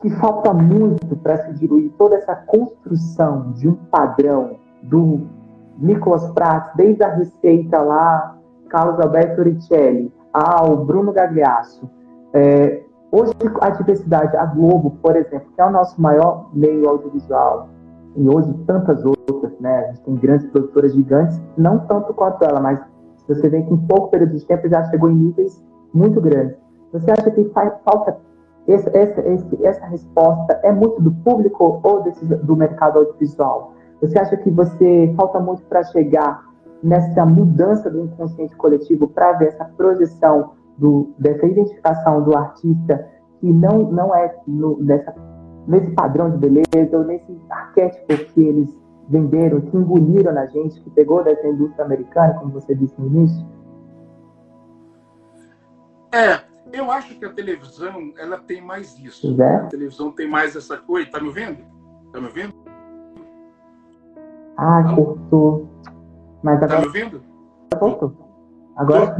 que 0.00 0.10
falta 0.10 0.52
muito 0.52 1.16
para 1.16 1.44
se 1.44 1.54
diluir 1.54 1.92
toda 1.98 2.16
essa 2.16 2.34
construção 2.34 3.52
de 3.52 3.68
um 3.68 3.74
padrão 3.74 4.56
do 4.82 5.26
Nicolas 5.78 6.28
Prats, 6.32 6.72
desde 6.76 7.02
a 7.02 7.14
receita 7.14 7.80
lá, 7.80 8.36
Carlos 8.68 9.00
Alberto 9.00 9.42
Ricelli, 9.42 10.12
ao 10.32 10.84
Bruno 10.84 11.12
Gagliasso. 11.12 11.88
É, 12.32 12.82
hoje, 13.10 13.32
a 13.60 13.70
diversidade, 13.70 14.36
a 14.36 14.46
Globo, 14.46 14.90
por 15.02 15.16
exemplo, 15.16 15.48
que 15.54 15.60
é 15.60 15.64
o 15.64 15.70
nosso 15.70 16.00
maior 16.00 16.50
meio 16.52 16.88
audiovisual, 16.88 17.68
e 18.16 18.28
hoje 18.28 18.52
tantas 18.66 19.04
outras, 19.04 19.52
né? 19.60 19.78
A 19.78 19.86
gente 19.88 20.00
tem 20.02 20.14
grandes 20.16 20.46
produtoras 20.50 20.92
gigantes, 20.92 21.40
não 21.56 21.78
tanto 21.80 22.12
quanto 22.14 22.44
ela, 22.44 22.60
mas 22.60 22.80
você 23.26 23.48
vê 23.48 23.62
que 23.62 23.72
em 23.72 23.86
pouco 23.86 24.08
período 24.08 24.36
de 24.36 24.44
tempo 24.46 24.68
já 24.68 24.84
chegou 24.84 25.10
em 25.10 25.14
níveis 25.14 25.62
muito 25.92 26.20
grandes. 26.20 26.56
Você 26.92 27.10
acha 27.10 27.30
que 27.30 27.44
falta 27.84 28.16
essa, 28.66 28.90
essa, 28.96 29.22
essa 29.62 29.86
resposta 29.86 30.58
é 30.62 30.72
muito 30.72 31.00
do 31.00 31.10
público 31.10 31.80
ou 31.82 32.02
desse, 32.02 32.24
do 32.24 32.56
mercado 32.56 32.98
audiovisual? 32.98 33.72
Você 34.00 34.18
acha 34.18 34.36
que 34.36 34.50
você 34.50 35.12
falta 35.16 35.40
muito 35.40 35.62
para 35.64 35.82
chegar 35.84 36.47
nessa 36.82 37.24
mudança 37.26 37.90
do 37.90 38.04
inconsciente 38.04 38.54
coletivo 38.56 39.08
para 39.08 39.32
ver 39.32 39.48
essa 39.48 39.64
projeção 39.64 40.52
do, 40.76 41.12
dessa 41.18 41.46
identificação 41.46 42.22
do 42.22 42.36
artista 42.36 43.08
que 43.40 43.52
não, 43.52 43.90
não 43.90 44.14
é 44.14 44.34
no, 44.46 44.82
dessa 44.82 45.14
nesse 45.66 45.90
padrão 45.90 46.30
de 46.30 46.38
beleza 46.38 46.96
ou 46.96 47.04
nesse 47.04 47.38
arquétipo 47.50 48.32
que 48.32 48.40
eles 48.40 48.74
venderam, 49.08 49.60
que 49.60 49.76
engoliram 49.76 50.32
na 50.32 50.46
gente, 50.46 50.80
que 50.80 50.90
pegou 50.90 51.22
dessa 51.22 51.46
indústria 51.46 51.84
americana, 51.84 52.34
como 52.34 52.52
você 52.52 52.74
disse 52.74 52.98
no 52.98 53.06
início? 53.06 53.46
É, 56.12 56.40
eu 56.72 56.90
acho 56.90 57.14
que 57.18 57.24
a 57.24 57.32
televisão 57.32 58.12
ela 58.18 58.38
tem 58.38 58.62
mais 58.62 58.98
isso. 58.98 59.40
É? 59.40 59.56
A 59.56 59.66
televisão 59.66 60.10
tem 60.10 60.28
mais 60.28 60.56
essa 60.56 60.78
coisa. 60.78 61.10
Tá 61.10 61.20
me 61.20 61.28
ouvindo? 61.28 61.58
Tá 62.12 62.20
me 62.20 62.26
ouvindo? 62.26 62.54
Ah, 64.56 64.82
cortou. 64.94 65.67
Mas 66.42 66.56
agora... 66.56 66.68
Tá 66.68 66.80
me 66.80 66.86
ouvindo? 66.86 67.22
Voltou. 67.78 68.28
Agora. 68.76 69.16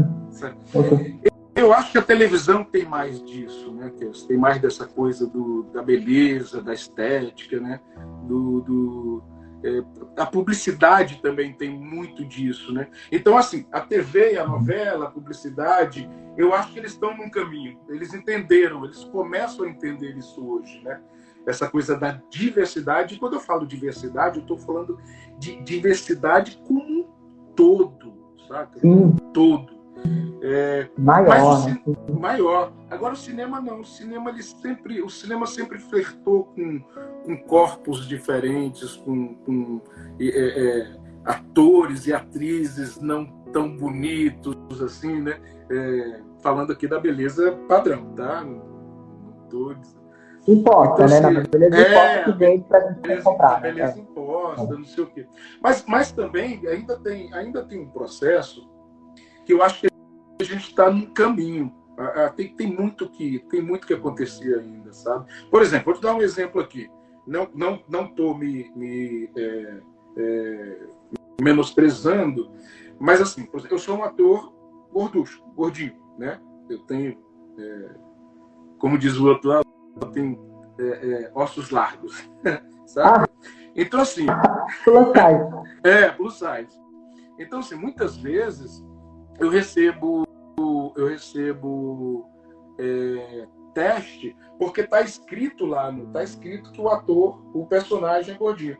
Eu 1.55 1.73
acho 1.73 1.91
que 1.91 1.99
a 1.99 2.03
televisão 2.03 2.62
tem 2.62 2.85
mais 2.85 3.23
disso, 3.25 3.73
né? 3.73 3.93
Tem 4.29 4.37
mais 4.37 4.61
dessa 4.61 4.87
coisa 4.87 5.27
do, 5.27 5.64
da 5.73 5.83
beleza, 5.83 6.62
da 6.62 6.73
estética, 6.73 7.59
né? 7.59 7.81
Do, 8.29 8.61
do 8.61 9.23
é, 9.64 9.83
a 10.16 10.25
publicidade 10.25 11.21
também 11.21 11.53
tem 11.53 11.69
muito 11.69 12.25
disso, 12.25 12.73
né? 12.73 12.89
Então, 13.11 13.37
assim, 13.37 13.66
a 13.73 13.81
TV, 13.81 14.39
a 14.39 14.47
novela, 14.47 15.07
a 15.07 15.11
publicidade, 15.11 16.09
eu 16.37 16.55
acho 16.55 16.73
que 16.73 16.79
eles 16.79 16.93
estão 16.93 17.16
num 17.16 17.29
caminho. 17.29 17.77
Eles 17.89 18.14
entenderam, 18.14 18.85
eles 18.85 19.03
começam 19.05 19.64
a 19.64 19.69
entender 19.69 20.16
isso 20.16 20.47
hoje, 20.47 20.81
né? 20.85 21.01
Essa 21.49 21.68
coisa 21.68 21.96
da 21.96 22.20
diversidade. 22.30 23.14
E 23.14 23.18
quando 23.18 23.34
eu 23.34 23.40
falo 23.40 23.66
diversidade, 23.66 24.36
eu 24.36 24.42
estou 24.42 24.59
falando 24.59 24.99
de 25.38 25.61
diversidade 25.62 26.62
como 26.66 26.82
um 26.82 27.09
todo, 27.57 28.12
sabe? 28.46 28.80
Um 28.84 29.12
todo. 29.32 29.78
É, 30.40 30.88
maior, 30.96 31.66
né? 31.66 31.82
maior. 32.20 32.72
Agora 32.88 33.14
o 33.14 33.16
cinema 33.16 33.61
não. 33.61 33.80
O 33.80 33.84
cinema 33.84 34.30
ele 34.30 34.42
sempre, 34.42 35.03
o 35.03 35.09
cinema 35.09 35.46
sempre 35.46 35.78
flertou 35.78 36.44
com, 36.44 36.80
com 37.24 37.36
corpos 37.44 38.07
diferentes, 38.07 38.94
com, 38.96 39.34
com 39.34 39.80
é, 40.20 40.26
é, 40.26 40.96
atores 41.24 42.07
e 42.07 42.12
atrizes 42.12 43.01
não 43.01 43.26
tão 43.53 43.76
bonitos 43.76 44.80
assim, 44.80 45.20
né? 45.20 45.40
É, 45.70 46.20
falando 46.40 46.72
aqui 46.72 46.86
da 46.86 47.01
beleza 47.01 47.59
padrão, 47.66 48.14
tá? 48.14 48.46
Todos. 49.51 49.97
Importa, 50.49 51.05
então, 51.05 51.09
né? 51.09 51.20
Na 51.20 51.40
assim, 51.40 51.51
beleza 51.51 51.76
é, 51.76 52.24
que 52.24 52.32
vem 52.32 52.61
pra 52.62 52.80
gente 52.80 53.01
beleza, 53.01 53.22
comprar. 53.22 53.61
Né? 53.61 53.72
Beleza 53.72 53.96
né? 53.96 54.01
imposta, 54.01 54.74
não 54.74 54.84
sei 54.84 55.05
o 55.05 55.07
quê. 55.09 55.26
Mas, 55.62 55.84
mas 55.86 56.11
também 56.11 56.66
ainda 56.66 56.99
tem, 56.99 57.32
ainda 57.34 57.62
tem 57.62 57.80
um 57.80 57.90
processo 57.90 58.66
que 59.44 59.53
eu 59.53 59.62
acho 59.62 59.82
que 59.82 59.88
a 60.40 60.44
gente 60.44 60.70
está 60.70 60.90
num 60.90 61.05
caminho. 61.12 61.70
Tem, 62.34 62.55
tem, 62.55 62.72
muito 62.72 63.11
que, 63.11 63.40
tem 63.51 63.61
muito 63.61 63.86
que 63.86 63.92
acontecer 63.92 64.59
ainda, 64.59 64.90
sabe? 64.92 65.26
Por 65.51 65.61
exemplo, 65.61 65.86
vou 65.86 65.94
te 65.94 66.01
dar 66.01 66.14
um 66.14 66.22
exemplo 66.22 66.61
aqui. 66.61 66.88
Não 67.26 67.46
não 67.55 67.82
não 67.88 68.07
estou 68.07 68.38
me, 68.38 68.72
me 68.74 69.28
é, 69.36 69.80
é, 70.16 70.78
menosprezando, 71.42 72.51
mas 72.99 73.20
assim, 73.20 73.46
eu 73.70 73.78
sou 73.78 73.99
um 73.99 74.05
ator 74.05 74.55
gorducho, 74.92 75.44
gordinho, 75.55 75.94
né? 76.16 76.40
Eu 76.70 76.78
tenho, 76.86 77.18
é, 77.59 77.90
como 78.78 78.96
diz 78.96 79.16
o 79.18 79.26
outro 79.26 79.51
lado, 79.51 79.68
tenho 80.07 80.38
é, 80.78 80.84
é, 80.84 81.30
ossos 81.34 81.70
largos, 81.70 82.28
sabe? 82.86 83.24
Ah. 83.24 83.28
Então 83.76 84.01
assim, 84.01 84.26
plus 84.84 85.09
size. 85.09 85.68
É, 85.84 86.09
plus 86.11 86.34
size. 86.34 86.80
Então 87.38 87.61
assim, 87.61 87.76
muitas 87.76 88.16
vezes 88.16 88.84
eu 89.38 89.49
recebo 89.49 90.26
eu 90.96 91.07
recebo 91.07 92.28
é, 92.78 93.46
teste 93.74 94.36
porque 94.59 94.80
está 94.80 95.01
escrito 95.01 95.64
lá, 95.64 95.92
está 95.92 96.22
escrito 96.22 96.72
que 96.72 96.80
o 96.80 96.88
ator, 96.88 97.40
o 97.55 97.64
personagem 97.66 98.34
é 98.34 98.38
gordinho. 98.38 98.76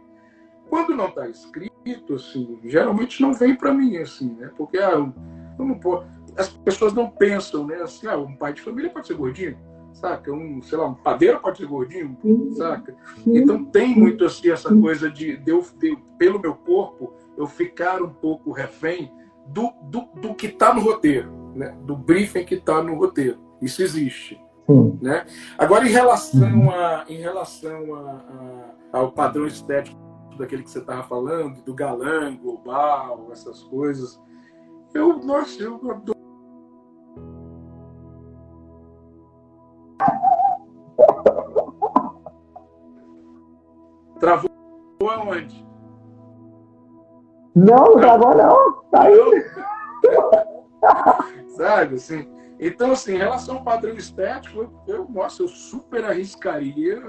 Quando 0.69 0.95
não 0.95 1.07
está 1.07 1.29
escrito, 1.29 2.15
assim, 2.15 2.59
geralmente 2.65 3.23
não 3.23 3.33
vem 3.33 3.55
para 3.55 3.73
mim, 3.73 3.97
assim, 3.97 4.35
né? 4.35 4.51
Porque 4.57 4.77
ah, 4.79 4.91
eu, 4.91 5.15
eu 5.59 5.65
não 5.65 5.79
posso, 5.79 6.07
as 6.37 6.49
pessoas 6.51 6.93
não 6.93 7.09
pensam, 7.09 7.67
né? 7.67 7.77
Assim, 7.77 8.07
ah, 8.07 8.19
um 8.19 8.37
pai 8.37 8.53
de 8.53 8.61
família 8.61 8.91
pode 8.91 9.07
ser 9.07 9.15
gordinho, 9.15 9.59
saca? 9.99 10.33
Um, 10.33 10.63
sei 10.63 10.79
lá, 10.79 10.87
um 10.87 10.95
padeiro 10.95 11.41
pode 11.41 11.59
ser 11.59 11.67
gordinho, 11.67 12.17
saca? 12.57 12.97
Então 13.27 13.65
tem 13.65 13.95
muito 13.95 14.25
assim 14.25 14.51
essa 14.51 14.75
coisa 14.75 15.11
de, 15.11 15.37
de, 15.37 15.51
eu, 15.51 15.65
de 15.79 15.97
pelo 16.19 16.39
meu 16.39 16.55
corpo 16.55 17.13
eu 17.37 17.47
ficar 17.47 18.03
um 18.03 18.11
pouco 18.11 18.53
refém 18.53 19.13
do, 19.47 19.73
do, 19.83 20.09
do 20.21 20.35
que 20.35 20.47
está 20.47 20.75
no 20.75 20.81
roteiro, 20.81 21.31
né? 21.55 21.77
do 21.83 21.97
briefing 21.97 22.45
que 22.45 22.55
está 22.55 22.83
no 22.83 22.95
roteiro. 22.95 23.39
Isso 23.61 23.83
existe. 23.83 24.41
Sim. 24.67 24.99
Né? 25.01 25.25
Agora, 25.57 25.87
em 25.87 25.91
relação, 25.91 26.71
a, 26.71 27.05
em 27.09 27.17
relação 27.17 27.95
a, 27.95 28.11
a, 28.93 28.99
ao 28.99 29.13
padrão 29.13 29.47
estético 29.47 29.99
daquele 30.37 30.63
que 30.63 30.71
você 30.71 30.79
estava 30.79 31.03
falando, 31.03 31.63
do 31.63 31.75
galã 31.75 32.37
global, 32.37 33.29
essas 33.33 33.63
coisas, 33.65 34.21
eu, 34.95 35.19
nossa, 35.19 35.63
eu 35.63 35.75
adoro. 35.91 36.18
Travou 44.19 44.51
aonde? 45.11 45.67
Não, 47.55 47.77
não 47.77 48.01
travou 48.01 48.35
não. 48.37 48.83
Tá 48.91 49.03
aí. 49.03 49.45
Sabe, 51.51 51.97
assim. 51.97 52.29
Então, 52.61 52.93
assim, 52.93 53.15
em 53.15 53.19
relação 53.19 53.57
ao 53.57 53.65
padrão 53.65 53.95
estético, 53.95 54.73
eu, 54.87 55.07
nossa, 55.09 55.43
eu 55.43 55.49
super 55.49 56.05
arriscaria. 56.05 57.01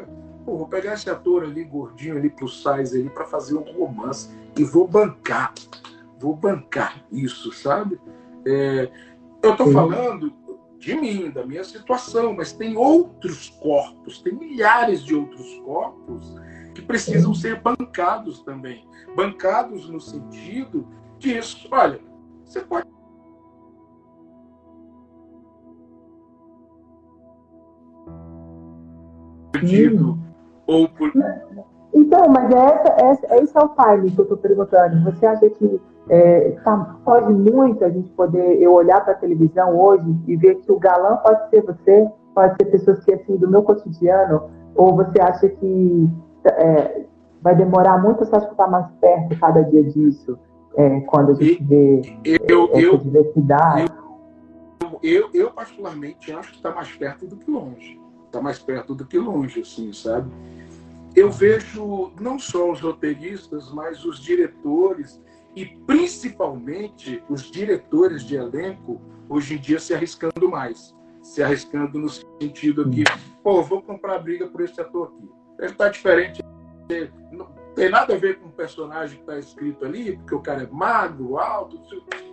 Pô, 0.45 0.57
vou 0.57 0.67
pegar 0.67 0.93
esse 0.93 1.09
ator 1.09 1.43
ali, 1.43 1.63
gordinho 1.63 2.17
ali, 2.17 2.29
plus 2.29 2.61
size 2.61 2.99
ali, 2.99 3.09
para 3.09 3.25
fazer 3.25 3.55
um 3.55 3.63
romance. 3.73 4.29
E 4.57 4.63
vou 4.63 4.87
bancar. 4.87 5.53
Vou 6.19 6.35
bancar 6.35 7.03
isso, 7.11 7.51
sabe? 7.51 7.99
É, 8.45 8.89
eu 9.41 9.51
estou 9.51 9.71
falando 9.71 10.33
de 10.79 10.95
mim, 10.95 11.29
da 11.29 11.45
minha 11.45 11.63
situação, 11.63 12.33
mas 12.33 12.53
tem 12.53 12.77
outros 12.77 13.49
corpos, 13.49 14.21
tem 14.21 14.33
milhares 14.33 15.03
de 15.03 15.13
outros 15.13 15.53
corpos 15.65 16.33
que 16.73 16.81
precisam 16.81 17.33
ser 17.33 17.61
bancados 17.61 18.41
também. 18.43 18.87
Bancados 19.13 19.89
no 19.89 19.99
sentido 19.99 20.87
disso. 21.17 21.67
Olha, 21.69 21.99
você 22.45 22.61
pode. 22.61 22.87
Perdido, 29.51 30.17
ou 30.65 30.87
por. 30.87 31.11
Então, 31.93 32.27
mas 32.29 32.51
é 32.51 32.57
essa, 32.57 33.05
essa, 33.05 33.43
esse 33.43 33.57
é 33.57 33.61
o 33.61 33.69
time 33.69 34.11
que 34.11 34.19
eu 34.19 34.23
estou 34.23 34.37
perguntando. 34.37 35.03
Você 35.11 35.25
acha 35.25 35.49
que 35.49 35.81
é, 36.09 36.51
tá, 36.63 36.95
pode 37.03 37.33
muito 37.33 37.83
a 37.83 37.89
gente 37.89 38.09
poder 38.11 38.61
eu 38.61 38.73
olhar 38.73 39.03
para 39.03 39.13
a 39.13 39.17
televisão 39.17 39.79
hoje 39.79 40.05
e 40.27 40.35
ver 40.35 40.55
que 40.55 40.71
o 40.71 40.79
galã 40.79 41.17
pode 41.17 41.49
ser 41.49 41.61
você, 41.63 42.07
pode 42.33 42.55
ser 42.55 42.65
pessoas 42.65 43.03
que 43.03 43.13
assim 43.13 43.37
do 43.37 43.49
meu 43.49 43.63
cotidiano, 43.63 44.43
ou 44.75 44.95
você 44.95 45.19
acha 45.19 45.49
que 45.49 46.09
é, 46.45 47.05
vai 47.41 47.55
demorar 47.55 48.01
muito, 48.01 48.25
você 48.25 48.35
acha 48.35 48.45
que 48.45 48.53
está 48.53 48.67
mais 48.67 48.87
perto 49.01 49.39
cada 49.39 49.63
dia 49.63 49.83
disso? 49.83 50.37
é, 50.75 51.01
quando 51.01 51.31
a 51.31 51.35
gente 51.35 51.63
vê 51.63 52.01
eu, 52.23 52.69
essa 52.71 52.79
eu, 52.79 52.97
diversidade? 52.97 53.91
Eu, 54.81 54.99
eu, 55.03 55.29
eu, 55.33 55.51
particularmente, 55.51 56.31
acho 56.31 56.51
que 56.51 56.57
está 56.57 56.73
mais 56.73 56.89
perto 56.91 57.27
do 57.27 57.35
que 57.35 57.49
longe. 57.49 57.99
Está 58.25 58.41
mais 58.41 58.59
perto 58.59 58.93
do 58.93 59.05
que 59.05 59.17
longe, 59.17 59.61
assim, 59.61 59.91
sabe? 59.91 60.29
Eu 61.19 61.29
vejo 61.29 62.13
não 62.17 62.39
só 62.39 62.71
os 62.71 62.79
roteiristas, 62.79 63.69
mas 63.73 64.05
os 64.05 64.21
diretores 64.21 65.21
e 65.53 65.65
principalmente 65.65 67.21
os 67.27 67.51
diretores 67.51 68.23
de 68.23 68.37
elenco 68.37 69.01
hoje 69.27 69.55
em 69.55 69.59
dia 69.59 69.79
se 69.79 69.93
arriscando 69.93 70.49
mais. 70.49 70.95
Se 71.21 71.43
arriscando 71.43 71.99
no 71.99 72.07
sentido 72.07 72.89
que, 72.89 73.03
pô, 73.43 73.61
vou 73.61 73.81
comprar 73.81 74.19
briga 74.19 74.47
por 74.47 74.61
esse 74.61 74.79
ator 74.79 75.09
aqui. 75.09 75.29
Ele 75.59 75.71
está 75.71 75.89
diferente 75.89 76.41
tem 77.75 77.89
nada 77.89 78.15
a 78.15 78.17
ver 78.17 78.39
com 78.39 78.47
o 78.47 78.51
personagem 78.51 79.17
que 79.17 79.21
está 79.21 79.37
escrito 79.37 79.85
ali, 79.85 80.15
porque 80.17 80.35
o 80.35 80.41
cara 80.41 80.63
é 80.63 80.67
magro, 80.67 81.37
alto, 81.37 81.81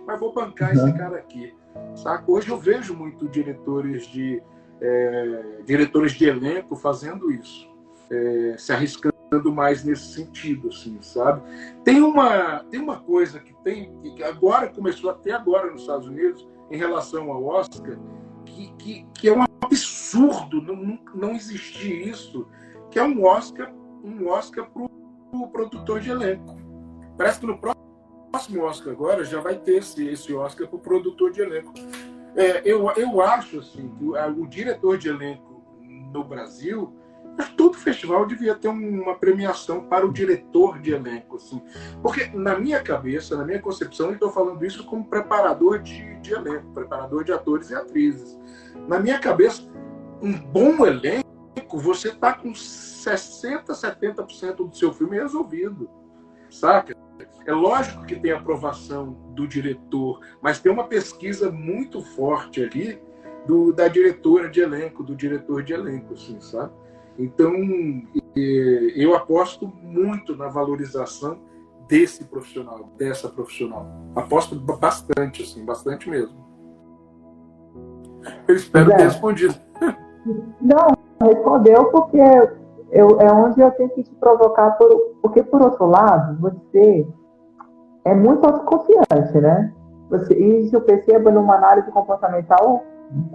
mas 0.05 0.19
vou 0.19 0.33
bancar 0.33 0.75
uhum. 0.75 0.87
esse 0.87 0.97
cara 0.97 1.17
aqui. 1.17 1.53
Saca? 1.95 2.23
Hoje 2.29 2.49
eu 2.49 2.57
vejo 2.57 2.95
muito 2.95 3.27
diretores 3.27 4.07
de, 4.07 4.41
é, 4.81 5.61
diretores 5.65 6.13
de 6.13 6.25
elenco 6.25 6.75
fazendo 6.75 7.29
isso, 7.29 7.66
é, 8.09 8.55
se 8.57 8.71
arriscando 8.71 9.51
mais 9.51 9.83
nesse 9.83 10.13
sentido, 10.13 10.69
assim, 10.69 10.97
sabe? 11.01 11.41
Tem 11.83 12.01
uma, 12.01 12.59
tem 12.65 12.79
uma 12.79 12.99
coisa 12.99 13.39
que 13.39 13.53
tem, 13.63 13.91
que 14.01 14.23
agora 14.23 14.67
começou 14.69 15.09
até 15.09 15.31
agora 15.31 15.71
nos 15.71 15.81
Estados 15.81 16.07
Unidos, 16.07 16.47
em 16.71 16.77
relação 16.77 17.31
ao 17.31 17.43
Oscar, 17.45 17.97
que, 18.45 18.73
que, 18.77 19.05
que 19.13 19.29
é 19.29 19.33
um 19.33 19.43
absurdo 19.61 20.61
não, 20.61 20.99
não 21.13 21.31
existir 21.31 22.07
isso, 22.07 22.47
que 22.89 22.99
é 22.99 23.03
um 23.03 23.23
Oscar, 23.25 23.73
um 24.03 24.27
Oscar 24.27 24.69
para 24.69 24.83
o 25.33 25.47
produtor 25.47 25.99
de 25.99 26.09
elenco. 26.09 26.57
Parece 27.17 27.39
que 27.39 27.47
no 27.47 27.59
próximo 27.59 28.63
Oscar 28.63 28.93
agora 28.93 29.25
já 29.25 29.41
vai 29.41 29.55
ter 29.55 29.77
esse, 29.77 30.07
esse 30.07 30.33
Oscar 30.33 30.67
para 30.67 30.77
o 30.77 30.79
produtor 30.79 31.31
de 31.31 31.41
elenco. 31.41 31.73
É, 32.35 32.61
eu, 32.63 32.89
eu 32.91 33.19
acho 33.21 33.59
assim, 33.59 33.89
que 33.89 34.03
o, 34.03 34.13
o, 34.13 34.47
diretor 34.47 34.97
de 34.97 35.09
elenco 35.09 35.63
no 36.13 36.23
Brasil, 36.23 36.93
todo 37.45 37.77
festival 37.77 38.25
devia 38.25 38.55
ter 38.55 38.67
uma 38.67 39.15
premiação 39.15 39.83
para 39.83 40.05
o 40.05 40.11
diretor 40.11 40.79
de 40.79 40.93
elenco. 40.93 41.37
Assim. 41.37 41.61
Porque 42.01 42.25
na 42.33 42.57
minha 42.57 42.81
cabeça, 42.81 43.37
na 43.37 43.45
minha 43.45 43.61
concepção, 43.61 44.07
eu 44.07 44.13
estou 44.13 44.31
falando 44.31 44.65
isso 44.65 44.85
como 44.85 45.05
preparador 45.05 45.79
de, 45.79 46.15
de 46.19 46.33
elenco, 46.33 46.73
preparador 46.73 47.23
de 47.23 47.31
atores 47.31 47.69
e 47.69 47.75
atrizes. 47.75 48.37
Na 48.87 48.99
minha 48.99 49.19
cabeça, 49.19 49.61
um 50.21 50.33
bom 50.33 50.85
elenco, 50.85 51.25
você 51.73 52.09
está 52.09 52.33
com 52.33 52.51
60%, 52.51 53.65
70% 53.67 54.55
do 54.55 54.75
seu 54.75 54.93
filme 54.93 55.17
resolvido. 55.17 55.89
Saca? 56.49 56.95
É 57.45 57.53
lógico 57.53 58.05
que 58.05 58.15
tem 58.15 58.31
aprovação 58.31 59.11
do 59.33 59.47
diretor, 59.47 60.19
mas 60.41 60.59
tem 60.59 60.71
uma 60.71 60.85
pesquisa 60.85 61.51
muito 61.51 62.01
forte 62.01 62.61
ali 62.61 63.01
do, 63.45 63.71
da 63.71 63.87
diretora 63.87 64.49
de 64.49 64.59
elenco, 64.59 65.03
do 65.03 65.15
diretor 65.15 65.63
de 65.63 65.73
elenco, 65.73 66.13
assim, 66.13 66.39
sabe? 66.41 66.73
Então, 67.17 67.51
eu 68.95 69.15
aposto 69.15 69.67
muito 69.67 70.35
na 70.35 70.47
valorização 70.47 71.39
desse 71.87 72.25
profissional, 72.25 72.89
dessa 72.97 73.27
profissional. 73.29 73.87
Aposto 74.15 74.55
bastante, 74.55 75.41
assim, 75.41 75.65
bastante 75.65 76.09
mesmo. 76.09 76.37
Eu 78.47 78.55
espero 78.55 78.91
é. 78.91 78.97
ter 78.97 79.03
respondido. 79.03 79.55
Não, 80.61 80.95
respondeu 81.21 81.85
porque 81.85 82.19
eu, 82.91 83.19
é 83.19 83.31
onde 83.31 83.61
eu 83.61 83.71
tenho 83.71 83.89
que 83.89 84.03
te 84.03 84.13
provocar, 84.15 84.71
por, 84.71 85.15
porque 85.21 85.41
por 85.43 85.61
outro 85.61 85.87
lado, 85.87 86.39
você 86.39 87.07
é 88.05 88.13
muito 88.13 88.45
autoconfiante, 88.45 89.37
né? 89.39 89.73
Você, 90.09 90.33
isso 90.35 90.75
eu 90.75 90.81
percebo 90.81 91.31
numa 91.31 91.55
análise 91.55 91.91
comportamental 91.91 92.83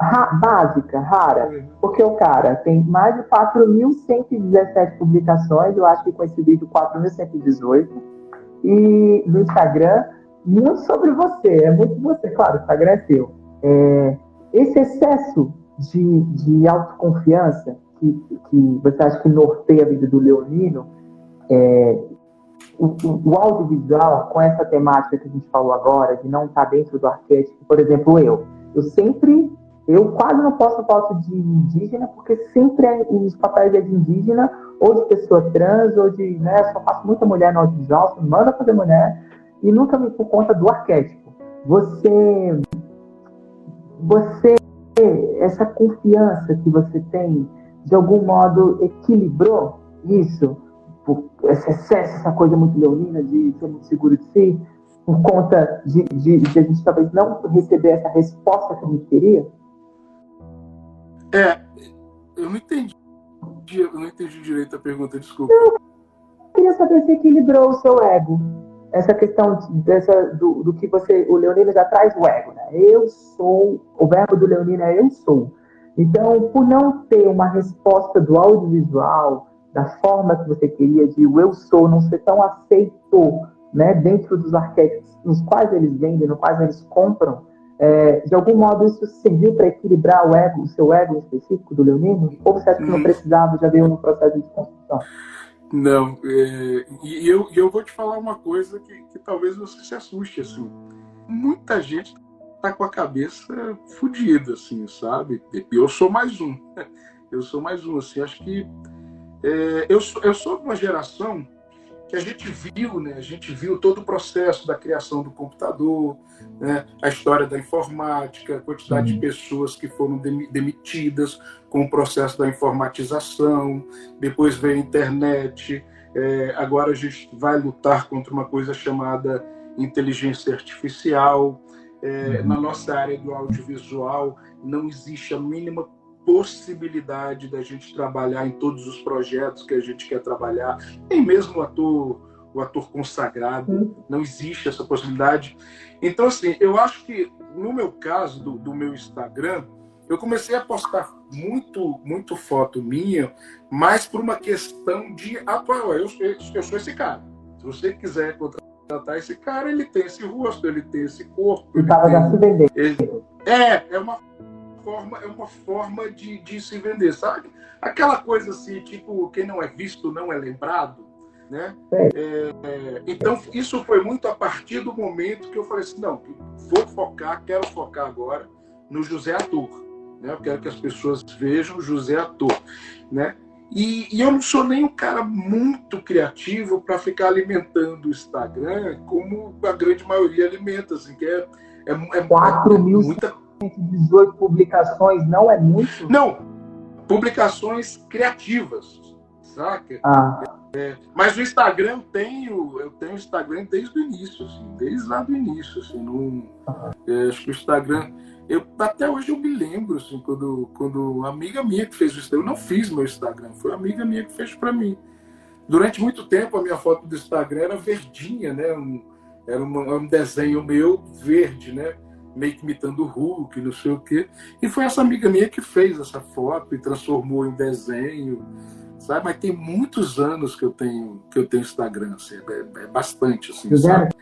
ra, 0.00 0.26
básica, 0.34 1.00
rara, 1.00 1.48
uhum. 1.48 1.64
porque 1.80 2.02
o 2.02 2.12
cara 2.16 2.56
tem 2.56 2.82
mais 2.84 3.16
de 3.16 3.22
4.117 3.24 4.98
publicações, 4.98 5.76
eu 5.76 5.86
acho 5.86 6.04
que 6.04 6.12
com 6.12 6.24
esse 6.24 6.40
vídeo 6.42 6.68
4.118, 6.68 7.88
e 8.64 9.24
no 9.26 9.40
Instagram, 9.40 10.04
muito 10.44 10.78
sobre 10.80 11.10
você, 11.12 11.64
é 11.64 11.70
muito 11.70 12.00
você, 12.00 12.30
claro, 12.30 12.58
o 12.58 12.60
Instagram 12.60 12.90
é 12.90 12.98
seu. 13.06 13.30
É, 13.62 14.16
esse 14.52 14.78
excesso 14.78 15.52
de, 15.78 16.20
de 16.22 16.68
autoconfiança 16.68 17.76
que, 17.98 18.12
que 18.50 18.80
você 18.82 19.02
acha 19.02 19.20
que 19.20 19.28
norteia 19.28 19.84
a 19.84 19.88
vida 19.88 20.06
do 20.06 20.18
Leonino, 20.18 20.86
é, 21.48 21.98
o, 22.78 22.86
o, 22.86 23.30
o, 23.30 23.34
audiovisual, 23.36 24.28
com 24.28 24.40
essa 24.40 24.64
temática 24.64 25.18
que 25.18 25.28
a 25.28 25.30
gente 25.30 25.48
falou 25.50 25.72
agora, 25.72 26.16
de 26.16 26.28
não 26.28 26.46
estar 26.46 26.64
dentro 26.66 26.98
do 26.98 27.06
arquétipo, 27.06 27.64
por 27.66 27.78
exemplo, 27.78 28.18
eu, 28.18 28.44
eu 28.74 28.82
sempre, 28.82 29.52
eu 29.88 30.12
quase 30.12 30.40
não 30.40 30.52
posto 30.52 30.84
foto 30.84 31.14
de 31.20 31.34
indígena, 31.34 32.06
porque 32.08 32.36
sempre 32.52 32.86
os 33.10 33.34
papéis 33.36 33.74
é 33.74 33.80
de 33.80 33.94
indígena, 33.94 34.50
ou 34.80 34.94
de 34.94 35.04
pessoa 35.06 35.50
trans, 35.50 35.96
ou 35.96 36.10
de, 36.10 36.38
né, 36.38 36.72
só 36.72 36.80
faço 36.80 37.06
muita 37.06 37.26
mulher 37.26 37.52
no 37.52 37.60
audiovisual, 37.60 38.14
você 38.14 38.20
manda 38.20 38.52
fazer 38.52 38.72
mulher, 38.72 39.22
e 39.62 39.72
nunca 39.72 39.98
me 39.98 40.10
por 40.10 40.26
conta 40.26 40.54
do 40.54 40.68
arquétipo. 40.68 41.32
Você, 41.66 42.60
você, 44.00 44.54
essa 45.38 45.66
confiança 45.66 46.54
que 46.54 46.70
você 46.70 47.00
tem, 47.10 47.48
de 47.84 47.94
algum 47.94 48.22
modo 48.24 48.78
equilibrou 48.82 49.80
isso, 50.04 50.56
por 51.04 51.24
esse 51.44 51.70
excesso, 51.70 52.16
essa 52.16 52.32
coisa 52.32 52.56
muito 52.56 52.78
leonina 52.78 53.22
de 53.22 53.52
ser 53.58 53.66
muito 53.66 53.86
seguro 53.86 54.16
de 54.16 54.24
si, 54.26 54.60
por 55.04 55.20
conta 55.22 55.82
de, 55.84 56.04
de, 56.04 56.38
de, 56.38 56.58
a 56.58 56.62
gente 56.62 56.84
talvez 56.84 57.12
não 57.12 57.40
receber 57.48 57.90
essa 57.90 58.08
resposta 58.10 58.76
que 58.76 58.84
a 58.84 58.88
gente 58.88 59.04
queria? 59.06 59.46
É, 61.32 61.60
eu 62.36 62.48
não 62.48 62.56
entendi. 62.56 62.94
Eu 63.74 63.92
não 63.92 64.06
entendi 64.06 64.40
direito 64.42 64.76
a 64.76 64.78
pergunta, 64.78 65.18
desculpa. 65.18 65.52
Eu 65.52 65.76
queria 66.54 66.72
saber 66.74 67.04
se 67.04 67.12
equilibrou 67.12 67.70
o 67.70 67.74
seu 67.74 68.02
ego. 68.02 68.38
Essa 68.92 69.14
questão 69.14 69.58
dessa, 69.84 70.34
do, 70.34 70.62
do 70.62 70.74
que 70.74 70.86
você. 70.86 71.26
O 71.28 71.36
Leonino 71.36 71.72
já 71.72 71.84
traz 71.86 72.14
o 72.16 72.26
ego, 72.26 72.52
né? 72.52 72.68
Eu 72.72 73.08
sou. 73.08 73.82
O 73.98 74.06
verbo 74.06 74.36
do 74.36 74.46
Leonino 74.46 74.82
é 74.82 74.98
eu 74.98 75.10
sou. 75.10 75.54
Então, 75.96 76.48
por 76.48 76.66
não 76.66 77.04
ter 77.06 77.26
uma 77.26 77.48
resposta 77.48 78.20
do 78.20 78.38
audiovisual, 78.38 79.46
da 79.72 79.86
forma 80.00 80.36
que 80.36 80.48
você 80.48 80.68
queria, 80.68 81.06
de 81.08 81.26
o 81.26 81.40
eu 81.40 81.52
sou, 81.52 81.88
não 81.88 82.00
ser 82.02 82.18
tão 82.18 82.42
aceito 82.42 83.40
né, 83.72 83.94
dentro 83.94 84.36
dos 84.36 84.54
arquétipos 84.54 85.12
nos 85.24 85.40
quais 85.42 85.72
eles 85.72 85.96
vendem, 85.98 86.28
nos 86.28 86.38
quais 86.38 86.60
eles 86.60 86.82
compram, 86.90 87.42
é, 87.82 88.20
de 88.20 88.32
algum 88.32 88.54
modo 88.54 88.84
isso 88.84 89.04
serviu 89.06 89.56
para 89.56 89.66
equilibrar 89.66 90.30
o 90.30 90.36
ego, 90.36 90.62
o 90.62 90.68
seu 90.68 90.92
ego 90.92 91.18
específico 91.18 91.74
do 91.74 91.82
leonino? 91.82 92.30
Ou 92.44 92.54
você 92.54 92.70
acha 92.70 92.78
que 92.78 92.88
não 92.88 92.98
hum. 92.98 93.02
precisava, 93.02 93.58
já 93.58 93.68
veio 93.68 93.88
no 93.88 93.98
processo 93.98 94.36
de 94.36 94.42
construção? 94.54 95.00
Não, 95.72 96.16
é, 96.24 96.86
e 97.02 97.28
eu, 97.28 97.48
eu 97.56 97.68
vou 97.68 97.82
te 97.82 97.90
falar 97.90 98.18
uma 98.18 98.36
coisa 98.36 98.78
que, 98.78 99.02
que 99.10 99.18
talvez 99.18 99.56
você 99.56 99.82
se 99.82 99.96
assuste, 99.96 100.42
assim. 100.42 100.70
Muita 101.26 101.82
gente 101.82 102.14
tá 102.62 102.72
com 102.72 102.84
a 102.84 102.88
cabeça 102.88 103.76
fodida, 103.98 104.52
assim, 104.52 104.86
sabe? 104.86 105.42
Eu 105.72 105.88
sou 105.88 106.08
mais 106.08 106.40
um. 106.40 106.56
Eu 107.32 107.40
sou 107.40 107.62
mais 107.62 107.86
um, 107.86 107.96
assim. 107.96 108.20
Acho 108.20 108.44
que 108.44 108.66
é, 109.42 109.86
eu, 109.88 110.02
sou, 110.02 110.22
eu 110.22 110.34
sou 110.34 110.58
de 110.58 110.64
uma 110.64 110.76
geração 110.76 111.48
que 112.12 112.16
a 112.16 112.20
gente 112.20 112.46
viu, 112.46 113.00
né? 113.00 113.14
A 113.14 113.22
gente 113.22 113.54
viu 113.54 113.78
todo 113.78 114.02
o 114.02 114.04
processo 114.04 114.66
da 114.66 114.74
criação 114.74 115.22
do 115.22 115.30
computador, 115.30 116.18
né? 116.60 116.84
a 117.02 117.08
história 117.08 117.46
da 117.46 117.58
informática, 117.58 118.56
a 118.56 118.60
quantidade 118.60 119.06
de 119.06 119.14
uhum. 119.14 119.20
pessoas 119.20 119.76
que 119.76 119.88
foram 119.88 120.18
demitidas 120.18 121.40
com 121.70 121.80
o 121.80 121.88
processo 121.88 122.38
da 122.38 122.46
informatização, 122.46 123.82
depois 124.20 124.56
veio 124.56 124.74
a 124.74 124.78
internet, 124.78 125.82
é, 126.14 126.54
agora 126.58 126.90
a 126.90 126.94
gente 126.94 127.30
vai 127.32 127.58
lutar 127.58 128.06
contra 128.10 128.30
uma 128.30 128.44
coisa 128.44 128.74
chamada 128.74 129.42
inteligência 129.78 130.52
artificial. 130.52 131.62
É, 132.02 132.40
uhum. 132.40 132.48
na 132.48 132.60
nossa 132.60 132.94
área 132.94 133.16
do 133.16 133.32
audiovisual 133.32 134.36
não 134.62 134.86
existe 134.86 135.32
a 135.32 135.40
mínima 135.40 135.88
possibilidade 136.24 137.48
da 137.48 137.62
gente 137.62 137.94
trabalhar 137.94 138.46
em 138.46 138.52
todos 138.52 138.86
os 138.86 139.00
projetos 139.02 139.64
que 139.64 139.74
a 139.74 139.80
gente 139.80 140.08
quer 140.08 140.20
trabalhar, 140.20 140.78
nem 141.10 141.24
mesmo 141.24 141.58
o 141.58 141.62
ator, 141.62 142.20
o 142.54 142.60
ator 142.60 142.90
consagrado, 142.90 143.72
uhum. 143.72 144.04
não 144.08 144.20
existe 144.20 144.68
essa 144.68 144.84
possibilidade. 144.84 145.56
Então, 146.00 146.26
assim, 146.26 146.56
eu 146.60 146.78
acho 146.78 147.04
que 147.04 147.30
no 147.54 147.72
meu 147.72 147.92
caso 147.92 148.42
do, 148.42 148.58
do 148.58 148.74
meu 148.74 148.94
Instagram, 148.94 149.64
eu 150.08 150.18
comecei 150.18 150.54
a 150.54 150.60
postar 150.60 151.10
muito, 151.32 152.00
muito 152.04 152.36
foto 152.36 152.82
minha, 152.82 153.32
mas 153.70 154.06
por 154.06 154.20
uma 154.20 154.36
questão 154.36 155.14
de 155.14 155.38
atual. 155.46 155.94
Eu, 155.94 156.06
eu, 156.20 156.36
eu 156.54 156.62
sou 156.62 156.76
esse 156.76 156.94
cara. 156.94 157.22
Se 157.58 157.64
você 157.64 157.92
quiser 157.94 158.36
contratar 158.36 158.62
tratar 158.92 159.18
esse 159.18 159.36
cara, 159.36 159.70
ele 159.70 159.84
tem 159.84 160.06
esse 160.06 160.24
rosto, 160.24 160.66
ele 160.66 160.82
tem 160.82 161.04
esse 161.04 161.24
corpo. 161.24 161.78
E 161.78 161.82
tava 161.84 162.10
já 162.10 162.30
se 162.30 162.36
vendendo. 162.36 163.24
É, 163.46 163.94
é 163.94 163.98
uma 163.98 164.18
forma, 164.82 165.18
é 165.18 165.26
uma 165.26 165.46
forma 165.46 166.10
de, 166.10 166.38
de 166.38 166.60
se 166.60 166.78
vender, 166.78 167.12
sabe? 167.12 167.50
Aquela 167.80 168.18
coisa 168.18 168.50
assim, 168.50 168.80
tipo, 168.80 169.28
quem 169.30 169.46
não 169.46 169.62
é 169.62 169.68
visto 169.68 170.12
não 170.12 170.32
é 170.32 170.38
lembrado, 170.38 171.04
né? 171.50 171.76
É, 171.92 172.08
é, 172.62 173.02
então, 173.06 173.40
isso 173.52 173.82
foi 173.84 174.02
muito 174.02 174.28
a 174.28 174.34
partir 174.34 174.80
do 174.80 174.94
momento 174.94 175.50
que 175.50 175.58
eu 175.58 175.64
falei 175.64 175.84
assim, 175.84 176.00
não, 176.00 176.22
vou 176.70 176.86
focar, 176.86 177.42
quero 177.44 177.66
focar 177.68 178.06
agora 178.06 178.48
no 178.90 179.02
José 179.02 179.34
Ator, 179.34 179.68
né? 180.20 180.32
Eu 180.32 180.40
quero 180.40 180.60
que 180.60 180.68
as 180.68 180.76
pessoas 180.76 181.22
vejam 181.38 181.80
José 181.80 182.16
Ator, 182.16 182.56
né? 183.10 183.36
E, 183.74 184.14
e, 184.14 184.20
eu 184.20 184.30
não 184.30 184.42
sou 184.42 184.64
nem 184.64 184.84
um 184.84 184.94
cara 184.94 185.24
muito 185.24 186.02
criativo 186.02 186.82
para 186.82 186.98
ficar 186.98 187.28
alimentando 187.28 188.06
o 188.06 188.10
Instagram 188.10 188.98
como 189.06 189.58
a 189.64 189.72
grande 189.72 190.06
maioria 190.06 190.46
alimenta, 190.46 190.94
assim, 190.94 191.14
que 191.14 191.24
é, 191.24 191.48
é, 191.86 192.18
é 192.18 192.22
4 192.22 192.78
mil 192.78 193.00
muita... 193.00 193.34
18 193.68 194.34
publicações 194.34 195.26
não 195.28 195.50
é 195.50 195.58
muito? 195.58 196.08
Não, 196.08 196.38
publicações 197.06 197.96
criativas, 198.08 199.00
saca? 199.42 200.00
Ah. 200.04 200.42
É, 200.74 200.96
mas 201.14 201.36
o 201.36 201.42
Instagram 201.42 202.00
tenho, 202.12 202.80
eu 202.80 202.90
tenho 202.92 203.12
Instagram 203.12 203.66
desde 203.70 203.98
o 203.98 204.02
início, 204.02 204.46
assim, 204.46 204.74
desde 204.78 205.06
lá 205.06 205.22
do 205.22 205.36
início, 205.36 205.82
assim, 205.82 205.98
no, 205.98 206.48
é, 207.06 207.28
acho 207.28 207.42
que 207.42 207.50
o 207.50 207.52
Instagram 207.52 208.10
eu, 208.48 208.66
até 208.78 209.08
hoje 209.08 209.30
eu 209.30 209.38
me 209.38 209.48
lembro, 209.48 209.96
assim, 209.96 210.20
quando, 210.20 210.68
quando 210.74 211.12
uma 211.12 211.28
amiga 211.28 211.62
minha 211.62 211.86
que 211.86 211.94
fez 211.94 212.14
o 212.14 212.18
Instagram, 212.18 212.44
eu 212.44 212.46
não 212.46 212.56
fiz 212.56 212.90
meu 212.90 213.04
Instagram, 213.04 213.52
foi 213.52 213.70
uma 213.70 213.78
amiga 213.78 214.04
minha 214.04 214.24
que 214.24 214.32
fez 214.32 214.54
para 214.54 214.72
mim. 214.72 214.96
Durante 215.68 216.02
muito 216.02 216.26
tempo 216.26 216.56
a 216.56 216.62
minha 216.62 216.76
foto 216.76 217.06
do 217.06 217.14
Instagram 217.14 217.60
era 217.62 217.76
verdinha, 217.76 218.52
né? 218.52 218.72
Um, 218.74 219.02
era 219.46 219.62
um, 219.62 219.94
um 219.94 220.06
desenho 220.06 220.62
meu 220.62 220.98
verde, 220.98 221.72
né? 221.72 221.96
Meio 222.34 222.56
que 222.56 222.62
imitando 222.62 223.04
o 223.04 223.06
Hulk, 223.06 223.60
não 223.60 223.72
sei 223.72 223.92
o 223.92 224.00
quê. 224.00 224.28
E 224.60 224.68
foi 224.68 224.84
essa 224.84 225.00
amiga 225.00 225.28
minha 225.28 225.48
que 225.48 225.60
fez 225.60 225.98
essa 226.00 226.20
foto 226.20 226.74
e 226.74 226.78
transformou 226.78 227.46
em 227.46 227.52
desenho, 227.52 228.42
sabe? 228.98 229.24
Mas 229.24 229.36
tem 229.36 229.54
muitos 229.54 230.18
anos 230.18 230.56
que 230.56 230.64
eu 230.64 230.70
tenho 230.70 231.22
que 231.30 231.38
eu 231.38 231.46
tenho 231.46 231.62
Instagram, 231.62 232.14
assim, 232.14 232.36
é, 232.36 232.84
é 232.84 232.86
bastante, 232.86 233.50
assim, 233.50 233.76
sabe? 233.76 234.14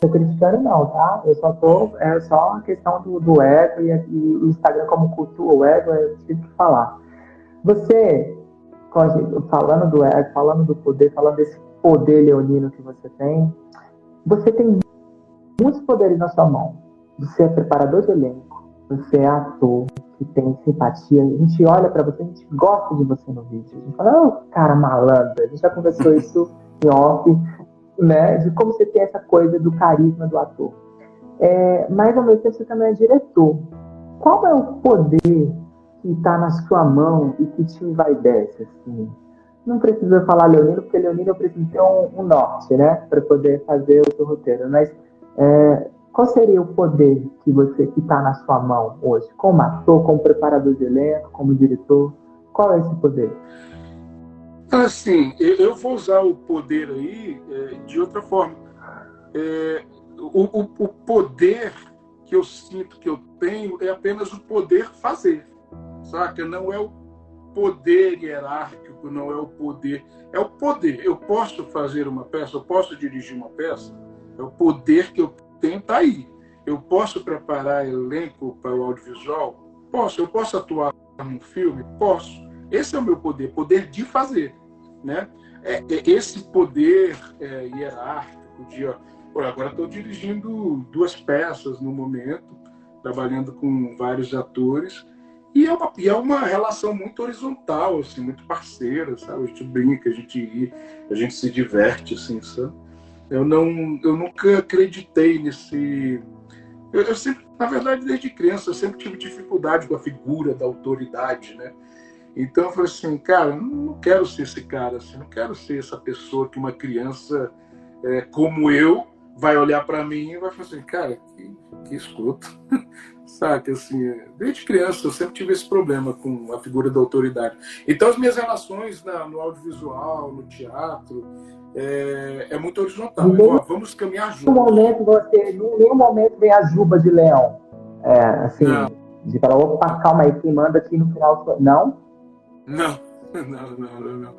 tô 0.00 0.08
criticando 0.08 0.62
não, 0.62 0.86
tá? 0.86 1.22
Eu 1.24 1.34
só 1.36 1.52
tô, 1.52 1.92
é 1.98 2.20
só 2.20 2.54
a 2.54 2.60
questão 2.60 3.02
do, 3.02 3.20
do 3.20 3.40
ego 3.40 3.80
e, 3.80 3.90
e, 3.90 4.36
o 4.36 4.48
Instagram 4.48 4.86
como 4.86 5.14
cultua 5.14 5.52
o 5.52 5.64
ego, 5.64 5.90
eu 5.90 6.16
tive 6.18 6.42
que 6.42 6.54
falar. 6.54 6.98
Você, 7.64 8.36
falando 9.50 9.90
do 9.90 10.04
ego, 10.04 10.32
falando 10.32 10.64
do 10.64 10.76
poder, 10.76 11.12
falando 11.12 11.36
desse 11.36 11.58
poder 11.82 12.22
leonino 12.24 12.70
que 12.70 12.82
você 12.82 13.08
tem, 13.10 13.54
você 14.26 14.52
tem 14.52 14.78
muitos 15.60 15.80
poderes 15.82 16.18
na 16.18 16.28
sua 16.28 16.46
mão. 16.46 16.83
Você 17.18 17.42
é 17.42 17.48
preparador 17.48 18.02
de 18.02 18.10
elenco, 18.10 18.64
você 18.88 19.18
é 19.18 19.26
ator, 19.26 19.86
que 20.18 20.24
tem 20.26 20.56
simpatia. 20.64 21.22
A 21.22 21.26
gente 21.26 21.64
olha 21.64 21.88
para 21.90 22.02
você, 22.02 22.22
a 22.22 22.26
gente 22.26 22.46
gosta 22.52 22.94
de 22.96 23.04
você 23.04 23.32
no 23.32 23.42
vídeo. 23.42 23.70
A 23.72 23.80
gente 23.80 23.96
fala, 23.96 24.26
oh, 24.26 24.50
cara 24.50 24.74
malandro. 24.74 25.42
A 25.42 25.46
gente 25.46 25.60
já 25.60 25.70
conversou 25.70 26.14
isso 26.14 26.50
em 26.84 26.88
off 26.88 27.30
né, 27.98 28.38
de 28.38 28.50
como 28.52 28.72
você 28.72 28.86
tem 28.86 29.02
essa 29.02 29.18
coisa 29.18 29.58
do 29.58 29.72
carisma 29.72 30.26
do 30.26 30.38
ator. 30.38 30.72
É, 31.40 31.88
mas 31.90 32.16
ao 32.16 32.22
mesmo 32.22 32.42
tempo 32.42 32.56
você 32.56 32.64
também 32.64 32.88
é 32.88 32.92
diretor. 32.92 33.58
Qual 34.20 34.46
é 34.46 34.54
o 34.54 34.74
poder 34.74 35.52
que 36.00 36.10
está 36.10 36.38
na 36.38 36.50
sua 36.50 36.84
mão 36.84 37.34
e 37.38 37.46
que 37.46 37.64
te 37.64 37.84
envaidece? 37.84 38.62
Assim? 38.62 39.10
Não 39.66 39.78
precisa 39.78 40.24
falar 40.26 40.46
Leonino, 40.46 40.82
porque 40.82 40.98
Leonino 40.98 41.30
eu 41.30 41.34
preciso 41.34 41.66
ter 41.70 41.80
um, 41.80 42.08
um 42.16 42.22
norte, 42.22 42.74
né, 42.74 43.02
para 43.08 43.20
poder 43.22 43.64
fazer 43.64 44.02
o 44.02 44.16
seu 44.16 44.26
roteiro. 44.26 44.68
Mas 44.68 44.92
é, 45.36 45.90
qual 46.14 46.28
seria 46.28 46.62
o 46.62 46.66
poder 46.66 47.28
que 47.42 47.50
você 47.50 47.88
que 47.88 47.98
está 47.98 48.22
na 48.22 48.32
sua 48.34 48.60
mão 48.60 49.00
hoje, 49.02 49.28
como 49.36 49.60
ator, 49.60 50.04
como 50.06 50.20
preparador 50.20 50.72
de 50.76 50.84
elenco, 50.84 51.28
como 51.32 51.52
diretor? 51.52 52.14
Qual 52.52 52.72
é 52.72 52.78
esse 52.78 52.94
poder? 52.94 53.36
Assim, 54.70 55.34
eu 55.40 55.74
vou 55.74 55.94
usar 55.94 56.20
o 56.20 56.36
poder 56.36 56.88
aí 56.88 57.42
é, 57.50 57.74
de 57.84 57.98
outra 57.98 58.22
forma. 58.22 58.54
É, 59.34 59.84
o, 60.16 60.42
o, 60.42 60.60
o, 60.78 60.88
poder 60.88 61.72
que 62.24 62.36
eu 62.36 62.44
sinto 62.44 63.00
que 63.00 63.08
eu 63.08 63.18
tenho 63.40 63.76
é 63.82 63.88
apenas 63.88 64.32
o 64.32 64.38
poder 64.40 64.86
fazer, 64.90 65.44
saca? 66.04 66.44
Não 66.44 66.72
é 66.72 66.78
o 66.78 66.90
poder 67.52 68.22
hierárquico, 68.22 69.10
não 69.10 69.32
é 69.32 69.36
o 69.36 69.48
poder. 69.48 70.04
É 70.32 70.38
o 70.38 70.48
poder. 70.48 71.04
Eu 71.04 71.16
posso 71.16 71.64
fazer 71.64 72.06
uma 72.06 72.24
peça, 72.24 72.56
eu 72.56 72.62
posso 72.62 72.96
dirigir 72.96 73.36
uma 73.36 73.48
peça, 73.48 73.92
é 74.38 74.42
o 74.42 74.50
poder 74.50 75.12
que 75.12 75.20
eu 75.20 75.34
tenho, 75.64 75.80
tá 75.80 75.96
aí. 75.98 76.28
Eu 76.66 76.78
posso 76.78 77.24
preparar 77.24 77.88
elenco 77.88 78.58
para 78.60 78.74
o 78.74 78.82
audiovisual? 78.82 79.54
Posso. 79.90 80.20
Eu 80.20 80.28
posso 80.28 80.56
atuar 80.56 80.94
num 81.18 81.40
filme? 81.40 81.84
Posso. 81.98 82.30
Esse 82.70 82.96
é 82.96 82.98
o 82.98 83.02
meu 83.02 83.16
poder, 83.16 83.52
poder 83.52 83.88
de 83.88 84.04
fazer. 84.04 84.54
Né? 85.02 85.28
É, 85.62 85.76
é 85.76 86.10
esse 86.10 86.44
poder 86.50 87.16
é, 87.40 87.66
hierárquico 87.66 88.64
de. 88.68 88.86
Ó, 88.86 88.94
agora 89.40 89.70
estou 89.70 89.86
dirigindo 89.86 90.86
duas 90.92 91.16
peças 91.16 91.80
no 91.80 91.92
momento, 91.92 92.44
trabalhando 93.02 93.52
com 93.52 93.96
vários 93.96 94.34
atores. 94.34 95.06
E 95.54 95.66
é, 95.66 95.72
uma, 95.72 95.92
e 95.96 96.08
é 96.08 96.14
uma 96.14 96.40
relação 96.40 96.94
muito 96.94 97.22
horizontal, 97.22 98.00
assim, 98.00 98.20
muito 98.20 98.44
parceira, 98.44 99.16
sabe? 99.16 99.44
A 99.44 99.46
gente 99.46 99.62
brinca, 99.62 100.10
a 100.10 100.12
gente 100.12 100.44
ri, 100.44 100.74
a 101.08 101.14
gente 101.14 101.32
se 101.32 101.48
diverte, 101.48 102.14
assim, 102.14 102.42
sabe? 102.42 102.72
Eu, 103.30 103.44
não, 103.44 103.98
eu 104.02 104.16
nunca 104.16 104.58
acreditei 104.58 105.38
nesse 105.38 106.22
eu, 106.94 107.02
eu, 107.02 107.16
sempre, 107.16 107.44
na 107.58 107.66
verdade, 107.66 108.06
desde 108.06 108.30
criança, 108.30 108.70
eu 108.70 108.74
sempre 108.74 108.98
tive 108.98 109.16
dificuldade 109.16 109.88
com 109.88 109.96
a 109.96 109.98
figura 109.98 110.54
da 110.54 110.64
autoridade, 110.64 111.56
né? 111.56 111.74
Então 112.36 112.64
eu 112.64 112.70
falei 112.70 112.88
assim, 112.88 113.18
cara, 113.18 113.56
não 113.56 113.98
quero 113.98 114.24
ser 114.24 114.42
esse 114.42 114.62
cara, 114.62 114.98
assim, 114.98 115.18
não 115.18 115.28
quero 115.28 115.56
ser 115.56 115.80
essa 115.80 115.96
pessoa 115.96 116.48
que 116.48 116.56
uma 116.56 116.70
criança 116.70 117.52
é, 118.04 118.20
como 118.20 118.70
eu 118.70 119.08
vai 119.36 119.56
olhar 119.56 119.84
para 119.84 120.04
mim 120.04 120.30
e 120.30 120.38
vai 120.38 120.52
falar 120.52 120.62
assim, 120.62 120.82
cara, 120.82 121.16
que, 121.16 121.56
que 121.88 121.96
escuto. 121.96 122.48
Sabe, 123.26 123.72
assim, 123.72 123.98
desde 124.36 124.64
criança 124.64 125.04
eu 125.04 125.10
sempre 125.10 125.34
tive 125.34 125.52
esse 125.52 125.68
problema 125.68 126.12
com 126.12 126.52
a 126.52 126.60
figura 126.60 126.90
da 126.90 127.00
autoridade. 127.00 127.56
Então 127.88 128.08
as 128.08 128.16
minhas 128.16 128.36
relações 128.36 129.02
na, 129.02 129.26
no 129.26 129.40
audiovisual, 129.40 130.32
no 130.32 130.44
teatro, 130.44 131.26
é, 131.74 132.46
é 132.50 132.58
muito 132.58 132.80
horizontal. 132.80 133.28
Nenhum, 133.28 133.58
vamos 133.58 133.94
caminhar 133.94 134.32
juntos. 134.32 134.54
momento 134.54 135.04
você, 135.04 135.50
em 135.50 135.78
nenhum 135.78 135.94
momento 135.94 136.38
vem 136.38 136.52
a 136.52 136.62
juba 136.62 136.98
de 136.98 137.10
leão. 137.10 137.58
É, 138.02 138.20
assim, 138.44 138.64
não. 138.64 138.90
de 139.24 139.38
falar, 139.38 139.56
opa, 139.56 139.98
calma 140.00 140.24
aí, 140.24 140.32
quem 140.40 140.52
manda 140.52 140.78
aqui 140.78 140.96
no 140.96 141.06
final. 141.12 141.56
Não? 141.58 141.96
Não. 142.66 143.14
Não, 143.34 143.70
não, 143.76 144.00
não, 144.00 144.34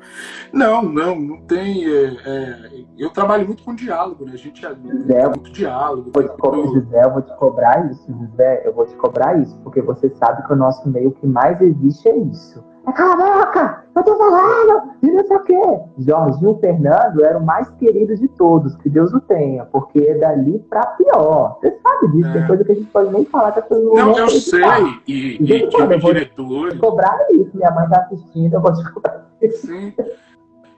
não. 0.52 0.82
Não, 0.82 0.82
não, 1.18 1.40
tem. 1.42 1.84
É, 1.84 2.16
é, 2.24 2.84
eu 2.96 3.10
trabalho 3.10 3.46
muito 3.46 3.62
com 3.62 3.74
diálogo, 3.74 4.24
né? 4.24 4.32
A 4.32 4.38
gente 4.38 4.64
é 4.64 4.74
José, 4.74 5.28
muito 5.28 5.52
diálogo. 5.52 6.10
Vou 6.14 6.22
te 6.22 6.34
co- 6.38 6.66
José, 6.72 7.04
eu 7.04 7.12
vou 7.12 7.20
te 7.20 7.36
cobrar 7.36 7.90
isso, 7.90 8.06
José, 8.10 8.62
eu 8.64 8.72
vou 8.72 8.86
te 8.86 8.96
cobrar 8.96 9.38
isso, 9.38 9.54
porque 9.62 9.82
você 9.82 10.08
sabe 10.14 10.46
que 10.46 10.52
o 10.54 10.56
nosso 10.56 10.88
meio 10.88 11.10
que 11.12 11.26
mais 11.26 11.60
existe 11.60 12.08
é 12.08 12.16
isso 12.16 12.64
cala 12.92 13.14
a 13.14 13.46
boca, 13.46 13.84
eu 13.94 14.02
tô 14.02 14.16
falando, 14.16 14.90
e 15.02 15.10
não 15.10 15.26
sei 15.26 15.36
o 15.36 15.42
quê. 15.42 15.80
Jorginho 15.98 16.58
Fernando 16.60 17.24
era 17.24 17.38
o 17.38 17.44
mais 17.44 17.68
querido 17.70 18.14
de 18.16 18.28
todos, 18.28 18.76
que 18.76 18.88
Deus 18.88 19.12
o 19.12 19.20
tenha, 19.20 19.64
porque 19.66 20.00
é 20.00 20.18
dali 20.18 20.58
pra 20.70 20.86
pior. 20.86 21.58
Você 21.60 21.78
sabe 21.82 22.12
disso, 22.12 22.28
é. 22.28 22.32
tem 22.32 22.46
coisa 22.46 22.64
que 22.64 22.72
a 22.72 22.74
gente 22.74 22.90
pode 22.90 23.12
nem 23.12 23.24
falar 23.24 23.52
que 23.52 23.60
as 23.60 23.66
pessoas 23.66 23.84
não 23.84 23.94
Não, 23.94 24.18
eu 24.18 24.28
sei, 24.28 24.60
e, 25.06 25.42
e, 25.42 25.52
e 25.52 25.68
tive 25.68 25.98
diretores. 25.98 26.78
cobrar 26.78 27.18
isso, 27.30 27.50
minha 27.54 27.70
mãe 27.70 27.88
tá 27.88 28.00
assistindo, 28.02 28.54
eu 28.54 28.60
vou 28.60 28.72
te 28.72 28.92
cobrar 28.92 29.26
isso. 29.40 29.66
Sim. 29.66 29.92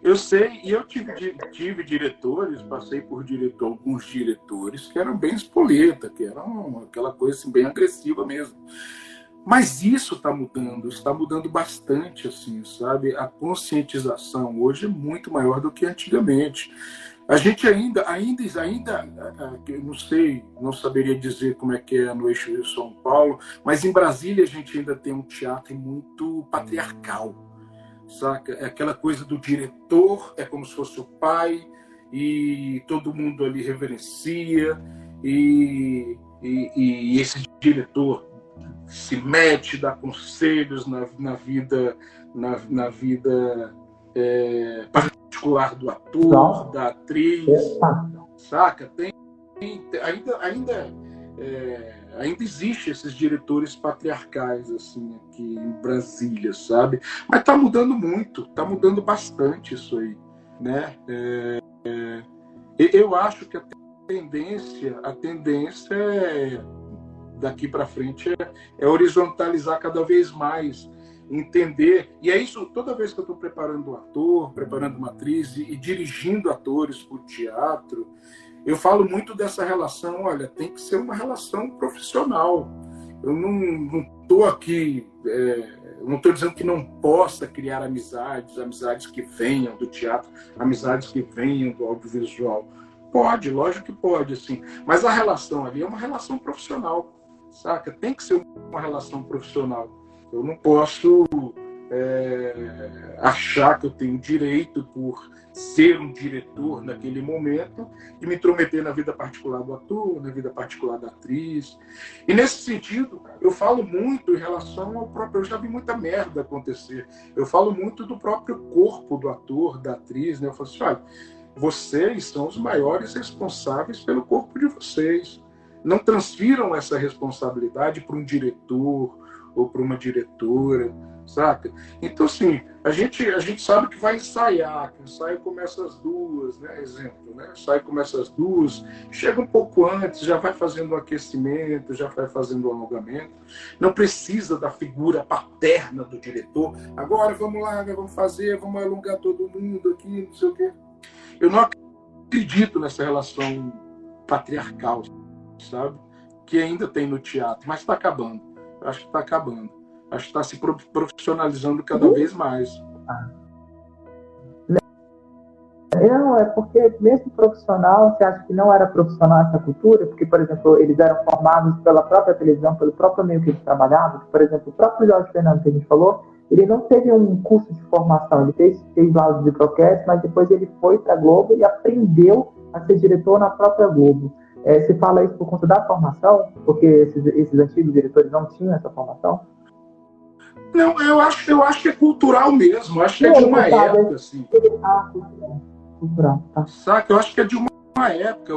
Eu 0.01 0.15
sei, 0.15 0.61
e 0.63 0.71
eu 0.71 0.85
tive, 0.85 1.13
tive 1.51 1.83
diretores, 1.83 2.63
passei 2.63 3.01
por 3.01 3.25
diretor, 3.25 3.67
alguns 3.67 4.07
diretores 4.07 4.87
que 4.87 4.99
eram 4.99 5.17
bem 5.17 5.35
espoleta, 5.35 6.09
que 6.09 6.25
eram 6.25 6.85
aquela 6.89 7.13
coisa 7.13 7.37
assim, 7.37 7.51
bem 7.51 7.67
agressiva 7.67 8.25
mesmo. 8.25 8.57
Mas 9.47 9.83
isso 9.83 10.15
está 10.15 10.33
mudando, 10.33 10.89
está 10.89 11.13
mudando 11.13 11.49
bastante, 11.49 12.29
assim, 12.29 12.63
sabe? 12.65 13.17
A 13.17 13.27
conscientização 13.27 14.61
hoje 14.61 14.85
é 14.87 14.89
muito 14.89 15.33
maior 15.33 15.61
do 15.61 15.71
que 15.71 15.87
antigamente. 15.87 16.71
A 17.29 17.37
gente 17.37 17.69
ainda, 17.69 18.09
ainda, 18.09 18.43
ainda, 18.61 19.09
eu 19.69 19.83
não 19.83 19.93
sei, 19.93 20.43
não 20.61 20.73
saberia 20.73 21.15
dizer 21.19 21.57
como 21.57 21.75
é 21.75 21.79
que 21.79 21.99
é 21.99 22.15
no 22.15 22.27
eixo 22.29 22.51
de 22.51 22.67
São 22.73 22.95
Paulo, 23.03 23.39
mas 23.63 23.85
em 23.85 23.93
Brasília 23.93 24.45
a 24.45 24.47
gente 24.47 24.79
ainda 24.79 24.97
tem 24.97 25.13
um 25.13 25.21
teatro 25.21 25.75
muito 25.75 26.47
patriarcal, 26.51 27.35
saca? 28.09 28.53
É 28.55 28.65
aquela 28.65 28.95
coisa 28.95 29.27
do 29.27 29.39
diretor, 29.39 30.33
é 30.39 30.45
como 30.45 30.65
se 30.65 30.75
fosse 30.75 30.99
o 31.01 31.05
pai, 31.05 31.67
e 32.11 32.83
todo 32.89 33.15
mundo 33.15 33.45
ali 33.45 33.63
reverencia, 33.63 34.81
e, 35.23 36.19
e, 36.43 36.71
e 36.77 37.21
esse 37.21 37.45
diretor 37.61 38.28
se 38.89 39.17
mete, 39.17 39.77
dá 39.77 39.93
conselhos 39.93 40.87
na, 40.87 41.07
na 41.19 41.35
vida, 41.35 41.97
na, 42.35 42.59
na 42.69 42.89
vida 42.89 43.75
é, 44.15 44.87
particular 44.91 45.75
do 45.75 45.91
ator, 45.91 46.71
da 46.71 46.89
atriz, 46.89 47.47
saca? 48.37 48.91
Tem, 48.97 49.13
tem 49.61 49.83
ainda, 50.03 50.39
ainda, 50.39 50.93
é, 51.39 51.95
ainda 52.17 52.43
existe 52.43 52.91
esses 52.91 53.13
diretores 53.13 53.77
patriarcais 53.77 54.71
assim 54.71 55.17
aqui 55.17 55.57
em 55.57 55.73
Brasília, 55.83 56.53
sabe? 56.55 57.01
Mas 57.29 57.41
está 57.41 57.57
mudando 57.57 57.95
muito, 57.95 58.43
está 58.43 58.65
mudando 58.65 59.03
bastante 59.03 59.75
isso 59.75 59.99
aí, 59.99 60.17
né? 60.61 60.97
É, 61.07 61.63
é, 61.85 62.23
eu 62.93 63.15
acho 63.15 63.47
que 63.47 63.57
a 63.57 63.63
tendência, 64.07 64.99
a 65.03 65.13
tendência 65.13 65.95
é 65.95 66.78
daqui 67.39 67.69
para 67.69 67.87
frente 67.87 68.31
é, 68.31 68.53
é, 68.79 68.87
horizontalizar 68.87 69.79
cada 69.79 70.05
vez 70.05 70.31
mais, 70.31 70.91
entender. 71.31 72.11
E 72.23 72.31
é 72.31 72.37
isso, 72.37 72.67
toda 72.67 72.95
vez 72.95 73.13
que 73.13 73.21
eu 73.21 73.23
estou 73.23 73.37
preparando 73.37 73.91
um 73.91 73.95
ator, 73.95 74.53
preparando 74.53 74.97
uma 74.97 75.09
atriz 75.09 75.57
e, 75.57 75.63
e 75.63 75.77
dirigindo 75.77 76.51
atores 76.51 77.03
para 77.03 77.17
o 77.17 77.25
teatro, 77.25 78.09
eu 78.67 78.77
falo 78.77 79.09
muito 79.09 79.35
dessa 79.35 79.65
relação. 79.65 80.25
Olha, 80.25 80.49
tem 80.49 80.73
que 80.73 80.81
ser 80.81 80.97
uma 80.97 81.15
relação 81.15 81.71
profissional. 81.71 82.69
Eu 83.23 83.33
não 83.33 84.01
estou 84.23 84.45
aqui. 84.45 85.09
É, 85.27 85.79
não 86.03 86.17
estou 86.17 86.33
dizendo 86.33 86.55
que 86.55 86.65
não 86.65 86.85
possa 86.85 87.47
criar 87.47 87.83
amizades, 87.83 88.59
amizades 88.59 89.07
que 89.07 89.23
venham 89.23 89.77
do 89.77 89.87
teatro, 89.87 90.31
amizades 90.59 91.11
que 91.11 91.23
venham 91.23 91.73
do 91.73 91.85
audiovisual. 91.85 92.69
Pode, 93.13 93.51
lógico 93.51 93.87
que 93.87 93.93
pode, 93.93 94.35
assim. 94.35 94.63
Mas 94.87 95.05
a 95.05 95.11
relação 95.11 95.65
ali 95.65 95.83
é 95.83 95.87
uma 95.87 95.99
relação 95.99 96.39
profissional 96.39 97.18
saca? 97.51 97.93
Tem 97.93 98.15
que 98.15 98.23
ser 98.23 98.45
uma 98.71 98.81
relação 98.81 99.23
profissional. 99.23 99.89
Eu 100.33 100.43
não 100.43 100.57
posso 100.57 101.27
é, 101.91 103.17
achar 103.19 103.79
que 103.79 103.87
eu 103.87 103.91
tenho 103.91 104.19
direito 104.19 104.85
por 104.93 105.31
ser 105.53 105.99
um 105.99 106.13
diretor 106.13 106.83
naquele 106.83 107.21
momento 107.21 107.89
e 108.21 108.27
me 108.27 108.37
intrometer 108.37 108.83
na 108.83 108.93
vida 108.93 109.13
particular 109.13 109.63
do 109.63 109.75
ator, 109.75 110.23
na 110.23 110.31
vida 110.31 110.51
particular 110.51 110.99
da 110.99 111.09
atriz. 111.09 111.79
E 112.27 112.35
nesse 112.35 112.63
sentido, 112.63 113.23
eu 113.41 113.51
falo 113.51 113.83
muito 113.83 114.35
em 114.35 114.39
relação 114.39 114.97
ao 114.99 115.09
próprio. 115.09 115.41
Eu 115.41 115.45
já 115.45 115.57
vi 115.57 115.69
muita 115.69 115.97
merda 115.97 116.43
acontecer. 116.43 117.09
Eu 117.35 117.47
falo 117.47 117.73
muito 117.73 118.07
do 118.07 118.19
próprio 118.19 118.59
corpo 118.59 119.17
do 119.17 119.29
ator, 119.29 119.79
da 119.79 119.93
atriz. 119.93 120.41
Né? 120.41 120.49
Eu 120.49 120.53
falo 120.53 120.69
assim: 120.69 120.83
olha, 120.83 121.03
vocês 121.57 122.27
são 122.27 122.47
os 122.47 122.57
maiores 122.57 123.15
responsáveis 123.15 124.01
pelo 124.01 124.23
corpo 124.23 124.59
de 124.59 124.67
vocês 124.67 125.43
não 125.89 125.99
transfiram 125.99 126.75
essa 126.75 126.99
responsabilidade 126.99 128.03
para 128.03 128.15
um 128.15 128.23
diretor 128.23 129.19
ou 129.57 129.71
para 129.71 129.81
uma 129.81 129.97
diretora, 129.97 130.95
saca? 131.27 131.73
Então, 132.03 132.27
assim, 132.27 132.61
a 132.85 132.91
gente, 132.91 133.27
a 133.27 133.39
gente 133.39 133.63
sabe 133.63 133.89
que 133.89 133.97
vai 133.97 134.17
ensaiar, 134.17 134.93
que 134.93 135.01
o 135.01 135.05
ensaio 135.05 135.41
começa 135.41 135.83
às 135.83 135.99
duas, 135.99 136.59
né? 136.61 136.83
Exemplo, 136.83 137.35
né? 137.35 137.49
O 137.49 137.53
ensaio 137.53 137.83
começa 137.83 138.21
às 138.21 138.29
duas, 138.29 138.85
chega 139.11 139.41
um 139.41 139.47
pouco 139.47 139.87
antes, 139.87 140.21
já 140.21 140.37
vai 140.37 140.53
fazendo 140.53 140.93
um 140.93 140.97
aquecimento, 140.97 141.95
já 141.95 142.09
vai 142.09 142.29
fazendo 142.29 142.69
um 142.69 142.73
alongamento. 142.73 143.33
Não 143.81 143.91
precisa 143.91 144.59
da 144.59 144.71
figura 144.71 145.25
paterna 145.25 146.05
do 146.05 146.21
diretor. 146.21 146.77
Agora, 146.99 147.33
vamos 147.33 147.63
lá, 147.63 147.83
vamos 147.83 148.13
fazer, 148.13 148.59
vamos 148.59 148.83
alongar 148.83 149.17
todo 149.21 149.49
mundo 149.49 149.89
aqui, 149.93 150.27
não 150.27 150.35
sei 150.35 150.49
o 150.49 150.55
quê. 150.55 150.71
Eu 151.41 151.51
não 151.51 151.61
acredito 151.61 152.79
nessa 152.79 153.03
relação 153.03 153.73
patriarcal, 154.27 155.03
sabe? 155.65 155.99
Que 156.47 156.61
ainda 156.63 156.89
tem 156.89 157.07
no 157.07 157.19
teatro, 157.19 157.67
mas 157.67 157.81
está 157.81 157.95
acabando. 157.95 158.41
Acho 158.83 159.01
que 159.01 159.07
está 159.07 159.19
acabando. 159.19 159.71
Acho 160.11 160.33
que 160.33 160.39
está 160.39 160.43
se 160.43 160.59
profissionalizando 160.93 161.83
cada 161.83 162.07
uhum. 162.07 162.15
vez 162.15 162.33
mais. 162.33 162.71
não, 166.29 166.37
é 166.37 166.45
porque 166.45 166.95
mesmo 167.01 167.31
profissional, 167.31 168.15
você 168.17 168.25
acha 168.25 168.45
que 168.45 168.53
não 168.53 168.73
era 168.73 168.87
profissional 168.87 169.43
essa 169.43 169.59
cultura? 169.59 170.07
Porque, 170.07 170.27
por 170.27 170.41
exemplo, 170.41 170.79
eles 170.79 170.99
eram 170.99 171.17
formados 171.25 171.79
pela 171.81 172.03
própria 172.03 172.35
televisão, 172.35 172.75
pelo 172.77 172.93
próprio 172.93 173.25
meio 173.25 173.41
que 173.41 173.51
eles 173.51 173.63
trabalhavam. 173.63 174.21
Por 174.31 174.41
exemplo, 174.41 174.69
o 174.69 174.73
próprio 174.73 175.09
Jorge 175.09 175.33
Fernando 175.33 175.63
que 175.63 175.69
a 175.69 175.73
gente 175.73 175.87
falou, 175.87 176.25
ele 176.51 176.67
não 176.67 176.81
teve 176.81 177.13
um 177.13 177.43
curso 177.43 177.73
de 177.73 177.83
formação, 177.85 178.43
ele 178.43 178.53
fez, 178.53 178.83
fez 178.95 179.13
lá 179.13 179.37
os 179.37 179.45
microcasts, 179.45 180.07
mas 180.07 180.21
depois 180.23 180.51
ele 180.51 180.71
foi 180.81 180.99
para 180.99 181.15
a 181.15 181.17
Globo 181.17 181.55
e 181.55 181.65
aprendeu 181.65 182.53
a 182.73 182.81
ser 182.81 182.97
diretor 182.97 183.39
na 183.39 183.51
própria 183.51 183.87
Globo. 183.89 184.33
É, 184.65 184.83
se 184.85 184.95
fala 184.95 185.25
isso 185.25 185.35
por 185.35 185.49
conta 185.49 185.67
da 185.67 185.87
formação, 185.87 186.53
porque 186.65 186.85
esses, 186.85 187.25
esses 187.27 187.59
antigos 187.59 187.93
diretores 187.93 188.31
não 188.31 188.47
tinham 188.47 188.75
essa 188.75 188.91
formação? 188.91 189.41
Não, 190.75 191.01
eu 191.01 191.21
acho, 191.21 191.51
eu 191.51 191.63
acho 191.63 191.83
que 191.83 191.89
é 191.89 191.93
cultural 191.93 192.53
mesmo. 192.53 193.01
Eu 193.01 193.05
acho 193.05 193.19
que 193.19 193.27
é 193.27 193.33
de 193.33 193.45
uma 193.45 193.67
época, 193.67 194.15
assim. 194.15 194.47
Ah, 194.83 195.11
cultural, 195.99 196.43
tá. 196.53 196.67
Saca? 196.67 197.13
Eu 197.13 197.19
acho 197.19 197.35
que 197.35 197.41
é 197.41 197.45
de 197.45 197.57
uma 197.57 197.69
época. 198.11 198.53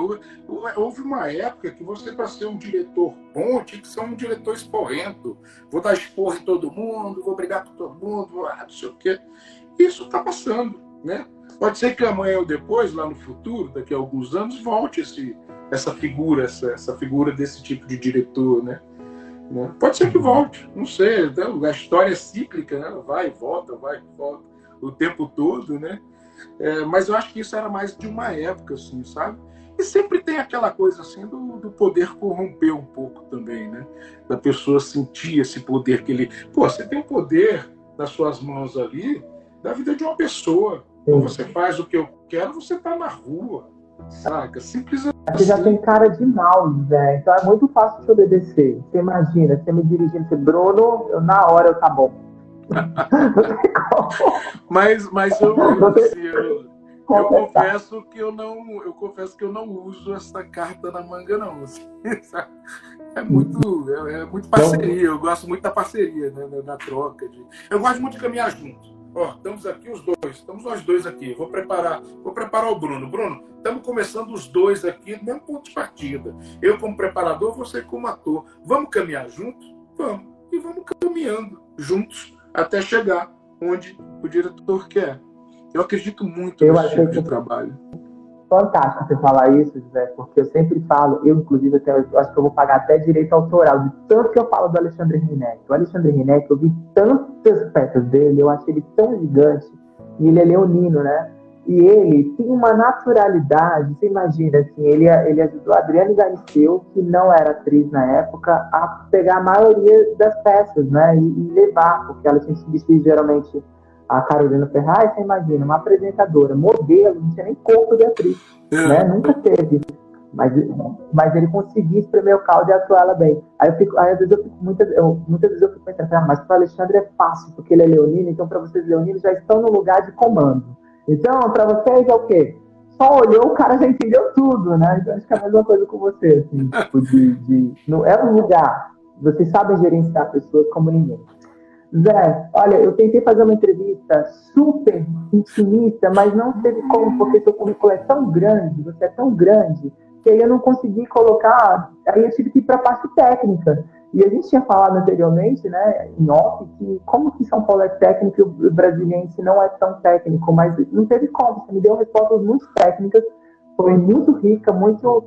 Houve 0.76 1.02
uma 1.02 1.32
época 1.32 1.72
que 1.72 1.84
você, 1.84 2.12
para 2.12 2.28
ser 2.28 2.46
um 2.46 2.58
diretor 2.58 3.14
bom, 3.34 3.64
tinha 3.64 3.82
que 3.82 3.88
ser 3.88 4.02
um 4.02 4.14
diretor 4.14 4.54
esporrento. 4.54 5.38
Vou 5.72 5.82
dar 5.82 5.94
esporro 5.94 6.36
em 6.36 6.44
todo 6.44 6.72
mundo, 6.72 7.24
vou 7.24 7.36
brigar 7.36 7.64
com 7.64 7.74
todo 7.74 7.96
mundo, 7.96 8.46
ah, 8.46 8.60
não 8.64 8.70
sei 8.70 8.90
o 8.90 8.96
quê. 8.96 9.20
Isso 9.80 10.04
está 10.04 10.22
passando, 10.22 10.80
né? 11.04 11.26
Pode 11.60 11.78
ser 11.78 11.96
que 11.96 12.04
amanhã 12.04 12.40
ou 12.40 12.46
depois, 12.46 12.94
lá 12.94 13.08
no 13.08 13.16
futuro, 13.16 13.72
daqui 13.72 13.94
a 13.94 13.98
alguns 13.98 14.36
anos, 14.36 14.62
volte 14.62 15.02
esse, 15.02 15.38
essa 15.72 15.94
figura, 15.94 16.44
essa, 16.44 16.72
essa 16.72 16.98
figura 16.98 17.32
desse 17.32 17.64
tipo 17.64 17.88
de 17.88 17.98
diretor, 17.98 18.64
né? 18.64 18.82
Né? 19.52 19.74
Pode 19.80 19.98
ser 19.98 20.12
que 20.12 20.18
volte, 20.18 20.70
não 20.76 20.86
sei. 20.86 21.26
Então, 21.26 21.64
a 21.64 21.72
história 21.72 22.12
é 22.12 22.16
cíclica, 22.16 22.80
né? 22.80 23.02
vai 23.06 23.28
e 23.28 23.30
volta, 23.32 23.76
vai 23.76 23.98
e 23.98 24.18
volta 24.18 24.44
o 24.82 24.92
tempo 24.92 25.28
todo, 25.28 25.80
né? 25.80 26.00
É, 26.60 26.84
mas 26.86 27.08
eu 27.08 27.16
acho 27.16 27.32
que 27.34 27.42
isso 27.42 27.56
era 27.56 27.70
mais 27.70 27.96
de 27.96 28.08
uma 28.08 28.32
época, 28.32 28.74
assim, 28.74 29.04
sabe? 29.04 29.38
E 29.78 29.84
sempre 29.84 30.20
tem 30.20 30.38
aquela 30.38 30.72
coisa 30.72 31.02
assim 31.02 31.26
do, 31.28 31.58
do 31.58 31.72
poder 31.72 32.16
corromper 32.16 32.74
um 32.74 32.86
pouco 32.86 33.24
também, 33.26 33.70
né? 33.70 33.86
Da 34.28 34.38
pessoa 34.38 34.80
sentir 34.80 35.40
esse 35.40 35.60
poder 35.60 36.04
que 36.04 36.12
ele. 36.12 36.30
Pô, 36.54 36.68
você 36.68 36.88
tem 36.88 37.00
o 37.00 37.04
poder 37.04 37.70
nas 37.98 38.10
suas 38.10 38.42
mãos 38.42 38.78
ali 38.78 39.24
da 39.62 39.74
vida 39.74 39.96
de 39.96 40.04
uma 40.04 40.16
pessoa. 40.16 40.84
Ou 41.06 41.22
você 41.22 41.44
faz 41.46 41.80
o 41.80 41.86
que 41.86 41.98
eu 41.98 42.08
quero, 42.30 42.54
você 42.54 42.78
tá 42.78 42.96
na 42.96 43.08
rua. 43.08 43.70
Saca? 44.10 44.60
Simples. 44.60 45.11
Você 45.30 45.46
já 45.46 45.62
tem 45.62 45.78
cara 45.78 46.08
de 46.08 46.26
mal, 46.26 46.74
Zé. 46.88 47.18
Então 47.18 47.36
é 47.36 47.44
muito 47.44 47.68
fácil 47.68 48.04
te 48.04 48.12
obedecer. 48.12 48.82
Você 48.92 48.98
imagina, 48.98 49.56
você 49.56 49.72
me 49.72 49.84
dirigindo, 49.84 50.28
você, 50.28 50.36
Bruno, 50.36 51.08
eu, 51.10 51.22
na 51.22 51.46
hora 51.48 51.70
eu 51.70 51.76
tá 51.76 51.90
bom. 51.90 52.12
mas, 54.70 55.10
mas 55.12 55.40
eu, 55.42 55.56
assim, 55.88 56.20
eu, 56.20 56.66
eu, 57.10 57.26
confesso 57.26 58.02
que 58.04 58.20
eu 58.20 58.32
não, 58.32 58.84
eu 58.84 58.94
confesso 58.94 59.38
que 59.38 59.44
eu 59.44 59.52
não 59.52 59.70
uso 59.70 60.14
essa 60.14 60.44
carta 60.44 60.92
na 60.92 61.02
manga, 61.02 61.38
não. 61.38 61.64
Assim, 61.64 61.88
é 63.16 63.22
muito, 63.22 64.08
é, 64.08 64.22
é 64.22 64.26
muito 64.26 64.50
parceria. 64.50 65.08
Eu 65.08 65.20
gosto 65.20 65.48
muito 65.48 65.62
da 65.62 65.72
parceria, 65.72 66.32
né, 66.32 66.48
da 66.64 66.78
troca. 66.78 67.30
De... 67.30 67.46
Eu 67.70 67.80
gosto 67.80 68.02
muito 68.02 68.14
de 68.14 68.20
caminhar 68.20 68.50
junto. 68.52 69.01
Ó, 69.14 69.34
estamos 69.36 69.66
aqui 69.66 69.90
os 69.90 70.02
dois, 70.02 70.38
estamos 70.38 70.64
nós 70.64 70.82
dois 70.84 71.06
aqui. 71.06 71.34
Vou 71.34 71.48
preparar, 71.48 72.02
vou 72.02 72.34
preparar 72.34 72.72
o 72.72 72.80
Bruno. 72.80 73.10
Bruno, 73.10 73.44
estamos 73.58 73.84
começando 73.84 74.32
os 74.34 74.48
dois 74.48 74.86
aqui 74.86 75.18
no 75.18 75.24
mesmo 75.24 75.42
ponto 75.42 75.66
de 75.66 75.72
partida. 75.72 76.36
Eu 76.62 76.78
como 76.80 76.96
preparador, 76.96 77.56
você 77.56 77.82
como 77.82 78.08
ator. 78.08 78.46
Vamos 78.64 78.90
caminhar 78.90 79.30
juntos? 79.30 79.66
Vamos. 79.98 80.32
E 80.52 80.60
vamos 80.60 80.84
caminhando 81.00 81.62
juntos 81.78 82.38
até 82.54 82.82
chegar 82.82 83.32
onde 83.62 83.98
o 84.22 84.28
diretor 84.28 84.88
quer. 84.88 85.22
Eu 85.74 85.82
acredito 85.82 86.26
muito 86.26 86.66
nesse 86.66 86.90
tipo 86.90 87.12
de 87.12 87.24
trabalho 87.24 87.78
fantástico 88.52 89.08
você 89.08 89.16
falar 89.16 89.48
isso, 89.54 89.80
José, 89.80 90.08
porque 90.18 90.42
eu 90.42 90.46
sempre 90.48 90.82
falo, 90.82 91.22
eu 91.24 91.38
inclusive 91.38 91.78
até, 91.78 91.92
eu 91.92 92.20
acho 92.20 92.34
que 92.34 92.38
eu 92.38 92.44
vou 92.44 92.52
pagar 92.52 92.76
até 92.76 92.98
direito 92.98 93.32
autoral, 93.32 93.80
de 93.80 93.92
tanto 94.10 94.30
que 94.32 94.40
eu 94.40 94.50
falo 94.50 94.68
do 94.68 94.78
Alexandre 94.78 95.20
Rinec. 95.20 95.62
O 95.70 95.74
Alexandre 95.74 96.12
Rinec, 96.12 96.52
eu 96.52 96.58
vi 96.58 96.70
tantas 96.94 97.64
peças 97.72 98.04
dele, 98.08 98.42
eu 98.42 98.50
achei 98.50 98.74
ele 98.74 98.86
tão 98.98 99.18
gigante, 99.18 99.72
e 100.20 100.28
ele 100.28 100.42
é 100.42 100.44
leonino, 100.44 101.02
né? 101.02 101.32
E 101.66 101.80
ele 101.80 102.24
tem 102.36 102.48
uma 102.48 102.74
naturalidade, 102.74 103.96
você 103.96 104.08
imagina, 104.08 104.60
assim, 104.60 104.86
ele, 104.86 105.08
ele 105.08 105.42
ajudou 105.44 105.74
a 105.74 105.78
Adriane 105.78 106.14
Galisteu, 106.14 106.84
que 106.94 107.02
não 107.02 107.32
era 107.32 107.52
atriz 107.52 107.90
na 107.90 108.04
época, 108.18 108.54
a 108.74 109.06
pegar 109.10 109.38
a 109.38 109.44
maioria 109.44 110.14
das 110.18 110.36
peças, 110.44 110.90
né? 110.90 111.16
E, 111.16 111.22
e 111.22 111.52
levar, 111.54 112.06
porque 112.08 112.28
ela 112.28 112.40
tinha 112.40 112.56
se 112.56 113.02
geralmente 113.02 113.64
a 114.18 114.22
Carolina 114.24 114.68
Ferraz, 114.68 115.14
você 115.14 115.22
imagina, 115.22 115.64
uma 115.64 115.78
apresentadora, 115.78 116.54
modelo, 116.54 117.22
não 117.22 117.30
tinha 117.30 117.46
nem 117.46 117.56
corpo 117.56 117.96
de 117.96 118.06
atriz, 118.06 118.38
é. 118.72 118.88
né? 118.88 119.04
Nunca 119.06 119.34
teve. 119.34 119.80
Mas, 120.34 120.54
mas 121.14 121.36
ele 121.36 121.48
conseguia 121.48 122.00
espremer 122.00 122.36
o 122.36 122.40
caldo 122.40 122.70
e 122.70 122.74
atuar 122.74 123.02
ela 123.02 123.14
bem. 123.14 123.42
Aí, 123.60 123.70
eu 123.70 123.76
fico, 123.76 123.98
aí 123.98 124.12
às 124.12 124.20
vezes 124.20 124.32
eu 124.32 124.44
fico, 124.44 124.56
muitas, 124.62 124.92
eu, 124.92 125.20
muitas 125.28 125.50
vezes 125.50 125.62
eu 125.62 125.74
fico 125.74 125.86
pensando, 125.86 126.14
ah, 126.14 126.26
mas 126.28 126.40
para 126.42 126.54
o 126.54 126.58
Alexandre 126.58 126.98
é 126.98 127.10
fácil, 127.18 127.54
porque 127.56 127.74
ele 127.74 127.84
é 127.84 127.88
leonino, 127.88 128.30
então 128.30 128.48
para 128.48 128.60
vocês 128.60 128.86
leoninos 128.86 129.22
já 129.22 129.32
estão 129.34 129.62
no 129.62 129.72
lugar 129.72 130.06
de 130.06 130.12
comando. 130.14 130.64
Então, 131.08 131.40
para 131.52 131.66
vocês 131.66 132.08
é 132.08 132.14
o 132.14 132.26
quê? 132.28 132.58
Só 132.98 133.20
olhou, 133.20 133.48
o 133.48 133.54
cara 133.54 133.78
já 133.78 133.88
entendeu 133.88 134.32
tudo, 134.34 134.78
né? 134.78 135.00
Então 135.02 135.16
acho 135.16 135.28
que 135.28 135.34
é 135.34 135.38
a 135.38 135.44
mesma 135.44 135.64
coisa 135.64 135.86
com 135.86 135.98
você, 135.98 136.46
assim, 136.46 136.70
tipo, 136.70 137.02
de, 137.02 137.36
de, 137.36 137.74
não, 137.88 138.06
é 138.06 138.24
um 138.24 138.34
lugar. 138.34 138.92
Vocês 139.22 139.50
sabem 139.50 139.78
gerenciar 139.78 140.32
pessoas 140.32 140.68
como 140.70 140.92
ninguém. 140.92 141.20
Zé, 141.94 142.50
olha, 142.54 142.78
eu 142.78 142.94
tentei 142.94 143.20
fazer 143.22 143.44
uma 143.44 143.54
entrevista 143.54 144.24
super 144.54 145.06
intimista, 145.34 146.10
mas 146.16 146.34
não 146.34 146.54
teve 146.62 146.82
como, 146.84 147.18
porque 147.18 147.42
seu 147.42 147.54
currículo 147.54 147.92
é 147.92 147.98
tão 147.98 148.32
grande, 148.32 148.82
você 148.82 149.06
é 149.06 149.10
tão 149.10 149.36
grande, 149.36 149.92
que 150.24 150.30
aí 150.30 150.40
eu 150.40 150.48
não 150.48 150.60
consegui 150.60 151.06
colocar, 151.08 151.92
aí 152.08 152.24
eu 152.24 152.30
tive 152.32 152.50
que 152.50 152.60
ir 152.60 152.62
para 152.62 152.76
a 152.76 152.80
parte 152.80 153.08
técnica. 153.14 153.84
E 154.14 154.24
a 154.24 154.30
gente 154.30 154.50
tinha 154.50 154.62
falado 154.62 154.98
anteriormente, 154.98 155.68
né, 155.70 156.10
em 156.18 156.30
off, 156.30 156.66
que 156.78 157.02
como 157.06 157.32
que 157.32 157.46
São 157.46 157.64
Paulo 157.64 157.82
é 157.82 157.90
técnico 157.90 158.42
e 158.42 158.44
o 158.44 158.72
brasiliense 158.72 159.42
não 159.42 159.62
é 159.62 159.70
tão 159.70 160.02
técnico, 160.02 160.52
mas 160.52 160.76
não 160.92 161.06
teve 161.06 161.28
como, 161.30 161.66
você 161.66 161.74
me 161.74 161.82
deu 161.82 161.96
respostas 161.96 162.42
muito 162.42 162.68
técnicas, 162.74 163.24
foi 163.78 163.98
muito 163.98 164.34
rica, 164.34 164.72
muito 164.72 165.24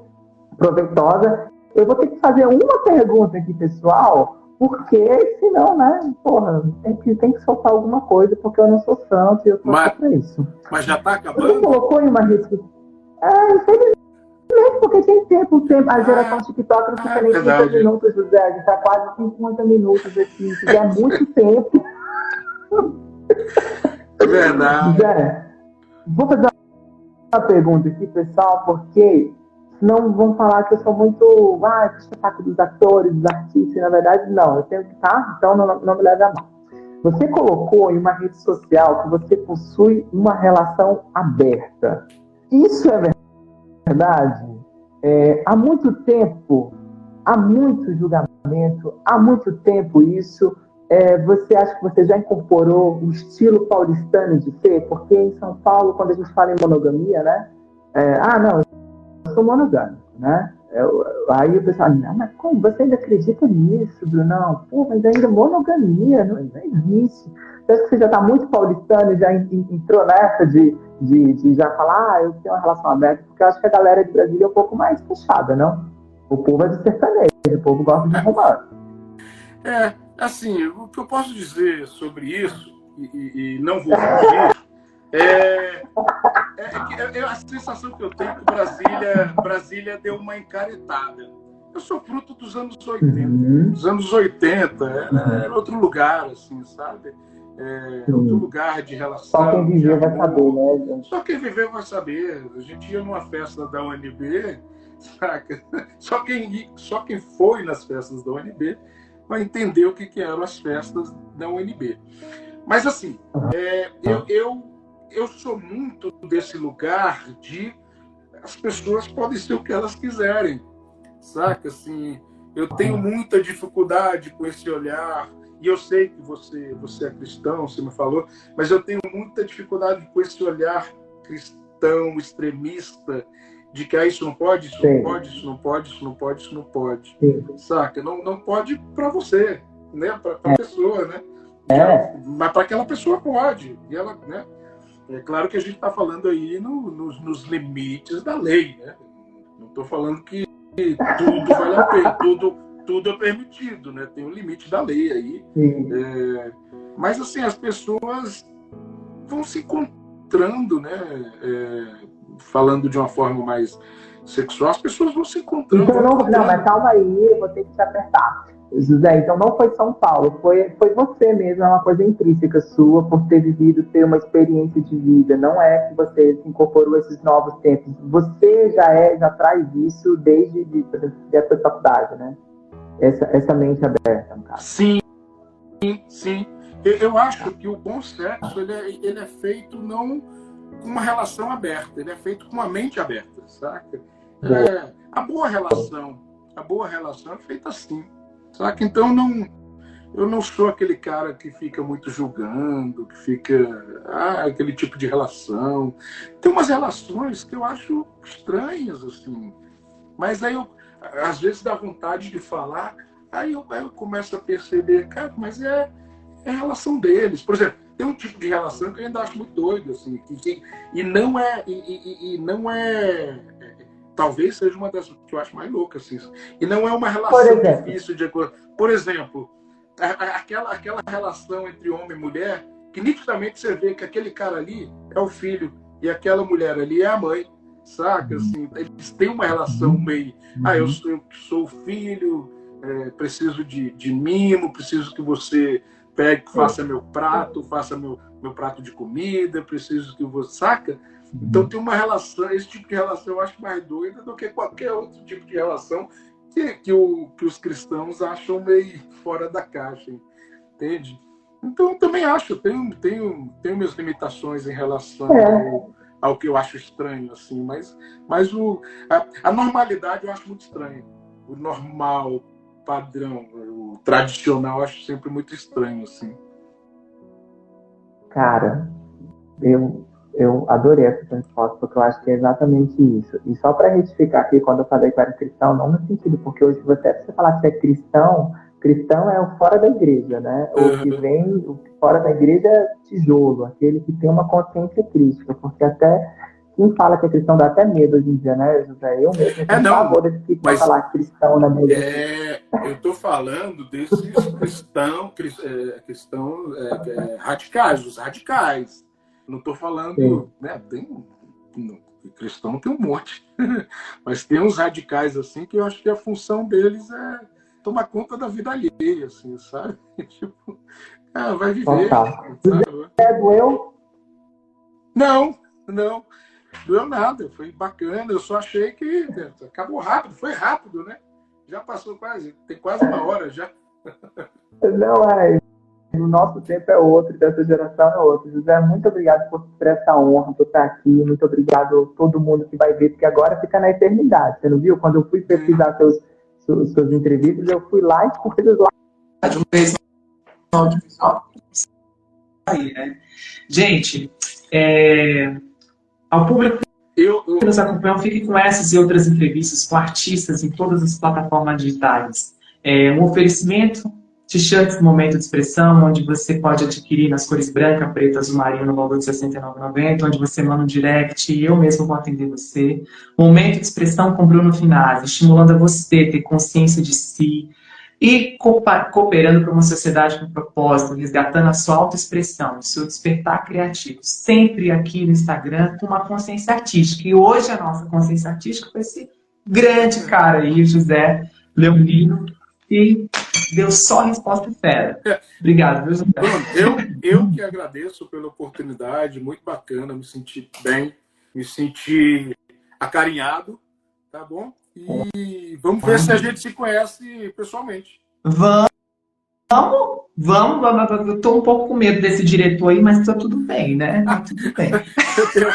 proveitosa. 0.57 1.51
Eu 1.75 1.87
vou 1.87 1.95
ter 1.97 2.09
que 2.09 2.21
fazer 2.21 2.47
uma 2.47 2.85
pergunta 2.85 3.39
aqui, 3.39 3.53
pessoal, 3.55 4.44
porque 4.67 5.37
senão, 5.41 5.77
né, 5.77 6.15
porra, 6.23 6.63
tem 6.83 6.97
que, 6.97 7.15
tem 7.17 7.33
que 7.33 7.43
soltar 7.43 7.73
alguma 7.73 8.01
coisa, 8.01 8.35
porque 8.37 8.61
eu 8.61 8.69
não 8.69 8.79
sou 8.79 8.97
santo 9.09 9.47
e 9.47 9.51
eu 9.51 9.59
tô 9.59 9.71
mas, 9.71 9.93
pra 9.93 10.11
isso. 10.11 10.47
Mas 10.71 10.87
já 10.87 10.97
tá 10.97 11.15
acabando? 11.15 11.53
Você 11.53 11.61
colocou 11.61 12.01
em 12.01 12.09
uma 12.09 12.23
rede 12.23 12.61
É, 13.23 13.55
infelizmente, 13.57 13.99
porque 14.81 15.03
tem 15.03 15.25
tempo, 15.27 15.61
tempo 15.63 15.91
a 15.91 16.01
geração 16.01 16.39
ah, 16.39 16.43
TikTok 16.43 16.91
não 16.91 16.97
fica 16.97 17.19
é 17.19 17.23
nem 17.23 17.33
30 17.33 17.67
minutos, 17.67 18.15
José, 18.15 18.43
a 18.43 18.51
gente 18.53 18.65
tá 18.65 18.77
quase 18.79 19.17
50 19.17 19.65
minutos 19.65 20.19
aqui, 20.19 20.55
se 20.55 20.77
é 20.77 20.89
muito 20.99 21.27
tempo. 21.27 21.85
É 24.19 24.27
verdade. 24.27 24.93
José, 24.93 25.47
vou 26.07 26.27
fazer 26.27 26.49
uma 27.35 27.43
pergunta 27.43 27.89
aqui, 27.89 28.07
pessoal, 28.07 28.63
porque 28.65 29.31
não 29.81 30.13
vão 30.13 30.35
falar 30.35 30.65
que 30.65 30.75
eu 30.75 30.79
sou 30.79 30.95
muito, 30.95 31.61
ah, 31.65 31.93
saco 32.21 32.43
dos 32.43 32.59
atores, 32.59 33.13
dos 33.15 33.25
artistas, 33.27 33.83
na 33.83 33.89
verdade, 33.89 34.31
não, 34.31 34.57
eu 34.57 34.63
tenho 34.65 34.85
que 34.85 34.95
estar, 34.95 35.11
tá, 35.11 35.35
então 35.37 35.57
não, 35.57 35.81
não 35.81 35.97
me 35.97 36.03
leve 36.03 36.23
a 36.23 36.33
mal. 36.33 36.55
Você 37.05 37.29
colocou 37.29 37.91
em 37.91 37.99
uma 37.99 38.13
rede 38.13 38.37
social 38.39 39.03
que 39.03 39.11
você 39.11 39.37
possui 39.37 40.07
uma 40.11 40.33
relação 40.33 41.03
aberta. 41.15 42.07
Isso 42.51 42.89
é 42.91 43.13
verdade? 43.87 44.55
É, 45.03 45.43
há 45.45 45.55
muito 45.55 45.93
tempo, 46.05 46.73
há 47.27 47.37
muito 47.37 47.95
julgamento, 47.95 48.95
há 49.05 49.19
muito 49.19 49.53
tempo 49.59 50.01
isso. 50.01 50.57
É, 50.89 51.19
você 51.19 51.55
acha 51.55 51.75
que 51.75 51.83
você 51.83 52.05
já 52.05 52.17
incorporou 52.17 52.99
o 53.03 53.11
estilo 53.11 53.67
paulistano 53.67 54.39
de 54.39 54.51
ser? 54.63 54.89
Porque 54.89 55.15
em 55.15 55.37
São 55.39 55.57
Paulo, 55.57 55.93
quando 55.93 56.13
a 56.13 56.15
gente 56.15 56.33
fala 56.33 56.53
em 56.53 56.57
monogamia, 56.59 57.23
né? 57.23 57.51
É, 57.95 58.15
ah, 58.15 58.39
não, 58.39 58.63
sou 59.35 59.45
monogâmico, 59.45 60.03
né? 60.19 60.53
Eu, 60.73 61.05
aí 61.31 61.57
o 61.57 61.63
pessoal, 61.63 61.91
não, 61.91 62.15
mas 62.15 62.33
como? 62.37 62.61
Você 62.61 62.83
ainda 62.83 62.97
acredita 62.97 63.47
nisso, 63.47 64.09
Brunão? 64.09 64.67
Pô, 64.69 64.87
mas 64.89 65.05
ainda 65.05 65.29
monogamia, 65.29 66.25
não, 66.25 66.35
não 66.35 66.63
existe. 66.65 67.33
Acho 67.69 67.83
que 67.85 67.89
você 67.91 67.99
já 67.99 68.07
está 68.07 68.21
muito 68.21 68.47
paulistano, 68.49 69.17
já 69.17 69.33
entrou 69.33 70.05
nessa 70.05 70.45
de, 70.47 70.77
de, 71.01 71.33
de, 71.35 71.55
já 71.55 71.71
falar, 71.77 72.17
ah, 72.17 72.23
eu 72.25 72.33
tenho 72.43 72.55
uma 72.55 72.61
relação 72.61 72.91
aberta, 72.91 73.23
porque 73.29 73.43
eu 73.43 73.47
acho 73.47 73.61
que 73.61 73.67
a 73.67 73.71
galera 73.71 74.05
de 74.05 74.11
Brasília 74.11 74.45
é 74.45 74.49
um 74.49 74.53
pouco 74.53 74.77
mais 74.77 75.01
fechada, 75.03 75.55
não? 75.55 75.87
O 76.29 76.39
povo 76.39 76.65
é 76.65 76.69
de 76.69 76.83
sertanejo, 76.83 77.29
o 77.47 77.61
povo 77.63 77.85
gosta 77.85 78.09
de 78.09 78.19
romance. 78.19 78.69
É, 79.65 79.93
assim, 80.19 80.67
o 80.67 80.89
que 80.89 80.99
eu 80.99 81.07
posso 81.07 81.33
dizer 81.33 81.87
sobre 81.87 82.27
isso, 82.27 82.71
e, 82.99 83.11
e, 83.15 83.57
e 83.57 83.63
não 83.63 83.77
vou 83.77 83.97
fugir, 83.97 84.64
é, 85.17 85.83
é, 86.59 87.19
é, 87.19 87.23
a 87.23 87.35
sensação 87.35 87.93
que 87.93 88.03
eu 88.03 88.11
tenho 88.11 88.31
é 88.31 88.35
que 88.35 88.45
Brasília, 88.45 89.35
Brasília 89.43 89.99
deu 89.99 90.17
uma 90.17 90.37
encaretada. 90.37 91.31
Eu 91.73 91.81
sou 91.81 92.01
fruto 92.01 92.35
dos 92.35 92.57
anos 92.57 92.77
80. 92.87 93.21
Uhum. 93.21 93.71
Dos 93.73 93.87
anos 93.87 94.13
80, 94.13 94.85
era, 94.85 95.45
era, 95.45 95.55
outro 95.55 95.79
lugar, 95.79 96.27
assim, 96.27 96.65
sabe? 96.65 97.13
é, 97.59 98.13
outro 98.13 98.37
lugar 98.37 98.83
de 98.83 98.95
relação. 98.95 99.41
Só 99.41 99.61
quem 99.61 99.69
viveu 99.69 100.01
vai 100.01 100.13
saber, 100.13 100.53
né, 100.53 100.87
gente? 100.87 101.09
Só 101.09 101.21
quem 101.21 101.39
viveu 101.39 101.73
vai 101.73 101.83
saber. 101.83 102.51
A 102.57 102.61
gente 102.61 102.93
ia 102.93 102.99
numa 103.03 103.21
festa 103.23 103.67
da 103.67 103.83
UNB, 103.83 104.59
saca? 104.99 105.63
Só 105.99 106.25
quem, 106.25 106.71
só 106.77 107.03
quem 107.03 107.21
foi 107.21 107.63
nas 107.63 107.85
festas 107.85 108.23
da 108.25 108.33
UNB 108.33 108.77
vai 109.29 109.43
entender 109.43 109.87
o 109.87 109.93
que, 109.93 110.07
que 110.07 110.21
eram 110.21 110.43
as 110.43 110.59
festas 110.59 111.15
da 111.37 111.49
UNB. 111.49 111.99
Mas 112.67 112.87
assim, 112.87 113.19
é, 113.55 113.91
eu, 114.03 114.25
eu, 114.29 114.74
eu 115.15 115.29
sou 115.29 115.59
muito 115.59 116.11
desse 116.29 116.57
lugar 116.57 117.31
de 117.41 117.75
as 118.43 118.57
pessoas 118.57 119.09
podem 119.09 119.39
ser 119.39 119.55
o 119.55 119.63
que 119.63 119.73
elas 119.73 119.95
quiserem, 119.95 120.61
saca? 121.21 121.69
Assim, 121.69 122.21
eu 122.55 122.69
tenho 122.69 122.99
muita 122.99 123.43
dificuldade 123.43 124.31
com 124.33 124.47
esse 124.47 124.69
olhar 124.69 125.31
e 125.61 125.67
eu 125.67 125.79
sei 125.79 126.09
que 126.09 126.21
você 126.21 126.75
você 126.75 127.07
é 127.07 127.11
cristão, 127.11 127.67
você 127.67 127.81
me 127.81 127.91
falou, 127.93 128.27
mas 128.57 128.71
eu 128.71 128.83
tenho 128.83 129.01
muita 129.13 129.45
dificuldade 129.45 130.07
com 130.13 130.21
esse 130.21 130.43
olhar 130.43 130.87
cristão 131.23 132.17
extremista 132.19 133.27
de 133.73 133.87
que 133.87 133.97
ah, 133.97 134.07
isso 134.07 134.25
não 134.25 134.35
pode, 134.35 134.69
isso 134.69 134.81
Sim. 134.81 134.97
não 134.97 135.03
pode, 135.03 135.29
isso 135.29 135.47
não 135.47 135.57
pode, 135.57 135.89
isso 135.89 136.05
não 136.05 136.15
pode, 136.15 136.43
isso 136.43 136.55
não 136.55 136.65
pode, 136.65 137.17
Sim. 137.19 137.59
saca? 137.59 138.03
Não, 138.03 138.23
não 138.23 138.39
pode 138.39 138.79
para 138.95 139.09
você, 139.09 139.63
né? 139.93 140.19
Para 140.23 140.39
a 140.45 140.53
é. 140.53 140.57
pessoa, 140.57 141.07
né? 141.07 141.23
É. 141.71 142.17
Mas 142.25 142.53
para 142.53 142.63
aquela 142.63 142.85
pessoa 142.85 143.21
pode. 143.21 143.79
E 143.89 143.97
ela, 143.97 144.15
né? 144.29 144.45
É 145.09 145.21
claro 145.21 145.49
que 145.49 145.57
a 145.57 145.61
gente 145.61 145.75
está 145.75 145.91
falando 145.91 146.29
aí 146.29 146.59
no, 146.59 146.91
nos, 146.91 147.21
nos, 147.21 147.45
limites 147.45 148.23
da 148.23 148.37
lei, 148.37 148.77
né? 148.79 148.97
Não 149.59 149.69
estou 149.69 149.85
falando 149.85 150.23
que 150.23 150.47
tudo 151.19 151.47
vale 151.47 151.77
a 151.77 151.83
pena, 151.85 152.13
tudo, 152.13 152.57
tudo 152.87 153.11
é 153.11 153.19
permitido, 153.19 153.93
né? 153.93 154.07
Tem 154.15 154.25
um 154.25 154.31
limite 154.31 154.71
da 154.71 154.81
lei 154.81 155.13
aí. 155.13 155.45
É, 155.57 156.53
mas 156.97 157.21
assim, 157.21 157.43
as 157.43 157.57
pessoas 157.57 158.47
vão 159.27 159.45
se 159.45 159.61
encontrando, 159.61 160.81
né? 160.81 161.33
É, 161.43 162.07
falando 162.39 162.89
de 162.89 162.99
uma 162.99 163.09
forma 163.09 163.45
mais 163.45 163.79
sexual, 164.25 164.71
as 164.71 164.79
pessoas 164.79 165.15
vão 165.15 165.25
se 165.25 165.41
encontrando. 165.41 165.85
Então, 165.85 166.03
não, 166.03 166.17
não, 166.17 166.47
mas 166.47 166.65
calma 166.65 166.91
aí, 166.91 167.27
eu 167.31 167.39
vou 167.39 167.49
ter 167.51 167.65
que 167.65 167.73
te 167.73 167.83
apertar. 167.83 168.54
José, 168.77 169.19
então 169.19 169.37
não 169.37 169.57
foi 169.57 169.71
São 169.77 169.93
Paulo, 169.93 170.39
foi, 170.43 170.71
foi 170.79 170.95
você 170.95 171.33
mesmo, 171.33 171.63
é 171.63 171.69
uma 171.69 171.83
coisa 171.83 172.03
intrínseca 172.03 172.61
sua 172.61 173.05
por 173.05 173.27
ter 173.29 173.41
vivido, 173.41 173.83
ter 173.85 174.05
uma 174.05 174.17
experiência 174.17 174.81
de 174.81 174.97
vida. 174.97 175.37
Não 175.37 175.61
é 175.61 175.89
que 175.89 175.95
você 175.95 176.41
incorporou 176.45 176.97
esses 176.99 177.23
novos 177.23 177.55
tempos. 177.61 177.95
Você 178.11 178.71
já 178.71 178.93
é, 178.93 179.17
já 179.19 179.31
traz 179.31 179.67
isso 179.75 180.17
desde 180.17 180.65
de, 180.65 180.83
de, 180.83 181.37
a 181.37 181.59
faculdade, 181.61 182.17
né? 182.17 182.37
Essa, 183.01 183.25
essa 183.33 183.55
mente 183.55 183.85
aberta, 183.85 184.37
no 184.37 184.43
caso. 184.43 184.63
Sim, 184.63 185.01
sim. 186.09 186.47
Eu 186.85 187.17
acho 187.17 187.51
que 187.53 187.67
o 187.67 187.77
bom 187.77 188.03
sexo 188.03 188.61
ele 188.61 188.73
é, 188.73 188.91
ele 188.91 189.19
é 189.19 189.27
feito 189.27 189.79
não 189.79 190.21
com 190.83 190.89
uma 190.89 191.01
relação 191.01 191.51
aberta, 191.51 192.01
ele 192.01 192.11
é 192.11 192.17
feito 192.17 192.47
com 192.47 192.53
uma 192.53 192.69
mente 192.69 193.01
aberta, 193.01 193.43
saca? 193.47 194.01
É, 194.43 194.93
a 195.11 195.23
boa 195.23 195.49
relação, 195.49 196.19
a 196.55 196.63
boa 196.63 196.87
relação 196.87 197.35
é 197.35 197.39
feita 197.39 197.71
assim. 197.71 198.05
Saca? 198.55 198.85
Então 198.85 199.13
não, 199.13 199.49
eu 200.15 200.29
não 200.29 200.41
sou 200.41 200.69
aquele 200.69 200.97
cara 200.97 201.35
que 201.35 201.51
fica 201.51 201.83
muito 201.83 202.09
julgando, 202.09 203.07
que 203.07 203.17
fica 203.19 204.03
ah, 204.07 204.45
aquele 204.45 204.73
tipo 204.73 204.97
de 204.97 205.09
relação. 205.09 205.95
Tem 206.41 206.51
umas 206.51 206.69
relações 206.69 207.43
que 207.43 207.57
eu 207.57 207.65
acho 207.65 208.07
estranhas 208.25 209.03
assim, 209.03 209.53
mas 210.17 210.43
aí 210.45 210.55
eu, 210.55 210.71
às 211.25 211.41
vezes 211.41 211.63
dá 211.63 211.75
vontade 211.75 212.31
de 212.31 212.39
falar, 212.39 212.97
aí 213.33 213.53
eu, 213.53 213.67
eu 213.71 213.91
começo 213.91 214.37
a 214.37 214.39
perceber, 214.39 215.09
cara, 215.09 215.35
mas 215.37 215.61
é, 215.61 215.91
é 216.45 216.51
relação 216.53 217.01
deles. 217.01 217.43
Por 217.43 217.57
exemplo, 217.57 217.79
tem 217.97 218.07
um 218.07 218.15
tipo 218.15 218.39
de 218.39 218.49
relação 218.49 218.93
que 218.93 219.01
eu 219.01 219.07
ainda 219.07 219.21
acho 219.21 219.37
muito 219.37 219.53
doido 219.53 219.91
assim, 219.91 220.17
que, 220.19 220.37
que 220.37 220.63
e 220.93 221.03
não 221.03 221.37
é 221.37 221.65
e, 221.67 221.73
e, 221.73 222.35
e 222.35 222.39
não 222.39 222.71
é 222.71 223.41
talvez 224.15 224.57
seja 224.57 224.77
uma 224.77 224.91
das 224.91 225.09
que 225.27 225.35
eu 225.35 225.39
acho 225.39 225.55
mais 225.55 225.71
loucas. 225.71 226.03
Assim. 226.03 226.33
E 226.61 226.67
não 226.67 226.89
é 226.89 226.93
uma 226.93 227.09
relação 227.09 227.61
difícil 227.61 228.15
de 228.15 228.31
Por 228.77 228.91
exemplo, 228.91 229.51
aquela, 229.99 230.71
aquela 230.71 231.03
relação 231.07 231.69
entre 231.69 231.91
homem 231.91 232.17
e 232.17 232.21
mulher, 232.21 232.67
que 232.93 233.01
nitidamente 233.01 233.59
você 233.59 233.75
vê 233.75 233.95
que 233.95 234.05
aquele 234.05 234.31
cara 234.31 234.57
ali 234.57 234.91
é 235.15 235.19
o 235.19 235.29
filho 235.29 235.73
e 236.01 236.09
aquela 236.09 236.45
mulher 236.45 236.79
ali 236.79 237.03
é 237.03 237.07
a 237.07 237.17
mãe, 237.17 237.47
saca? 237.85 238.35
Uhum. 238.35 238.41
Assim, 238.41 238.71
eles 238.77 239.11
têm 239.11 239.29
uma 239.29 239.47
relação 239.47 239.91
uhum. 239.91 240.05
meio. 240.05 240.35
Ah, 240.65 240.77
eu 240.77 240.87
sou, 240.89 241.11
eu 241.11 241.25
sou 241.49 241.67
filho, 241.67 242.51
é, 242.83 243.11
preciso 243.11 243.65
de, 243.65 243.91
de 243.93 244.13
mimo, 244.13 244.73
preciso 244.73 245.15
que 245.15 245.23
você 245.23 245.83
pegue, 246.15 246.45
faça 246.53 246.85
meu 246.85 247.03
prato, 247.03 247.63
faça 247.65 247.97
meu, 247.97 248.19
meu 248.43 248.53
prato 248.53 248.81
de 248.83 248.93
comida, 248.93 249.63
preciso 249.63 250.17
que 250.17 250.25
você. 250.25 250.59
Saca? 250.59 250.99
Então 251.43 251.69
tem 251.69 251.79
uma 251.79 251.97
relação, 251.97 252.51
esse 252.51 252.69
tipo 252.69 252.89
de 252.89 252.95
relação 252.95 253.35
eu 253.35 253.41
acho 253.41 253.61
mais 253.61 253.85
doida 253.85 254.23
do 254.23 254.37
que 254.37 254.49
qualquer 254.51 254.93
outro 254.93 255.25
tipo 255.25 255.45
de 255.45 255.55
relação 255.55 256.09
que, 256.53 256.75
que, 256.75 256.93
o, 256.93 257.29
que 257.37 257.45
os 257.45 257.59
cristãos 257.59 258.23
acham 258.23 258.63
meio 258.63 259.01
fora 259.23 259.49
da 259.49 259.63
caixa, 259.63 260.13
entende? 260.75 261.19
Então 261.63 261.93
eu 261.93 261.99
também 261.99 262.25
acho, 262.25 262.57
tenho, 262.57 262.95
tenho, 262.97 263.53
tenho 263.63 263.77
minhas 263.77 263.95
limitações 263.95 264.67
em 264.67 264.73
relação 264.73 265.37
é. 265.37 265.45
ao, 265.45 265.95
ao, 266.21 266.39
que 266.39 266.47
eu 266.47 266.57
acho 266.57 266.77
estranho, 266.77 267.33
assim, 267.33 267.65
mas, 267.65 267.97
mas 268.29 268.55
o, 268.55 268.81
a, 269.11 269.49
a 269.49 269.53
normalidade 269.53 270.27
eu 270.27 270.33
acho 270.33 270.47
muito 270.47 270.61
estranho. 270.61 271.05
O 271.49 271.57
normal, 271.57 272.43
padrão, 272.87 273.49
o 273.53 273.99
tradicional, 274.05 274.79
eu 274.79 274.85
acho 274.85 275.05
sempre 275.05 275.31
muito 275.31 275.55
estranho, 275.55 276.05
assim. 276.05 276.37
Cara, 278.31 278.91
eu 279.61 280.07
eu 280.37 280.65
adorei 280.69 281.07
essa 281.07 281.37
resposta, 281.37 281.77
porque 281.79 281.97
eu 281.97 282.03
acho 282.03 282.21
que 282.23 282.31
é 282.31 282.35
exatamente 282.35 283.01
isso. 283.19 283.39
E 283.47 283.55
só 283.57 283.73
para 283.73 283.95
retificar 283.95 284.43
aqui, 284.43 284.61
quando 284.61 284.81
eu 284.81 284.85
falei 284.87 285.11
que 285.11 285.19
eu 285.19 285.23
era 285.23 285.33
cristão, 285.33 285.77
não 285.77 285.93
no 285.93 286.07
sentido, 286.07 286.39
porque 286.39 286.65
hoje 286.65 286.81
você, 286.81 287.13
você 287.13 287.33
falar 287.33 287.61
que 287.61 287.67
é 287.69 287.71
cristão, 287.71 288.53
cristão 288.81 289.31
é 289.31 289.41
o 289.41 289.57
fora 289.57 289.79
da 289.79 289.89
igreja, 289.89 290.41
né? 290.41 290.71
O 290.73 291.03
que 291.03 291.11
uhum. 291.11 291.21
vem, 291.21 291.55
o 291.57 291.81
fora 292.01 292.19
da 292.19 292.31
igreja 292.31 292.69
é 292.69 292.87
tijolo, 293.05 293.65
aquele 293.65 294.01
que 294.01 294.13
tem 294.13 294.29
uma 294.29 294.49
consciência 294.49 295.03
crítica, 295.05 295.55
porque 295.55 295.85
até 295.85 296.21
quem 296.77 296.93
fala 296.97 297.17
que 297.17 297.27
é 297.27 297.29
cristão 297.29 297.57
dá 297.57 297.67
até 297.67 297.85
medo 297.85 298.17
hoje 298.17 298.29
em 298.29 298.37
dia, 298.37 298.57
né, 298.57 298.85
José? 298.87 299.25
Eu 299.25 299.31
mesmo 299.31 299.65
é, 299.69 299.81
não, 299.81 299.95
favor 299.95 300.23
desse 300.23 300.41
que 300.41 300.61
mas, 300.63 300.81
falar 300.81 301.03
cristão 301.13 301.61
na 301.61 301.71
minha 301.71 301.97
é, 301.97 302.61
Eu 302.85 302.93
estou 302.93 303.15
falando 303.15 303.89
desses 303.89 304.21
cristão, 304.59 305.33
é, 305.63 306.01
cristão 306.01 306.73
é, 306.77 307.11
é, 307.11 307.37
radicais, 307.39 308.05
os 308.05 308.19
radicais. 308.19 309.05
Não 309.47 309.59
estou 309.59 309.75
falando, 309.75 310.17
Sim. 310.17 310.51
né? 310.61 310.79
Tem 310.91 311.27
cristão 312.37 312.79
tem 312.79 312.91
um 312.91 312.99
monte, 312.99 313.47
mas 314.25 314.45
tem 314.45 314.61
uns 314.61 314.79
radicais 314.79 315.37
assim 315.37 315.67
que 315.67 315.77
eu 315.77 315.85
acho 315.85 316.03
que 316.03 316.09
a 316.09 316.17
função 316.17 316.65
deles 316.65 317.11
é 317.11 317.41
tomar 317.83 318.05
conta 318.05 318.39
da 318.39 318.49
vida 318.49 318.71
alheia, 318.71 319.27
assim, 319.27 319.59
sabe? 319.59 319.99
tipo, 320.29 320.81
ah, 321.35 321.55
vai 321.55 321.75
viver. 321.75 322.09
Sabe? 322.09 322.59
É, 323.19 323.39
doeu? 323.39 323.95
Não, 325.15 325.59
não. 325.87 326.25
Doeu 326.87 327.07
nada, 327.07 327.49
foi 327.51 327.71
bacana. 327.71 328.33
Eu 328.33 328.41
só 328.41 328.57
achei 328.57 328.93
que 328.93 329.27
né, 329.27 329.53
acabou 329.63 330.01
rápido, 330.01 330.35
foi 330.35 330.53
rápido, 330.53 331.05
né? 331.05 331.19
Já 331.69 331.81
passou 331.81 332.17
quase, 332.17 332.53
tem 332.67 332.79
quase 332.79 333.05
uma 333.05 333.23
hora 333.23 333.49
já. 333.51 333.71
Não, 334.83 335.31
é 335.31 335.61
o 336.21 336.29
nosso 336.29 336.61
tempo 336.61 336.91
é 336.91 336.97
outro, 336.97 337.37
dessa 337.39 337.65
geração 337.65 338.09
é 338.09 338.19
outro. 338.19 338.51
José, 338.51 338.81
muito 338.81 339.09
obrigado 339.09 339.49
por, 339.51 339.61
por 339.61 339.87
essa 339.87 340.17
honra, 340.17 340.53
por 340.53 340.67
estar 340.67 340.85
aqui. 340.85 341.09
Muito 341.09 341.45
obrigado 341.45 342.13
a 342.13 342.17
todo 342.17 342.41
mundo 342.41 342.67
que 342.67 342.77
vai 342.77 342.93
ver, 342.95 343.11
porque 343.11 343.25
agora 343.25 343.61
fica 343.61 343.81
na 343.81 343.91
eternidade. 343.91 344.61
Você 344.61 344.69
não 344.69 344.79
viu? 344.79 344.97
Quando 344.99 345.17
eu 345.17 345.29
fui 345.29 345.41
pesquisar 345.41 345.97
seus, 345.97 346.19
suas, 346.61 346.93
suas 346.93 347.13
entrevistas, 347.13 347.69
eu 347.69 347.81
fui 347.89 348.01
lá 348.01 348.27
e 348.27 348.31
coisas 348.51 348.79
lá. 348.79 348.89
Né? 352.73 353.17
Gente, 353.69 354.33
é... 354.73 355.57
ao 356.31 356.47
público 356.47 356.79
eu, 357.17 357.45
eu... 357.47 357.59
que 357.59 357.65
nos 357.65 357.79
acompanha, 357.79 358.19
fique 358.19 358.47
com 358.47 358.59
essas 358.59 358.93
e 358.93 358.99
outras 358.99 359.27
entrevistas 359.27 359.87
com 359.87 359.97
artistas 359.97 360.65
em 360.65 360.71
todas 360.71 361.03
as 361.03 361.19
plataformas 361.19 361.83
digitais. 361.83 362.55
É 362.83 363.13
um 363.13 363.25
oferecimento 363.25 364.13
T-shirts 364.55 365.01
momento 365.01 365.37
de 365.37 365.43
expressão, 365.43 366.05
onde 366.05 366.23
você 366.23 366.55
pode 366.61 366.85
adquirir 366.85 367.29
nas 367.29 367.45
cores 367.45 367.71
branca, 367.71 368.07
preta, 368.07 368.39
azul 368.39 368.57
marinho 368.57 368.87
no 368.87 368.95
valor 368.95 369.19
de 369.19 369.27
R$ 369.27 369.33
69,90, 369.33 370.23
onde 370.23 370.39
você 370.39 370.63
manda 370.63 370.85
um 370.85 370.87
direct 370.87 371.53
e 371.53 371.65
eu 371.65 371.77
mesmo 371.77 372.07
vou 372.07 372.15
atender 372.15 372.47
você. 372.47 373.03
Momento 373.37 373.81
de 373.81 373.81
expressão 373.81 374.33
com 374.35 374.47
Bruno 374.47 374.73
Finazzi, 374.73 375.25
estimulando 375.25 375.73
a 375.73 375.77
você 375.77 376.27
ter 376.27 376.41
consciência 376.43 377.03
de 377.03 377.13
si 377.13 377.69
e 378.21 378.57
cooperando 379.11 379.63
para 379.63 379.73
uma 379.73 379.83
sociedade 379.83 380.39
com 380.39 380.49
propósito, 380.49 381.15
resgatando 381.15 381.69
a 381.69 381.75
sua 381.75 381.97
autoexpressão, 381.97 382.79
o 382.79 382.83
seu 382.83 383.07
despertar 383.07 383.65
criativo. 383.65 384.21
Sempre 384.23 384.93
aqui 384.93 385.27
no 385.27 385.33
Instagram 385.33 385.97
com 385.99 386.07
uma 386.07 386.21
consciência 386.21 386.75
artística. 386.75 387.29
E 387.29 387.35
hoje 387.35 387.73
a 387.73 387.77
nossa 387.77 388.07
consciência 388.07 388.51
artística 388.51 388.89
foi 388.93 389.01
esse 389.01 389.29
grande 389.67 390.21
cara 390.27 390.61
aí, 390.61 390.85
José 390.85 391.51
Leonino. 391.75 392.47
E 392.89 393.24
Deu 393.75 393.91
só 393.91 394.25
resposta 394.25 394.71
fera. 394.73 395.21
Obrigado, 395.59 396.05
viu, 396.05 396.15
José? 396.15 396.25
Eu, 396.75 396.97
eu 397.23 397.51
que 397.51 397.63
agradeço 397.63 398.27
pela 398.27 398.47
oportunidade, 398.49 399.41
muito 399.41 399.63
bacana, 399.65 400.15
me 400.15 400.25
senti 400.25 400.71
bem, 400.83 401.15
me 401.55 401.65
senti 401.65 402.57
acarinhado, 402.99 403.81
tá 404.31 404.45
bom? 404.45 404.73
E 404.97 405.77
vamos 405.83 406.05
ver 406.05 406.19
se 406.21 406.33
a 406.33 406.37
gente 406.37 406.61
se 406.61 406.73
conhece 406.73 407.53
pessoalmente. 407.57 408.21
Vamos, 408.45 408.89
vamos, 410.37 410.81
vamos. 410.81 411.29
Eu 411.29 411.41
tô 411.41 411.59
um 411.59 411.63
pouco 411.63 411.89
com 411.89 411.95
medo 411.95 412.21
desse 412.21 412.45
diretor 412.45 412.91
aí, 412.91 413.03
mas 413.03 413.27
tá 413.27 413.35
tudo 413.35 413.57
bem, 413.57 413.97
né? 413.97 414.23
Tá 414.25 414.41
tudo 414.41 414.73
bem. 414.75 414.91
eu, 415.39 415.53
tenho, 415.53 415.69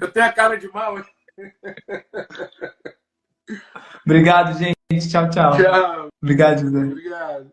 eu 0.00 0.12
tenho 0.12 0.26
a 0.26 0.32
cara 0.32 0.56
de 0.58 0.68
mal, 0.70 0.98
hein? 0.98 1.04
Obrigado, 4.06 4.56
gente. 4.56 4.76
Tchau, 5.08 5.28
tchau. 5.28 5.56
Tchau. 5.56 6.08
Obrigado, 6.22 6.62
José. 6.62 6.78
Obrigado. 6.78 7.50